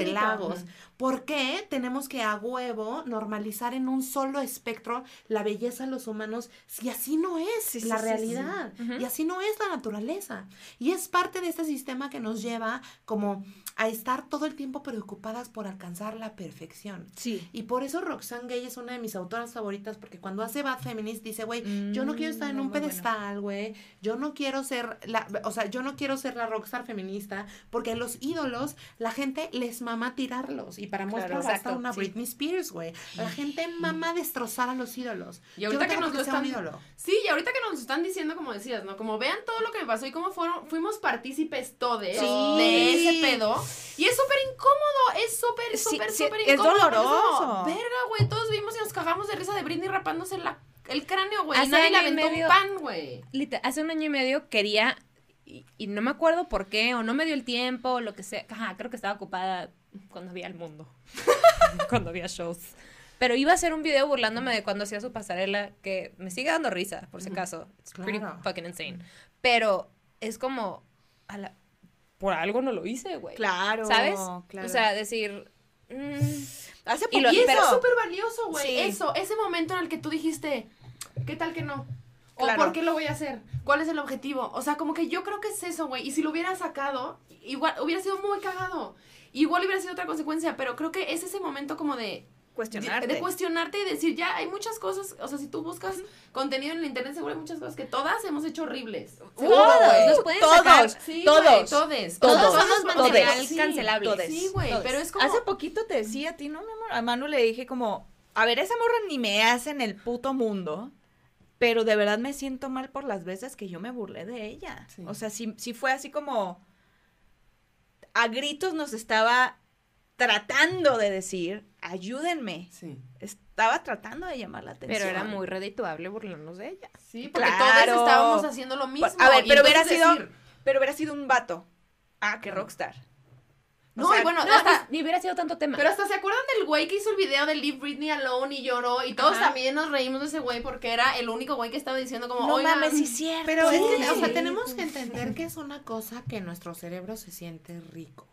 Qué 0.50 0.50
de 0.51 0.59
bonito. 0.59 0.71
lagos. 0.71 0.91
¿Por 0.97 1.25
qué 1.25 1.65
tenemos 1.69 2.07
que 2.07 2.21
a 2.21 2.35
huevo 2.35 3.03
normalizar 3.05 3.73
en 3.73 3.87
un 3.89 4.03
solo 4.03 4.39
espectro 4.39 5.03
la 5.27 5.41
belleza 5.43 5.85
de 5.85 5.91
los 5.91 6.07
humanos 6.07 6.49
si 6.67 6.89
así 6.89 7.17
no 7.17 7.37
es 7.39 7.47
Sí, 7.63 7.79
sí, 7.81 7.87
la 7.87 7.97
sí, 7.97 8.03
sí. 8.03 8.07
realidad? 8.09 8.73
Y 8.99 9.03
así 9.05 9.25
no 9.25 9.41
es 9.41 9.57
la 9.59 9.75
naturaleza. 9.75 10.45
Y 10.79 10.91
es 10.91 11.07
parte 11.07 11.41
de 11.41 11.47
este 11.49 11.65
sistema 11.65 12.09
que 12.09 12.19
nos 12.19 12.41
lleva 12.41 12.81
como 13.05 13.43
a 13.77 13.87
estar 13.87 14.27
todo 14.29 14.45
el 14.45 14.55
tiempo 14.55 14.83
preocupadas 14.83 15.49
por 15.49 15.65
alcanzar 15.65 16.15
la 16.17 16.35
perfección. 16.35 17.07
Sí. 17.15 17.47
Y 17.51 17.63
por 17.63 17.83
eso 17.83 18.01
Roxane 18.01 18.47
Gay 18.47 18.65
es 18.65 18.77
una 18.77 18.91
de 18.93 18.99
mis 18.99 19.15
autoras 19.15 19.53
favoritas, 19.53 19.97
porque 19.97 20.19
cuando 20.19 20.43
hace 20.43 20.61
Bad 20.61 20.79
Feminist 20.81 21.23
dice, 21.23 21.45
güey, 21.45 21.63
yo 21.93 22.05
no 22.05 22.15
quiero 22.15 22.31
estar 22.31 22.49
en 22.49 22.57
Mm, 22.57 22.59
un 22.59 22.69
bueno. 22.69 22.85
pedestal, 22.87 23.41
güey, 23.41 23.73
yo 24.01 24.17
no 24.17 24.33
quiero 24.35 24.63
ser 24.63 24.99
la, 25.07 25.25
o 25.45 25.51
sea, 25.51 25.65
yo 25.67 25.81
no 25.81 25.95
quiero 25.95 26.17
ser 26.17 26.35
la 26.35 26.45
rockstar 26.47 26.85
feminista, 26.85 27.47
porque 27.71 27.95
los 27.95 28.17
ídolos, 28.21 28.75
la 28.99 29.11
gente 29.11 29.49
les 29.53 29.81
mama 29.81 30.13
y 30.77 30.87
para 30.87 31.05
muestra 31.05 31.39
Claro, 31.39 31.41
exacto, 31.55 31.77
una 31.77 31.93
sí. 31.93 31.99
Britney 31.99 32.23
Spears, 32.23 32.71
güey. 32.71 32.93
La 33.15 33.29
gente 33.29 33.67
mama 33.79 34.13
destrozar 34.13 34.69
a 34.69 34.75
los 34.75 34.97
ídolos. 34.97 35.41
Y 35.57 35.61
Yo 35.61 35.67
ahorita 35.67 35.85
no 35.85 35.89
que 35.93 35.99
nos 35.99 36.13
lo 36.13 36.23
ser 36.23 36.33
un 36.33 36.45
están- 36.45 36.45
ídolo. 36.63 36.79
Sí, 36.95 37.17
y 37.23 37.27
ahorita 37.27 37.51
que 37.51 37.59
nos 37.69 37.79
están 37.79 38.03
diciendo, 38.03 38.35
como 38.35 38.53
decías, 38.53 38.83
¿no? 38.83 38.97
Como 38.97 39.17
vean 39.17 39.37
todo 39.45 39.59
lo 39.61 39.71
que 39.71 39.79
me 39.79 39.85
pasó 39.85 40.05
y 40.05 40.11
cómo 40.11 40.31
fueron, 40.31 40.67
fuimos 40.67 40.97
partícipes 40.99 41.77
todos 41.77 42.01
Sí. 42.01 42.25
de 42.57 42.93
ese 43.09 43.21
pedo. 43.21 43.55
Y 43.97 44.05
es 44.05 44.15
súper 44.15 44.37
incómodo, 44.51 45.25
es 45.25 45.39
súper, 45.39 45.77
Sí, 45.77 45.89
súper, 45.91 46.11
sí, 46.11 46.23
súper 46.25 46.41
es 46.41 46.47
incómodo. 46.53 46.73
como, 46.73 46.83
doloroso. 46.91 47.63
Verga, 47.65 48.01
güey, 48.09 48.29
todos 48.29 48.49
vimos 48.51 48.75
y 48.75 48.79
nos 48.79 48.93
cagamos 48.93 49.27
de 49.27 49.35
risa 49.35 49.53
de 49.55 49.63
Britney 49.63 49.87
rapándose 49.89 50.37
la, 50.37 50.59
el 50.87 51.05
cráneo, 51.05 51.43
güey. 51.45 51.67
Nadie 51.67 51.89
le 51.91 51.97
aventó 51.97 52.25
medio- 52.29 52.45
un 52.45 52.49
pan, 52.49 52.67
güey. 52.79 53.21
hace 53.63 53.81
un 53.81 53.91
año 53.91 54.03
y 54.05 54.09
medio 54.09 54.49
quería, 54.49 54.97
y, 55.45 55.65
y 55.77 55.87
no 55.87 56.01
me 56.01 56.11
acuerdo 56.11 56.47
por 56.49 56.67
qué, 56.69 56.95
o 56.95 57.03
no 57.03 57.13
me 57.13 57.25
dio 57.25 57.33
el 57.33 57.43
tiempo, 57.43 57.89
o 57.93 57.99
lo 58.01 58.13
que 58.15 58.23
sea. 58.23 58.45
Ajá, 58.49 58.75
creo 58.77 58.89
que 58.89 58.95
estaba 58.95 59.13
ocupada 59.15 59.71
cuando 60.09 60.31
había 60.31 60.47
el 60.47 60.55
mundo. 60.55 60.87
cuando 61.89 62.09
había 62.09 62.27
shows. 62.27 62.59
Pero 63.19 63.35
iba 63.35 63.51
a 63.51 63.55
hacer 63.55 63.73
un 63.73 63.83
video 63.83 64.07
burlándome 64.07 64.53
de 64.53 64.63
cuando 64.63 64.83
hacía 64.83 64.99
su 64.99 65.11
pasarela, 65.11 65.71
que 65.83 66.13
me 66.17 66.31
sigue 66.31 66.49
dando 66.49 66.69
risa, 66.71 67.07
por 67.11 67.21
si 67.21 67.29
acaso. 67.29 67.67
It's 67.79 67.91
pretty 67.93 68.17
Claro. 68.19 68.39
fucking 68.43 68.65
insane. 68.65 68.99
Pero 69.41 69.91
es 70.21 70.37
como, 70.39 70.83
a 71.27 71.37
la- 71.37 71.55
por 72.17 72.33
algo 72.33 72.61
no 72.61 72.71
lo 72.71 72.85
hice, 72.85 73.17
güey. 73.17 73.35
Claro. 73.35 73.85
¿Sabes? 73.85 74.19
claro. 74.47 74.65
O 74.67 74.69
sea, 74.69 74.93
decir... 74.93 75.51
mm, 75.89 76.43
hace 76.85 77.05
y 77.11 77.21
lo-. 77.21 77.31
Y 77.31 77.39
eso 77.39 77.51
es 77.51 77.69
súper 77.69 77.91
valioso, 77.95 78.47
güey. 78.49 78.65
Sí. 78.67 78.79
Eso, 78.79 79.13
ese 79.15 79.35
momento 79.35 79.75
en 79.75 79.81
el 79.81 79.89
que 79.89 79.97
tú 79.99 80.09
dijiste, 80.09 80.67
¿qué 81.27 81.35
tal 81.35 81.53
que 81.53 81.61
no? 81.61 81.85
¿O 82.43 82.55
por 82.55 82.71
qué 82.73 82.81
lo 82.81 82.93
voy 82.93 83.05
a 83.05 83.11
hacer? 83.11 83.41
¿Cuál 83.63 83.81
es 83.81 83.87
el 83.87 83.99
objetivo? 83.99 84.51
O 84.53 84.61
sea, 84.61 84.75
como 84.77 84.93
que 84.93 85.07
yo 85.07 85.23
creo 85.23 85.39
que 85.39 85.49
es 85.49 85.63
eso, 85.63 85.87
güey. 85.87 86.07
Y 86.07 86.11
si 86.11 86.21
lo 86.21 86.29
hubiera 86.31 86.55
sacado, 86.55 87.19
igual 87.43 87.75
hubiera 87.81 88.01
sido 88.01 88.17
muy 88.19 88.39
cagado. 88.39 88.95
Igual 89.33 89.63
hubiera 89.65 89.79
sido 89.81 89.93
otra 89.93 90.05
consecuencia, 90.05 90.57
pero 90.57 90.75
creo 90.75 90.91
que 90.91 91.13
es 91.13 91.23
ese 91.23 91.39
momento 91.39 91.77
como 91.77 91.95
de 91.95 92.25
cuestionarte. 92.53 93.07
De, 93.07 93.13
de 93.13 93.19
cuestionarte 93.21 93.79
y 93.79 93.85
decir, 93.85 94.15
ya 94.15 94.35
hay 94.35 94.45
muchas 94.47 94.77
cosas, 94.77 95.15
o 95.21 95.27
sea, 95.27 95.37
si 95.37 95.47
tú 95.47 95.63
buscas 95.63 95.95
contenido 96.33 96.73
en 96.73 96.79
el 96.79 96.85
internet, 96.85 97.13
seguro 97.13 97.33
hay 97.33 97.39
muchas 97.39 97.59
cosas 97.59 97.75
que 97.77 97.85
todas 97.85 98.23
hemos 98.25 98.43
hecho 98.43 98.63
horribles. 98.63 99.17
Todos, 99.17 99.31
Seguro, 99.37 99.63
güey. 99.85 100.07
nos 100.07 100.19
pueden 100.19 100.39
todos, 100.41 100.57
sacar. 100.57 100.89
Sí, 100.89 101.23
todos, 101.23 101.43
güey, 101.45 101.65
todes. 101.65 102.19
todos, 102.19 102.41
Todos 102.41 102.67
todos. 102.67 102.83
material 102.95 103.47
Sí, 103.47 103.55
cancelable. 103.55 104.09
todos. 104.09 104.25
Sí, 104.25 104.49
güey, 104.53 104.69
Todos. 104.69 104.83
pero 104.83 104.97
es 104.97 105.11
como... 105.13 105.25
Hace 105.25 105.41
poquito 105.41 105.85
te 105.85 105.93
decía 105.95 106.31
a 106.31 106.35
ti, 106.35 106.49
¿no, 106.49 106.59
mi 106.59 106.71
amor? 106.73 106.91
A 106.91 107.01
Manu 107.01 107.27
le 107.27 107.41
dije 107.41 107.65
como, 107.65 108.05
a 108.35 108.45
ver, 108.45 108.59
esa 108.59 108.73
morra 108.77 108.95
ni 109.07 109.17
me 109.17 109.43
hace 109.43 109.69
en 109.69 109.79
el 109.79 109.95
puto 109.95 110.33
mundo, 110.33 110.91
pero 111.61 111.83
de 111.83 111.95
verdad 111.95 112.17
me 112.17 112.33
siento 112.33 112.71
mal 112.71 112.89
por 112.89 113.03
las 113.03 113.23
veces 113.23 113.55
que 113.55 113.69
yo 113.69 113.79
me 113.79 113.91
burlé 113.91 114.25
de 114.25 114.47
ella. 114.47 114.87
Sí. 114.89 115.03
O 115.05 115.13
sea, 115.13 115.29
sí, 115.29 115.53
sí 115.59 115.75
fue 115.75 115.91
así 115.91 116.09
como, 116.09 116.65
a 118.15 118.27
gritos 118.29 118.73
nos 118.73 118.93
estaba 118.93 119.59
tratando 120.15 120.97
de 120.97 121.11
decir, 121.11 121.69
ayúdenme. 121.79 122.67
Sí. 122.71 122.99
Estaba 123.19 123.83
tratando 123.83 124.25
de 124.25 124.39
llamar 124.39 124.63
la 124.63 124.71
atención. 124.71 125.01
Pero 125.03 125.11
era 125.11 125.23
muy 125.23 125.45
redituable 125.45 126.09
burlarnos 126.09 126.57
de 126.57 126.69
ella. 126.69 126.89
Sí, 126.97 127.27
porque 127.27 127.47
Claro. 127.47 127.93
todos 127.93 128.07
estábamos 128.07 128.43
haciendo 128.43 128.75
lo 128.75 128.87
mismo. 128.87 129.07
A 129.19 129.29
ver, 129.29 129.45
pero 129.47 129.61
hubiera 129.61 129.83
sido, 129.83 130.09
decir, 130.15 130.31
pero 130.63 130.79
hubiera 130.79 130.93
sido 130.93 131.13
un 131.13 131.27
vato. 131.27 131.67
Ah, 132.21 132.41
que 132.41 132.49
rockstar. 132.49 132.95
No, 134.01 134.07
O 134.09 134.11
sea, 134.11 134.21
y 134.21 134.23
bueno, 134.23 134.43
No, 134.45 134.53
hasta, 134.53 134.87
ni 134.89 135.01
hubiera 135.01 135.21
sido 135.21 135.35
tanto 135.35 135.57
tema. 135.57 135.77
pero 135.77 135.89
hasta 135.89 136.07
se 136.07 136.13
acuerdan 136.13 136.41
del 136.57 136.65
güey 136.67 136.87
que 136.87 136.95
hizo 136.97 137.09
el 137.11 137.15
video 137.15 137.45
de 137.45 137.55
Leave 137.55 137.77
Britney 137.77 138.09
Alone 138.09 138.55
y 138.55 138.63
lloró 138.63 139.03
y 139.05 139.13
todos 139.13 139.33
Ajá. 139.33 139.45
también 139.45 139.75
nos 139.75 139.89
reímos 139.91 140.21
de 140.21 140.27
ese 140.27 140.39
güey 140.39 140.61
porque 140.61 140.91
era 140.91 141.17
el 141.17 141.29
único 141.29 141.55
güey 141.55 141.71
que 141.71 141.77
estaba 141.77 141.97
diciendo 141.97 142.27
como, 142.27 142.47
No 142.47 142.55
oigan, 142.55 142.79
mames, 142.79 142.97
sí 142.97 143.03
es 143.05 143.15
cierto. 143.17 143.43
Pero 143.45 143.69
es 143.69 143.79
que, 143.79 144.03
Sí. 144.03 144.09
o 144.09 144.15
sea, 144.15 144.33
tenemos 144.33 144.73
que 144.73 144.81
entender 144.81 145.33
que 145.33 145.43
es 145.43 145.57
una 145.57 145.83
cosa 145.83 146.23
que 146.27 146.41
nuestro 146.41 146.73
cerebro 146.73 147.15
se 147.17 147.31
siente 147.31 147.79
rico. 147.93 148.27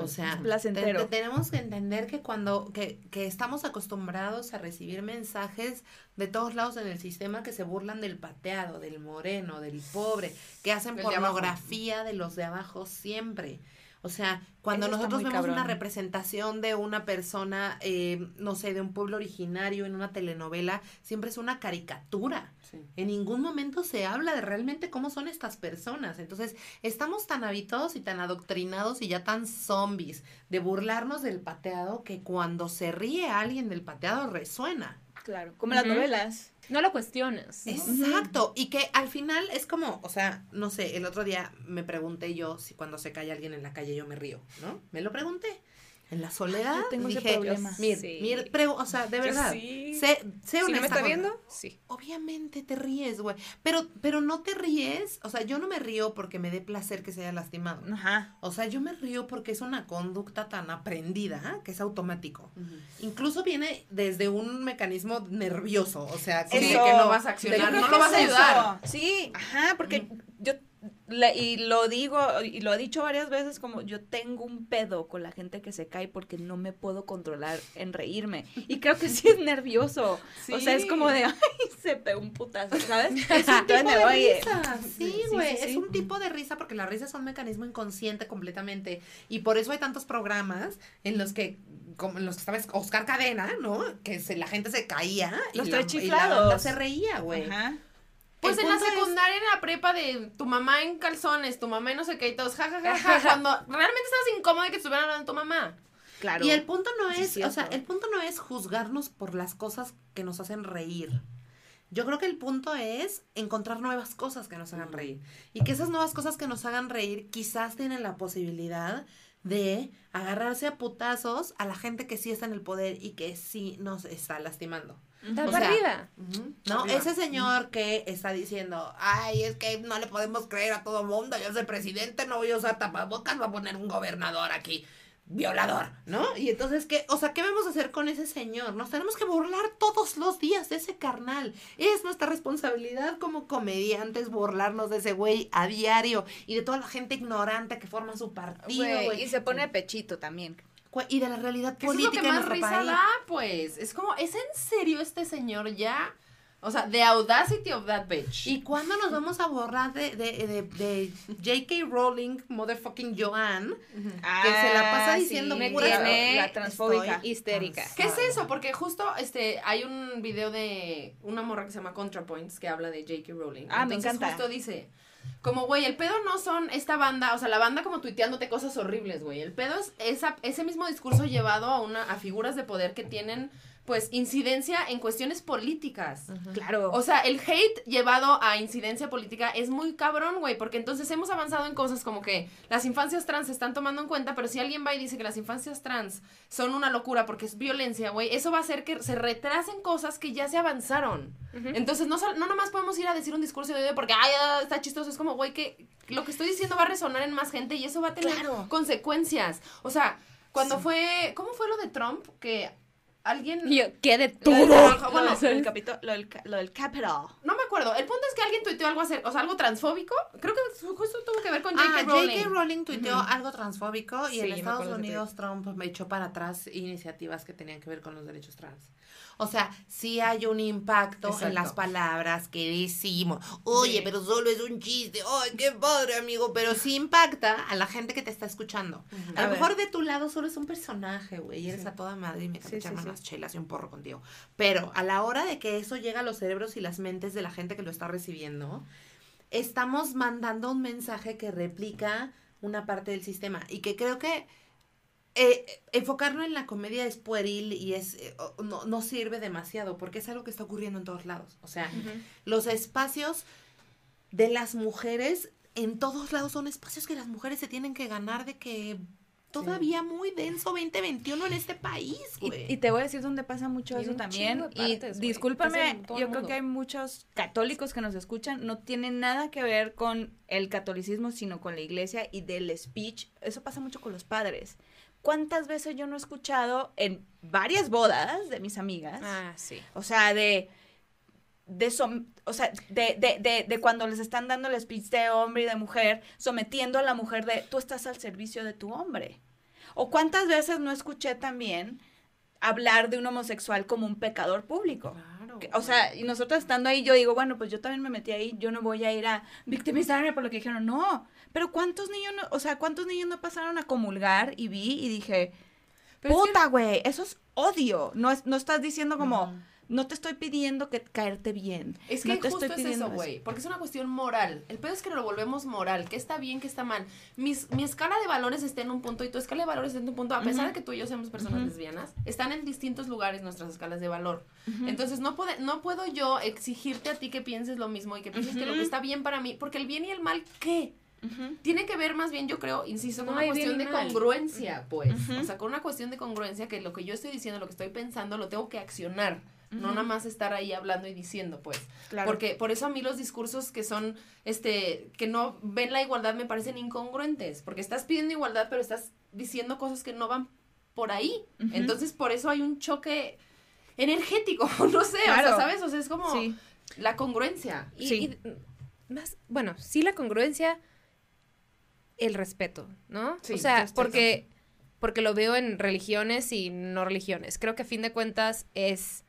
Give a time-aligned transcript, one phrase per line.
[0.00, 1.00] O sea, Es placentero.
[1.00, 5.84] te- te- tenemos que entender que cuando que, que estamos acostumbrados a recibir mensajes
[6.16, 10.34] de todos lados en el sistema que se burlan del pateado, del moreno, del pobre,
[10.62, 13.60] que hacen de pornografía de los de abajo siempre.
[14.02, 18.80] O sea, cuando Eso nosotros vemos una representación de una persona, eh, no sé, de
[18.80, 22.52] un pueblo originario en una telenovela, siempre es una caricatura.
[22.70, 22.84] Sí.
[22.96, 26.18] En ningún momento se habla de realmente cómo son estas personas.
[26.18, 32.04] Entonces, estamos tan habituados y tan adoctrinados y ya tan zombies de burlarnos del pateado
[32.04, 34.98] que cuando se ríe alguien del pateado resuena.
[35.24, 36.52] Claro, como las novelas.
[36.68, 37.66] No lo cuestionas.
[37.66, 37.72] ¿no?
[37.72, 38.52] Exacto.
[38.56, 42.34] Y que al final es como, o sea, no sé, el otro día me pregunté
[42.34, 44.80] yo si cuando se cae alguien en la calle yo me río, ¿no?
[44.92, 45.48] Me lo pregunté.
[46.10, 46.76] En la soledad.
[46.76, 47.70] yo tengo ese dije, problema.
[47.78, 48.18] Mir, Sí.
[48.22, 49.52] Mir, o sea, de verdad.
[49.52, 49.94] sí.
[49.98, 51.38] Sé, sé ¿Sí no me está viendo?
[51.48, 51.80] Sí.
[51.86, 53.36] Obviamente te ríes, güey.
[53.62, 55.20] Pero, pero no te ríes.
[55.22, 57.82] O sea, yo no me río porque me dé placer que se haya lastimado.
[57.92, 58.36] Ajá.
[58.40, 61.58] O sea, yo me río porque es una conducta tan aprendida ¿ah?
[61.62, 62.50] que es automático.
[63.00, 66.04] Incluso viene desde un mecanismo nervioso.
[66.12, 68.80] O sea, como Sí, que- que no vas a accionar, no lo vas a ayudar.
[68.84, 70.08] Sí, ajá, porque
[71.34, 75.22] y lo digo y lo he dicho varias veces como yo tengo un pedo con
[75.22, 79.08] la gente que se cae porque no me puedo controlar en reírme y creo que
[79.08, 80.20] sí es nervioso.
[80.52, 81.32] O sea, es como de ay,
[81.80, 83.12] se pegó un putazo, ¿sabes?
[83.30, 84.78] Es un tipo de eh, risa.
[84.98, 85.56] Sí, güey.
[85.56, 89.00] sí, Es un tipo de risa porque la risa es un mecanismo inconsciente completamente.
[89.28, 91.58] Y por eso hay tantos programas en los que,
[91.96, 93.82] como en los que estaba Oscar Cadena, ¿no?
[94.02, 95.32] Que se, la gente se caía.
[95.54, 96.62] y Los la- tres y la banda chiflados.
[96.62, 97.44] se reía, güey.
[97.44, 97.76] Ajá.
[98.40, 101.58] Pues El en la punto es- secundaria, en la prepa de tu mamá en calzones,
[101.58, 104.38] tu mamá en no sé qué y todos, ja, ja, ja, ja, cuando realmente estabas
[104.38, 105.76] incómodo de que estuvieran hablando de tu mamá.
[106.20, 106.44] Claro.
[106.44, 109.54] Y el punto no es, es o sea, el punto no es juzgarnos por las
[109.54, 111.22] cosas que nos hacen reír.
[111.90, 115.20] Yo creo que el punto es encontrar nuevas cosas que nos hagan reír.
[115.52, 119.06] Y que esas nuevas cosas que nos hagan reír quizás tienen la posibilidad
[119.42, 123.36] de agarrarse a putazos a la gente que sí está en el poder y que
[123.36, 125.00] sí nos está lastimando.
[125.22, 126.08] Está O para sea, arriba.
[126.66, 126.86] ¿No?
[126.86, 131.36] Ese señor que está diciendo, ay, es que no le podemos creer a todo mundo,
[131.38, 134.86] yo soy presidente, no voy a usar tapabocas, va a poner un gobernador aquí,
[135.26, 136.24] violador, ¿no?
[136.36, 137.04] Y entonces, ¿qué?
[137.08, 138.74] O sea, ¿qué vamos a hacer con ese señor?
[138.74, 141.52] Nos tenemos que burlar todos los días de ese carnal.
[141.76, 146.86] Es nuestra responsabilidad como comediantes burlarnos de ese güey a diario y de toda la
[146.86, 149.22] gente ignorante que forma su partido, güey.
[149.22, 150.56] y se pone pechito también.
[151.08, 152.86] Y de la realidad Que eso es lo política que más risa país.
[152.86, 153.78] da, pues.
[153.78, 156.14] Es como, ¿es en serio este señor ya?
[156.60, 158.48] O sea, the audacity of that bitch.
[158.48, 161.86] ¿Y cuándo nos vamos a borrar de, de, de, de J.K.
[161.88, 163.74] Rowling, motherfucking Joanne?
[163.94, 167.20] Que se la pasa diciendo me puras- tiene la transfóbica.
[167.22, 167.84] Histérica.
[167.94, 168.48] ¿Qué es eso?
[168.48, 172.90] Porque justo este hay un video de una morra que se llama ContraPoints que habla
[172.90, 173.34] de J.K.
[173.34, 173.66] Rowling.
[173.70, 174.28] Ah, me Entonces, encanta.
[174.34, 174.88] justo dice,
[175.42, 178.76] como güey, el pedo no son esta banda, o sea, la banda como tuiteándote cosas
[178.76, 179.40] horribles, güey.
[179.40, 183.04] El pedo es esa, ese mismo discurso llevado a una a figuras de poder que
[183.04, 183.50] tienen
[183.88, 186.26] pues incidencia en cuestiones políticas.
[186.52, 186.90] Claro.
[186.92, 191.30] O sea, el hate llevado a incidencia política es muy cabrón, güey, porque entonces hemos
[191.30, 194.60] avanzado en cosas como que las infancias trans se están tomando en cuenta, pero si
[194.60, 196.20] alguien va y dice que las infancias trans
[196.50, 200.18] son una locura porque es violencia, güey, eso va a hacer que se retrasen cosas
[200.18, 201.34] que ya se avanzaron.
[201.54, 204.58] Entonces, no, no nomás podemos ir a decir un discurso de odio porque, ay, ah,
[204.62, 207.50] está chistoso, es como, güey, que lo que estoy diciendo va a resonar en más
[207.50, 208.66] gente y eso va a tener Claro.
[208.68, 209.60] consecuencias.
[209.82, 210.18] O sea,
[210.52, 212.26] cuando fue, ¿cómo fue lo de Trump?
[212.40, 212.70] Que
[213.30, 213.62] alguien...
[213.70, 215.10] Y yo, ¿qué de Lo todo?
[215.12, 217.22] Bueno, Lo del, capito- lo del ca- lo del capital.
[217.44, 217.94] no me acuerdo.
[217.94, 220.14] El punto es que alguien tuiteó algo, hacer, o sea, algo transfóbico.
[220.40, 221.98] Creo que justo tuvo que ver con J.K.
[221.98, 222.36] Ah, Rowling.
[222.38, 222.48] J.K.
[222.54, 227.44] Rowling tuiteó algo transfóbico y Sí, en Estados Unidos Trump me echó para atrás iniciativas
[227.44, 228.82] que tenían que ver con los derechos trans.
[229.40, 233.44] O sea, sí hay un impacto en las palabras que decimos.
[233.62, 234.00] Oye, Sí.
[234.04, 235.20] pero solo es un chiste.
[235.26, 236.52] Ay, qué padre, amigo.
[236.52, 239.04] Pero sí impacta a la gente que te está escuchando.
[239.36, 241.60] A, A lo mejor de tu lado solo es un personaje, güey.
[241.60, 243.06] Y eres a toda madre y me echarme sí.
[243.08, 244.20] unas chelas y un porro contigo.
[244.56, 247.42] Pero a la hora de que eso llega a los cerebros y las mentes de
[247.42, 248.84] la gente que lo está recibiendo,
[249.50, 254.46] estamos mandando un mensaje que replica una parte del sistema y que creo que
[255.34, 260.18] eh, enfocarlo en la comedia es pueril y es eh, no, no sirve demasiado porque
[260.18, 261.58] es algo que está ocurriendo en todos lados.
[261.62, 261.90] O sea,
[262.44, 263.44] los espacios
[264.30, 268.44] de las mujeres en todos lados son espacios que las mujeres se tienen que ganar
[268.44, 268.98] de que
[269.50, 272.66] todavía muy denso 2021 en este país, güey.
[272.68, 274.64] Y, y te voy a decir dónde pasa mucho Y eso también.
[274.74, 276.46] y discúlpame, yo creo mundo.
[276.46, 278.66] que hay muchos católicos que nos escuchan.
[278.66, 283.28] No tiene nada que ver con el catolicismo, sino con la iglesia y del speech.
[283.40, 284.76] Eso pasa mucho con los padres.
[285.22, 289.20] ¿Cuántas veces yo no he escuchado en varias bodas de mis amigas?
[289.22, 289.80] Ah, sí.
[289.94, 290.70] O sea, de.
[291.66, 295.28] De, som- o sea, de, de, de, de cuando les están dando el speech de
[295.28, 298.90] hombre y de mujer, sometiendo a la mujer de tú estás al servicio de tu
[298.90, 299.38] hombre.
[299.94, 302.00] O cuántas veces no escuché también
[302.60, 305.14] hablar de un homosexual como un pecador público.
[305.74, 308.54] O sea, y nosotros estando ahí, yo digo, bueno, pues yo también me metí ahí,
[308.58, 310.86] yo no voy a ir a victimizarme por lo que dijeron.
[310.86, 314.92] No, pero ¿cuántos niños no, o sea, cuántos niños no pasaron a comulgar y vi
[315.04, 315.52] y dije,
[316.20, 318.12] Pero es que- puta, güey, eso es odio.
[318.14, 319.52] No, es, no estás diciendo como,
[319.88, 321.98] no te estoy pidiendo que caerte bien.
[322.08, 323.40] Es no que te justo estoy es pidiendo eso, güey.
[323.40, 324.64] Porque es una cuestión moral.
[324.68, 326.08] El pedo es que lo volvemos moral.
[326.08, 327.06] ¿Qué está bien, qué está mal?
[327.36, 330.02] Mis, mi escala de valores está en un punto y tu escala de valores está
[330.02, 330.34] en un punto.
[330.34, 333.70] A pesar de que tú y yo seamos personas lesbianas, están en distintos lugares nuestras
[333.70, 334.44] escalas de valor.
[334.86, 338.30] Entonces, no, puede, no puedo yo exigirte a ti que pienses lo mismo y que
[338.30, 339.56] pienses que lo que está bien para mí.
[339.58, 340.92] Porque el bien y el mal, ¿qué?
[341.62, 344.06] Tiene que ver más bien, yo creo, insisto, con No una cuestión de mal.
[344.06, 345.12] congruencia, pues.
[345.40, 347.72] O sea, con una cuestión de congruencia que lo que yo estoy diciendo, lo que
[347.72, 349.40] estoy pensando, lo tengo que accionar.
[349.70, 351.78] No nada más estar ahí hablando y diciendo, pues.
[352.08, 352.26] Claro.
[352.26, 356.34] Porque por eso a mí los discursos que son, este, que no ven la igualdad
[356.34, 357.62] me parecen incongruentes.
[357.62, 360.48] Porque estás pidiendo igualdad, pero estás diciendo cosas que no van
[360.94, 361.44] por ahí.
[361.72, 363.38] Entonces, por eso hay un choque
[363.98, 365.82] energético, no sé, o sea, ¿sabes?
[365.82, 366.54] O sea, es como Sí.
[366.96, 367.92] la congruencia.
[367.96, 368.38] Y, Sí.
[369.08, 370.80] y más, bueno, sí la congruencia,
[372.16, 373.36] el respeto, ¿no?
[373.42, 374.48] Sí, o sea, porque,
[374.98, 377.58] porque lo veo en religiones y no religiones.
[377.58, 379.24] Creo que a fin de cuentas es,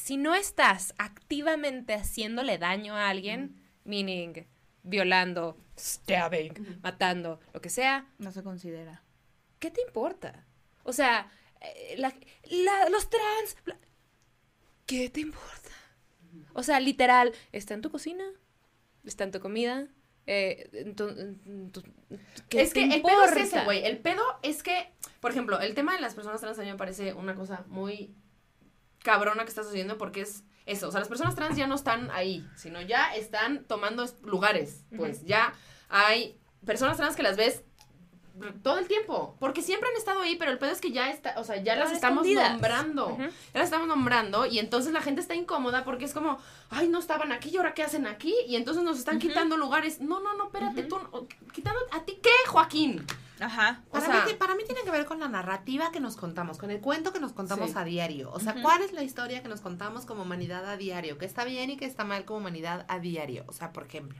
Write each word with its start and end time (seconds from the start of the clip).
si 0.00 0.16
no 0.16 0.34
estás 0.34 0.94
activamente 0.98 1.94
haciéndole 1.94 2.58
daño 2.58 2.96
a 2.96 3.08
alguien, 3.08 3.56
meaning 3.84 4.46
violando, 4.82 5.56
stabbing, 5.78 6.80
matando, 6.82 7.40
lo 7.52 7.60
que 7.60 7.68
sea, 7.70 8.06
No 8.18 8.32
se 8.32 8.42
considera. 8.42 9.02
¿qué 9.58 9.70
te 9.70 9.82
importa? 9.82 10.46
O 10.84 10.92
sea, 10.92 11.30
eh, 11.60 11.94
la- 11.98 12.14
la- 12.50 12.88
los 12.88 13.10
trans, 13.10 13.56
¿qué 14.86 15.10
te 15.10 15.20
importa? 15.20 15.70
O 16.54 16.62
sea, 16.62 16.80
literal, 16.80 17.32
está 17.52 17.74
en 17.74 17.82
tu 17.82 17.90
cocina, 17.90 18.24
está 19.04 19.24
en 19.24 19.32
tu 19.32 19.40
comida, 19.40 19.88
eh, 20.26 20.68
en 20.72 20.96
tu- 20.96 21.08
en 21.08 21.70
tu- 21.72 21.82
¿qué 22.48 22.62
es 22.62 22.72
te 22.72 22.88
que 22.88 22.94
el 22.96 23.02
pedo 23.02 23.24
es 23.24 23.36
ese, 23.36 23.64
güey. 23.64 23.84
El 23.84 23.98
pedo 23.98 24.22
es 24.42 24.62
que, 24.62 24.92
por 25.20 25.30
ejemplo, 25.32 25.60
el 25.60 25.74
tema 25.74 25.94
de 25.94 26.00
las 26.00 26.14
personas 26.14 26.40
trans 26.40 26.58
a 26.58 26.62
mí 26.62 26.68
me 26.70 26.76
parece 26.76 27.12
una 27.14 27.34
cosa 27.34 27.64
muy 27.68 28.14
cabrona 29.02 29.44
que 29.44 29.48
está 29.50 29.62
sucediendo 29.62 29.98
porque 29.98 30.22
es 30.22 30.44
eso. 30.66 30.88
O 30.88 30.90
sea, 30.90 31.00
las 31.00 31.08
personas 31.08 31.34
trans 31.34 31.56
ya 31.56 31.66
no 31.66 31.74
están 31.74 32.10
ahí, 32.12 32.46
sino 32.56 32.80
ya 32.80 33.14
están 33.14 33.64
tomando 33.64 34.02
es- 34.04 34.20
lugares. 34.22 34.84
Pues 34.96 35.24
ya 35.24 35.52
hay 35.88 36.38
personas 36.64 36.96
trans 36.96 37.16
que 37.16 37.22
las 37.22 37.36
ves 37.36 37.62
todo 38.62 38.78
el 38.78 38.86
tiempo. 38.86 39.36
Porque 39.38 39.60
siempre 39.60 39.88
han 39.90 39.96
estado 39.96 40.20
ahí, 40.20 40.36
pero 40.36 40.50
el 40.50 40.58
pedo 40.58 40.70
es 40.70 40.80
que 40.80 40.92
ya 40.92 41.10
está, 41.10 41.34
o 41.38 41.44
sea, 41.44 41.56
ya 41.62 41.76
las 41.76 41.92
estamos 41.92 42.24
escondidas. 42.24 42.52
nombrando. 42.52 43.16
Ya 43.18 43.58
las 43.60 43.64
estamos 43.64 43.86
nombrando 43.88 44.46
y 44.46 44.58
entonces 44.58 44.92
la 44.92 45.02
gente 45.02 45.20
está 45.20 45.34
incómoda 45.34 45.84
porque 45.84 46.04
es 46.06 46.14
como, 46.14 46.38
ay, 46.70 46.88
no 46.88 46.98
estaban 47.00 47.32
aquí 47.32 47.50
y 47.50 47.56
ahora 47.58 47.74
qué 47.74 47.82
hacen 47.82 48.06
aquí 48.06 48.34
y 48.46 48.56
entonces 48.56 48.82
nos 48.82 48.98
están 48.98 49.18
quitando 49.18 49.56
lugares. 49.56 50.00
No, 50.00 50.20
no, 50.20 50.34
no, 50.36 50.44
espérate, 50.46 50.84
tú, 50.84 50.98
no- 50.98 51.26
quitando 51.52 51.80
a 51.92 52.02
ti 52.04 52.18
qué, 52.22 52.30
Joaquín. 52.48 53.04
Ajá. 53.40 53.82
O 53.88 53.92
Para, 53.92 54.06
sea- 54.06 54.24
mí, 54.26 54.34
para 54.34 54.54
mí 54.54 54.62
tiene 54.66 54.82
que 54.82 54.90
ver 54.90 55.06
con 55.06 55.18
la 55.20 55.28
narrativa 55.28 55.90
que 55.90 56.00
nos 56.00 56.16
contamos, 56.16 56.58
con 56.58 56.70
el 56.70 56.80
cuento 56.80 57.12
que 57.12 57.20
nos 57.20 57.32
contamos 57.32 57.70
Sí. 57.70 57.76
a 57.78 57.84
diario. 57.84 58.30
O 58.32 58.38
sea, 58.40 58.54
¿cuál 58.62 58.82
es 58.82 58.92
la 58.92 59.02
historia 59.02 59.42
que 59.42 59.48
nos 59.48 59.60
contamos 59.60 60.04
como 60.06 60.22
humanidad 60.22 60.68
a 60.68 60.76
diario? 60.76 61.16
¿Qué 61.18 61.24
está 61.26 61.44
bien 61.44 61.70
y 61.70 61.76
qué 61.76 61.86
está 61.86 62.04
mal 62.04 62.24
como 62.24 62.38
humanidad 62.40 62.84
a 62.88 62.98
diario? 62.98 63.44
O 63.48 63.52
sea, 63.52 63.72
por 63.72 63.84
ejemplo, 63.86 64.18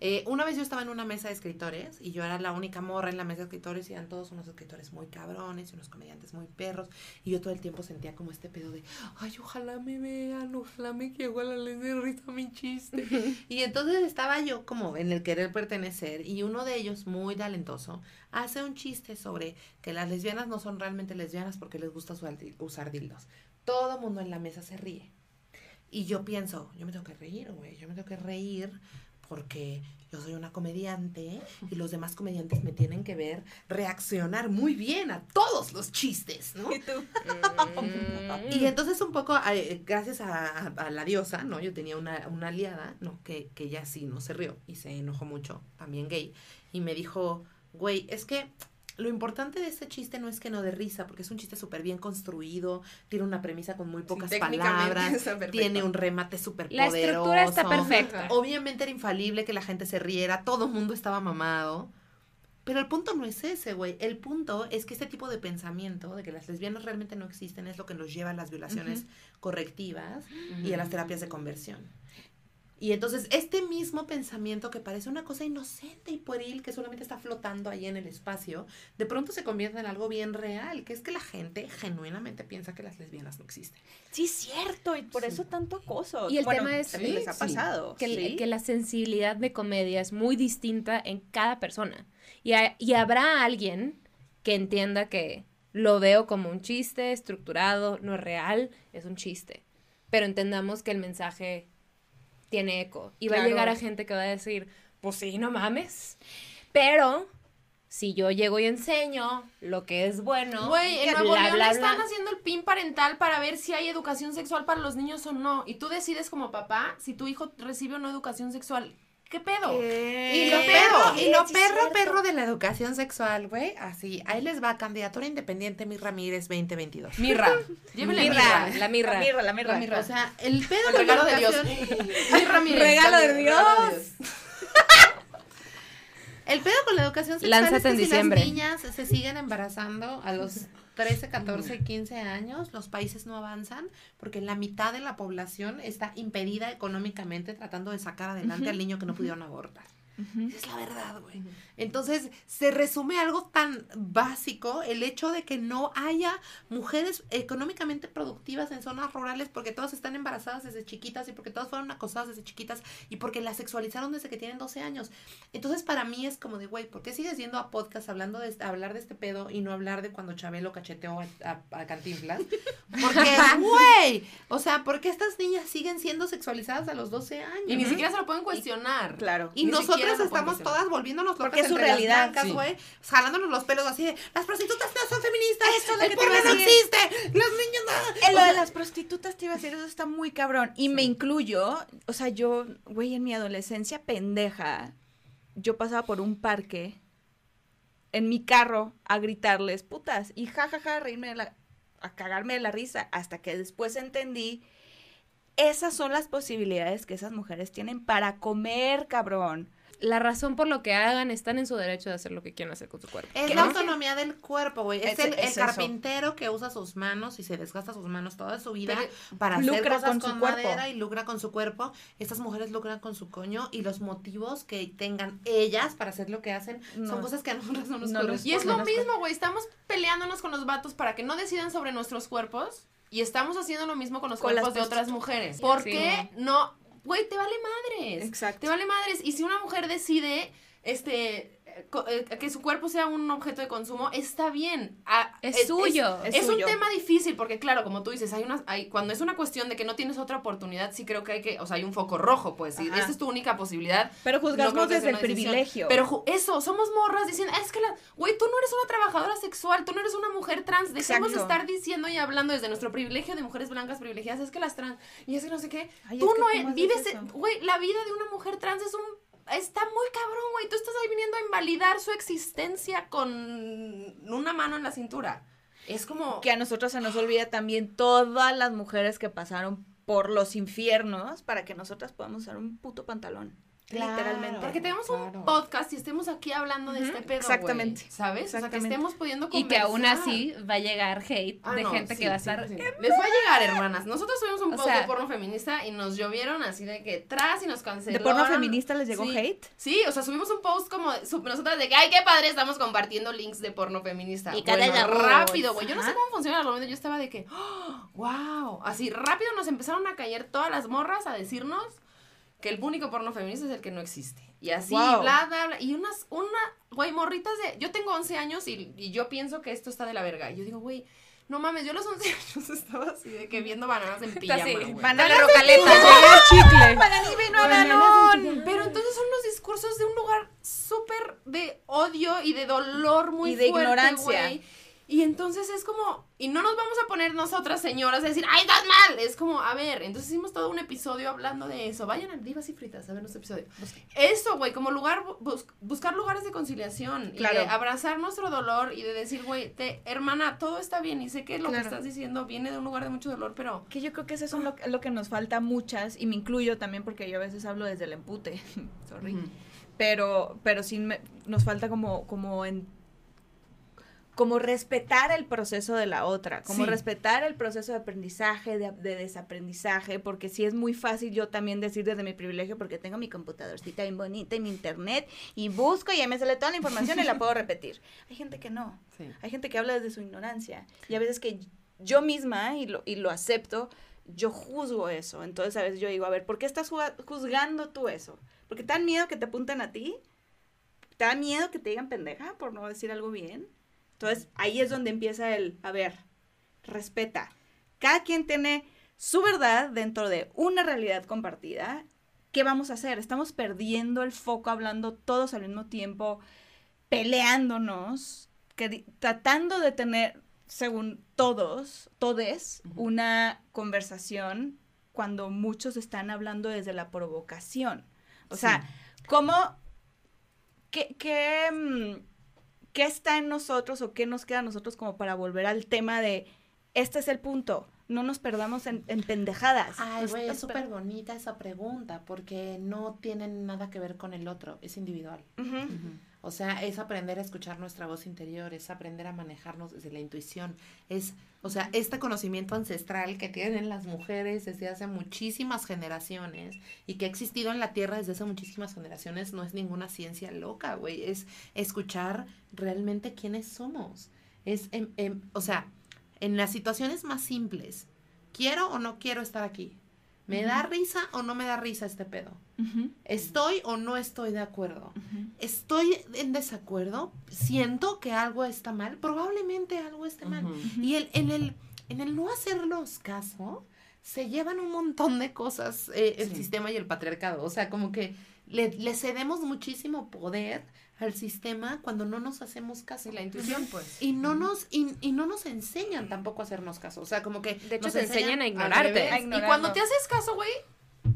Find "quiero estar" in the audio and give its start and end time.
459.18-459.62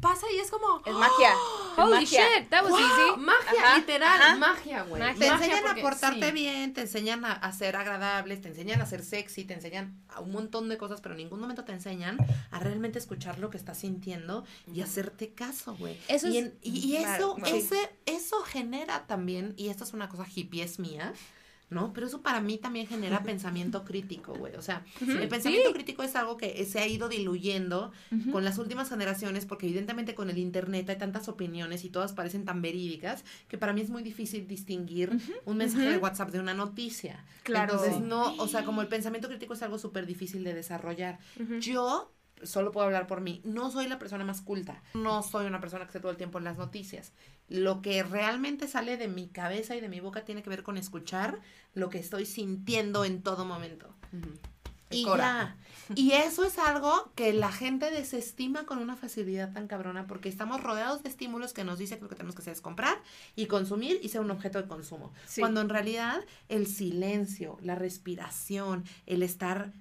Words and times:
pasa 0.00 0.26
y 0.34 0.38
es 0.38 0.50
como. 0.50 0.82
Es 0.84 0.92
magia. 0.94 1.30
es 1.32 1.78
Holy 1.78 1.90
magia. 1.92 2.24
shit, 2.38 2.48
that 2.50 2.62
was 2.62 2.72
¡Wow! 2.72 2.80
easy. 2.80 3.20
Magia, 3.20 3.62
Ajá, 3.62 3.78
literal, 3.78 4.20
ajá. 4.22 4.36
magia, 4.36 4.82
güey. 4.82 5.02
Te 5.02 5.08
Magia 5.08 5.32
enseñan 5.34 5.62
porque- 5.64 5.80
a 5.80 5.82
portarte 5.82 6.26
sí. 6.26 6.32
bien, 6.32 6.72
te 6.74 6.80
enseñan 6.82 7.24
a, 7.24 7.32
a 7.32 7.52
ser 7.52 7.76
agradables, 7.76 8.40
te 8.42 8.48
enseñan 8.48 8.80
a 8.80 8.86
ser 8.86 9.02
sexy, 9.04 9.44
te 9.44 9.54
enseñan 9.54 10.00
a 10.08 10.20
un 10.20 10.32
montón 10.32 10.68
de 10.68 10.78
cosas, 10.78 11.00
pero 11.00 11.14
en 11.14 11.18
ningún 11.22 11.40
momento 11.40 11.64
te 11.64 11.72
enseñan 11.72 12.18
a 12.50 12.58
realmente 12.60 12.98
escuchar 12.98 13.38
lo 13.38 13.50
que 13.50 13.56
estás 13.56 13.78
sintiendo 13.78 14.44
y 14.72 14.80
hacerte 14.82 15.32
caso, 15.32 15.74
güey. 15.76 15.98
Eso 16.08 16.28
y, 16.28 16.38
es- 16.38 16.44
en- 16.46 16.58
y- 16.62 16.94
y 16.94 16.98
Claro, 16.98 17.36
eso, 17.38 17.46
sí. 17.46 17.56
ese, 17.56 17.90
eso 18.06 18.40
genera 18.42 19.06
también, 19.06 19.54
y 19.56 19.68
esto 19.68 19.84
es 19.84 19.92
una 19.92 20.08
cosa 20.08 20.26
hippie 20.32 20.62
es 20.62 20.78
mía, 20.78 21.12
¿no? 21.70 21.92
Pero 21.92 22.06
eso 22.06 22.22
para 22.22 22.40
mí 22.40 22.58
también 22.58 22.86
genera 22.86 23.22
pensamiento 23.22 23.84
crítico, 23.84 24.34
güey. 24.34 24.54
O 24.56 24.62
sea, 24.62 24.84
el 25.00 25.28
pensamiento 25.28 25.72
crítico 25.72 26.02
es 26.02 26.14
algo 26.16 26.36
que 26.36 26.64
se 26.64 26.78
ha 26.78 26.86
ido 26.86 27.08
diluyendo 27.08 27.92
con 28.32 28.44
las 28.44 28.58
últimas 28.58 28.88
generaciones, 28.88 29.46
porque 29.46 29.66
evidentemente 29.66 30.14
con 30.14 30.30
el 30.30 30.38
internet 30.38 30.88
hay 30.90 30.96
tantas 30.96 31.28
opiniones 31.28 31.84
y 31.84 31.90
todas 31.90 32.12
parecen 32.12 32.44
tan 32.44 32.62
verídicas 32.62 33.24
que 33.48 33.58
para 33.58 33.72
mí 33.72 33.80
es 33.80 33.90
muy 33.90 34.02
difícil 34.02 34.46
distinguir 34.46 35.10
un 35.44 35.56
mensaje 35.56 35.90
de 35.90 35.98
WhatsApp 35.98 36.30
de 36.30 36.40
una 36.40 36.54
noticia. 36.54 37.24
Claro. 37.42 37.74
Entonces, 37.74 38.00
no, 38.00 38.34
o 38.36 38.48
sea, 38.48 38.64
como 38.64 38.80
el 38.82 38.88
pensamiento 38.88 39.28
crítico 39.28 39.54
es 39.54 39.62
algo 39.62 39.78
súper 39.78 40.06
difícil 40.06 40.44
de 40.44 40.54
desarrollar. 40.54 41.18
Yo 41.60 42.13
solo 42.42 42.72
puedo 42.72 42.86
hablar 42.86 43.06
por 43.06 43.20
mí. 43.20 43.40
No 43.44 43.70
soy 43.70 43.88
la 43.88 43.98
persona 43.98 44.24
más 44.24 44.40
culta. 44.40 44.82
No 44.94 45.22
soy 45.22 45.46
una 45.46 45.60
persona 45.60 45.84
que 45.84 45.88
esté 45.88 46.00
todo 46.00 46.10
el 46.10 46.16
tiempo 46.16 46.38
en 46.38 46.44
las 46.44 46.58
noticias. 46.58 47.12
Lo 47.48 47.82
que 47.82 48.02
realmente 48.02 48.68
sale 48.68 48.96
de 48.96 49.08
mi 49.08 49.28
cabeza 49.28 49.76
y 49.76 49.80
de 49.80 49.88
mi 49.88 50.00
boca 50.00 50.24
tiene 50.24 50.42
que 50.42 50.50
ver 50.50 50.62
con 50.62 50.76
escuchar 50.76 51.40
lo 51.74 51.88
que 51.90 51.98
estoy 51.98 52.26
sintiendo 52.26 53.04
en 53.04 53.22
todo 53.22 53.44
momento. 53.44 53.94
Y 54.90 55.04
ya. 55.04 55.56
Y 55.94 56.12
eso 56.12 56.44
es 56.44 56.58
algo 56.58 57.12
que 57.14 57.32
la 57.32 57.52
gente 57.52 57.90
desestima 57.90 58.64
con 58.64 58.78
una 58.78 58.96
facilidad 58.96 59.52
tan 59.52 59.66
cabrona 59.66 60.06
porque 60.06 60.28
estamos 60.28 60.62
rodeados 60.62 61.02
de 61.02 61.08
estímulos 61.10 61.52
que 61.52 61.64
nos 61.64 61.78
dicen 61.78 61.98
que 61.98 62.04
lo 62.04 62.08
que 62.08 62.14
tenemos 62.14 62.34
que 62.34 62.42
hacer 62.42 62.54
es 62.54 62.60
comprar 62.60 63.02
y 63.36 63.46
consumir 63.46 63.98
y 64.02 64.08
ser 64.08 64.20
un 64.20 64.30
objeto 64.30 64.60
de 64.60 64.68
consumo. 64.68 65.12
Sí. 65.26 65.40
Cuando 65.40 65.60
en 65.60 65.68
realidad 65.68 66.24
el 66.48 66.66
silencio, 66.66 67.58
la 67.60 67.74
respiración, 67.74 68.84
el 69.06 69.22
estar 69.22 69.72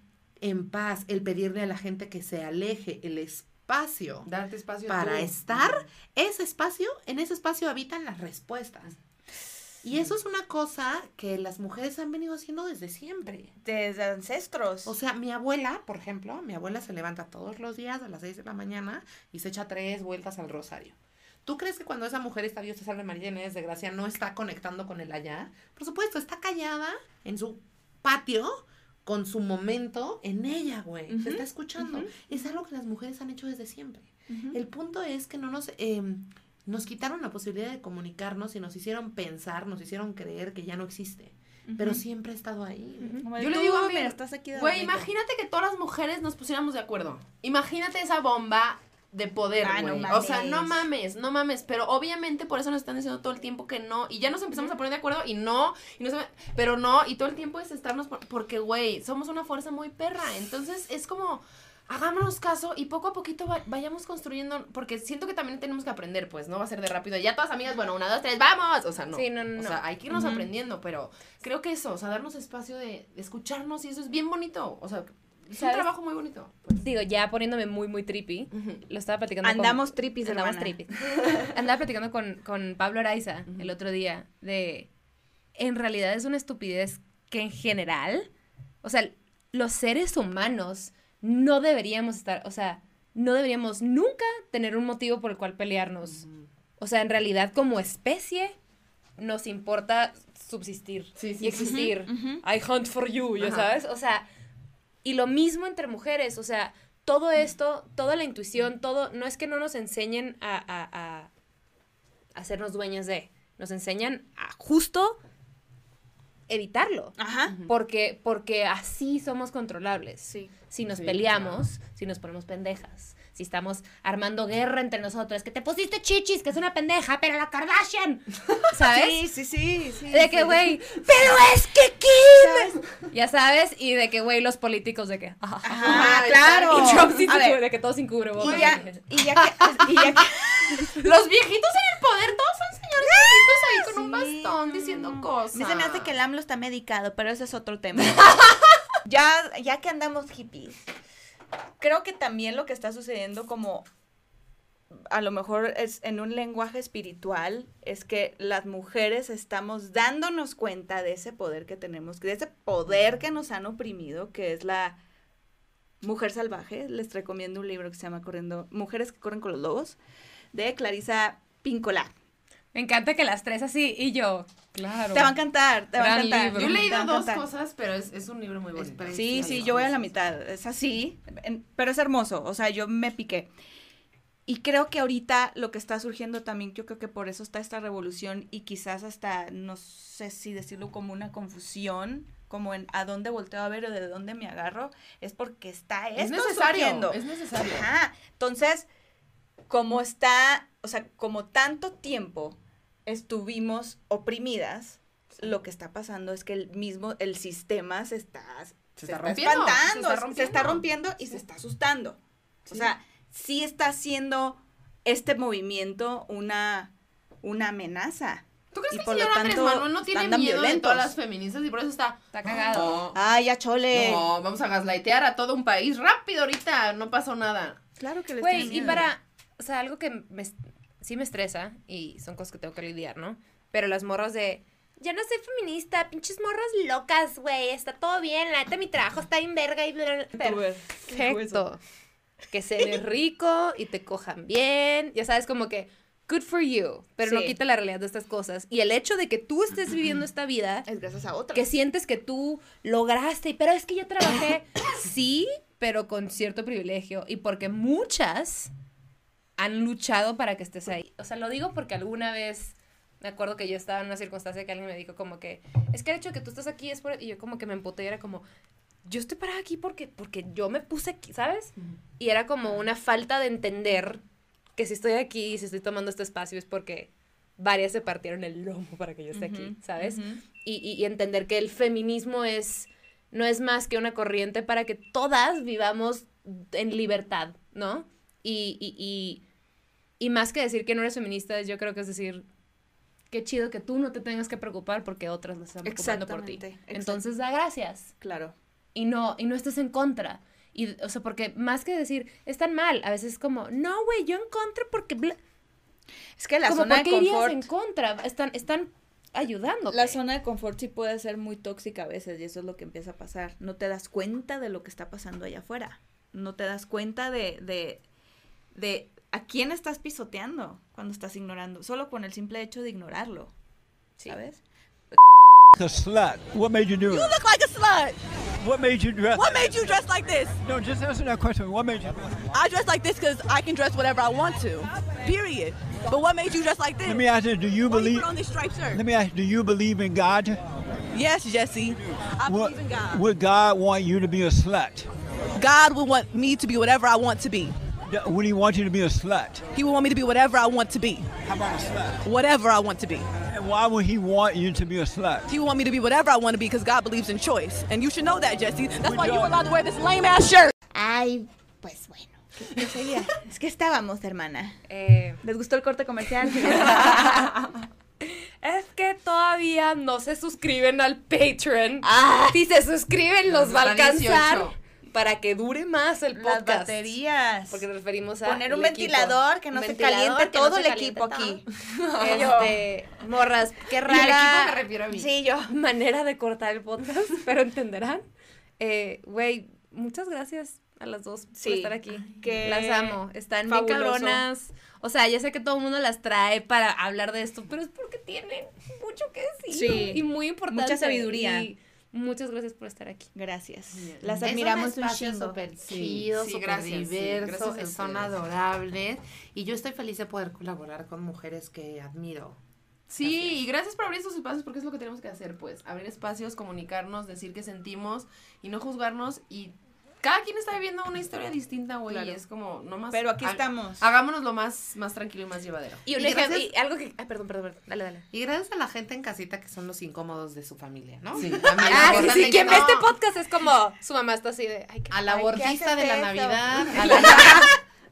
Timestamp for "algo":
32.46-32.64, 229.82-230.00, 426.78-426.96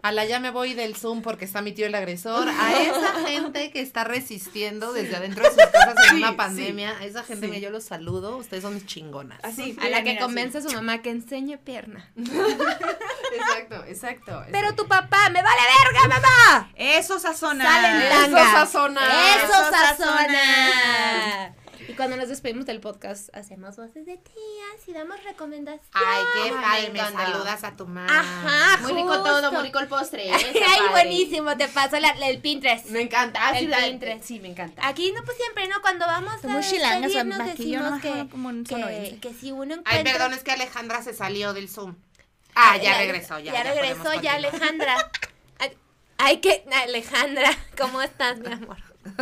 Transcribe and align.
a 0.04 0.12
la 0.12 0.26
ya 0.26 0.40
me 0.40 0.50
voy 0.50 0.74
del 0.74 0.96
Zoom 0.96 1.22
porque 1.22 1.46
está 1.46 1.62
mi 1.62 1.72
tío 1.72 1.86
el 1.86 1.96
agresor, 1.96 2.48
a 2.50 2.82
esa 2.82 3.14
gente 3.28 3.72
que 3.72 3.82
está 3.82 4.04
resistiendo 4.04 4.94
desde 4.94 5.16
adentro 5.16 5.44
de 5.44 5.50
sus 5.52 5.66
casas 5.72 5.96
en 5.98 6.10
Sí, 6.12 6.16
una 6.18 6.30
sí, 6.32 6.36
pandemia, 6.36 6.98
a 7.00 7.06
esa 7.06 7.24
gente 7.24 7.48
sí. 7.48 7.54
que 7.54 7.62
yo 7.62 7.70
los 7.70 7.84
saludo, 7.84 8.38
ustedes 8.38 8.64
son 8.64 8.74
mis 8.74 8.86
chingonas. 8.86 9.40
Así. 9.44 9.78
A 9.82 9.90
la 9.90 10.04
que 10.04 10.18
convence 10.18 10.58
a 10.58 10.62
su 10.62 10.72
mamá 10.72 11.02
que 11.02 11.10
enseñe 11.12 11.58
pierna. 11.58 12.10
Exacto, 13.34 13.86
exacto. 13.88 14.44
Pero 14.52 14.76
tu 14.76 14.86
papá, 14.88 15.30
me 15.30 15.42
vale 15.42 15.62
verga, 15.84 16.08
mamá. 16.20 16.70
Eso 16.76 17.18
sazona. 17.18 17.64
Salen 17.64 18.02
Eso 18.02 18.10
tanga. 18.36 18.52
sazona. 18.52 19.02
Eso 19.38 19.46
Eso 19.46 19.72
sazona. 19.72 21.56
Y 21.92 21.94
cuando 21.94 22.16
nos 22.16 22.30
despedimos 22.30 22.66
del 22.66 22.80
podcast, 22.80 23.36
hacemos 23.36 23.76
voces 23.76 24.06
de 24.06 24.16
tías 24.16 24.88
y 24.88 24.94
damos 24.94 25.22
recomendaciones. 25.26 25.90
Ay, 25.94 26.24
qué 26.34 26.54
Ay, 26.64 26.86
ay, 26.86 26.92
me 26.94 27.00
saludas 27.00 27.64
a 27.66 27.76
tu 27.76 27.86
mamá. 27.86 28.08
Ajá, 28.10 28.78
Muy 28.84 28.94
rico 28.94 29.08
justo. 29.10 29.24
todo, 29.26 29.52
muy 29.52 29.62
rico 29.64 29.80
el 29.80 29.88
postre. 29.88 30.32
Ay, 30.34 30.42
está 30.54 30.66
padre. 30.68 30.90
buenísimo, 30.92 31.58
te 31.58 31.68
paso 31.68 32.00
la- 32.00 32.12
el 32.12 32.40
Pinterest. 32.40 32.86
Me 32.92 33.02
encanta. 33.02 33.42
Ah, 33.46 33.52
El 33.58 33.66
sí, 33.66 33.68
la- 33.68 33.80
Pinterest. 33.80 34.24
Sí, 34.24 34.40
me 34.40 34.48
encanta. 34.48 34.88
Aquí 34.88 35.12
no, 35.12 35.22
pues 35.26 35.36
siempre, 35.36 35.68
¿no? 35.68 35.82
Cuando 35.82 36.06
vamos 36.08 36.34
a 36.46 36.62
chilangas, 36.62 37.12
decimos 37.12 37.92
no 37.92 38.00
que, 38.00 38.10
hablo 38.10 38.30
como 38.30 38.48
un 38.48 38.64
que, 38.64 39.20
que 39.22 39.34
si 39.34 39.52
uno 39.52 39.74
encuentra... 39.76 39.92
Ay, 39.98 40.04
perdón, 40.06 40.34
es 40.34 40.44
que 40.44 40.52
Alejandra 40.52 41.04
se 41.04 41.14
salió 41.14 41.52
del 41.54 41.68
Zoom. 41.68 41.98
Ah, 42.56 42.78
ya 42.78 42.98
regresó, 43.00 43.38
ya. 43.40 43.52
Ya, 43.52 43.64
regresó, 43.64 44.04
podemos 44.04 44.24
ya. 44.24 44.34
Alejandra. 44.36 45.12
Ay, 45.60 45.78
Ay, 46.18 46.38
que 46.40 46.64
Alejandra, 46.72 47.50
¿cómo 47.78 48.02
estás, 48.02 48.40
mi 48.40 48.54
amor? 48.54 48.78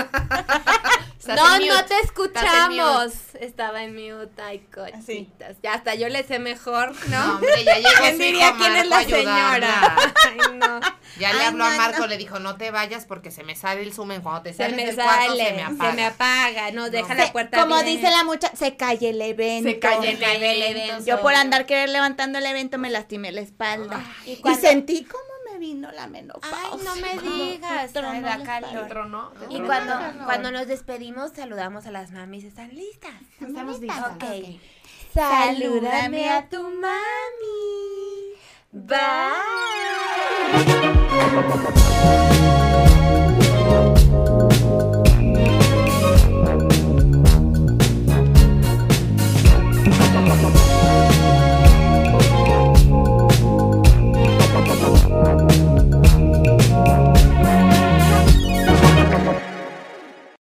No, 1.27 1.59
no 1.59 1.85
te 1.85 1.93
escuchamos. 2.03 3.11
Estaba 3.39 3.83
en 3.83 3.93
mute, 3.93 4.41
ay, 4.41 4.59
cochitas. 4.73 5.57
Ya 5.61 5.73
hasta 5.73 5.93
yo 5.93 6.09
le 6.09 6.23
sé 6.23 6.39
mejor, 6.39 6.93
No, 7.07 7.23
¿no? 7.27 7.33
hombre, 7.35 7.63
ya 7.63 7.75
llegó 7.75 7.89
¿Quién 8.01 8.17
diría 8.17 8.53
quién 8.57 8.75
es 8.77 8.87
la 8.87 9.03
señora? 9.03 9.95
Ay, 10.25 10.57
no. 10.57 10.79
Ya 11.19 11.33
le 11.33 11.39
Ay, 11.41 11.45
habló 11.47 11.65
a 11.65 11.69
Marco, 11.71 11.99
no. 11.99 12.07
le 12.07 12.17
dijo, 12.17 12.39
no 12.39 12.55
te 12.55 12.71
vayas 12.71 13.05
porque 13.05 13.29
se 13.29 13.43
me 13.43 13.55
sale 13.55 13.83
el 13.83 13.93
Zoom. 13.93 14.11
En 14.13 14.21
cuando 14.21 14.41
te 14.43 14.53
Se 14.53 14.57
sales 14.63 14.75
me 14.75 14.85
del 14.87 14.95
cuarto, 14.95 15.27
sale, 15.27 15.45
se 15.45 15.53
me 15.53 15.61
apaga. 15.63 15.89
se 15.91 15.95
me 15.95 16.05
apaga, 16.05 16.71
no, 16.71 16.89
deja 16.89 17.13
No. 17.13 17.23
la 17.25 17.31
puerta 17.31 17.61
Como 17.61 17.75
bien. 17.83 17.85
dice 17.97 18.09
la 18.09 18.23
mucha, 18.23 18.55
se 18.55 18.75
calle 18.75 19.09
el 19.09 19.21
evento. 19.21 19.69
Se 19.69 19.77
calle 19.79 20.11
Se 20.13 20.17
cae 20.19 20.51
el 20.51 20.61
evento. 20.77 21.05
Yo 21.05 21.21
por 21.21 21.35
andar 21.35 21.65
querer 21.67 21.89
levantando 21.89 22.39
el 22.39 22.45
evento 22.45 22.77
me 22.79 22.89
lastimé 22.89 23.31
la 23.31 23.41
espalda. 23.41 24.01
¿y 24.25 24.37
sentí 24.55 25.03
cómo 25.03 25.23
me 25.23 25.28
vino 25.59 25.91
la 25.91 26.07
menopausia. 26.07 26.57
Ay, 26.73 26.79
no 26.83 26.95
me 26.95 27.17
digas, 27.29 27.93
tronó 27.93 28.09
ay, 28.09 28.21
da 28.21 28.37
la 28.37 28.43
calor. 28.45 28.63
espalda. 28.69 28.81
Entró, 28.83 29.05
¿no? 29.05 29.31
Y 29.49 29.61
cuando, 29.61 29.93
cuando 30.25 30.51
nos 30.51 30.67
despedimos, 30.67 31.31
saludamos 31.35 31.85
a 31.85 31.91
las 31.91 32.11
mamis. 32.11 32.43
¿Están 32.45 32.73
listas? 32.75 33.13
Estamos 33.39 33.79
listas. 33.79 34.13
Ok. 34.15 34.23
Salúdame 35.13 36.29
a 36.29 36.47
tu 36.49 36.61
mami. 36.63 36.89
Bye. 38.71 38.99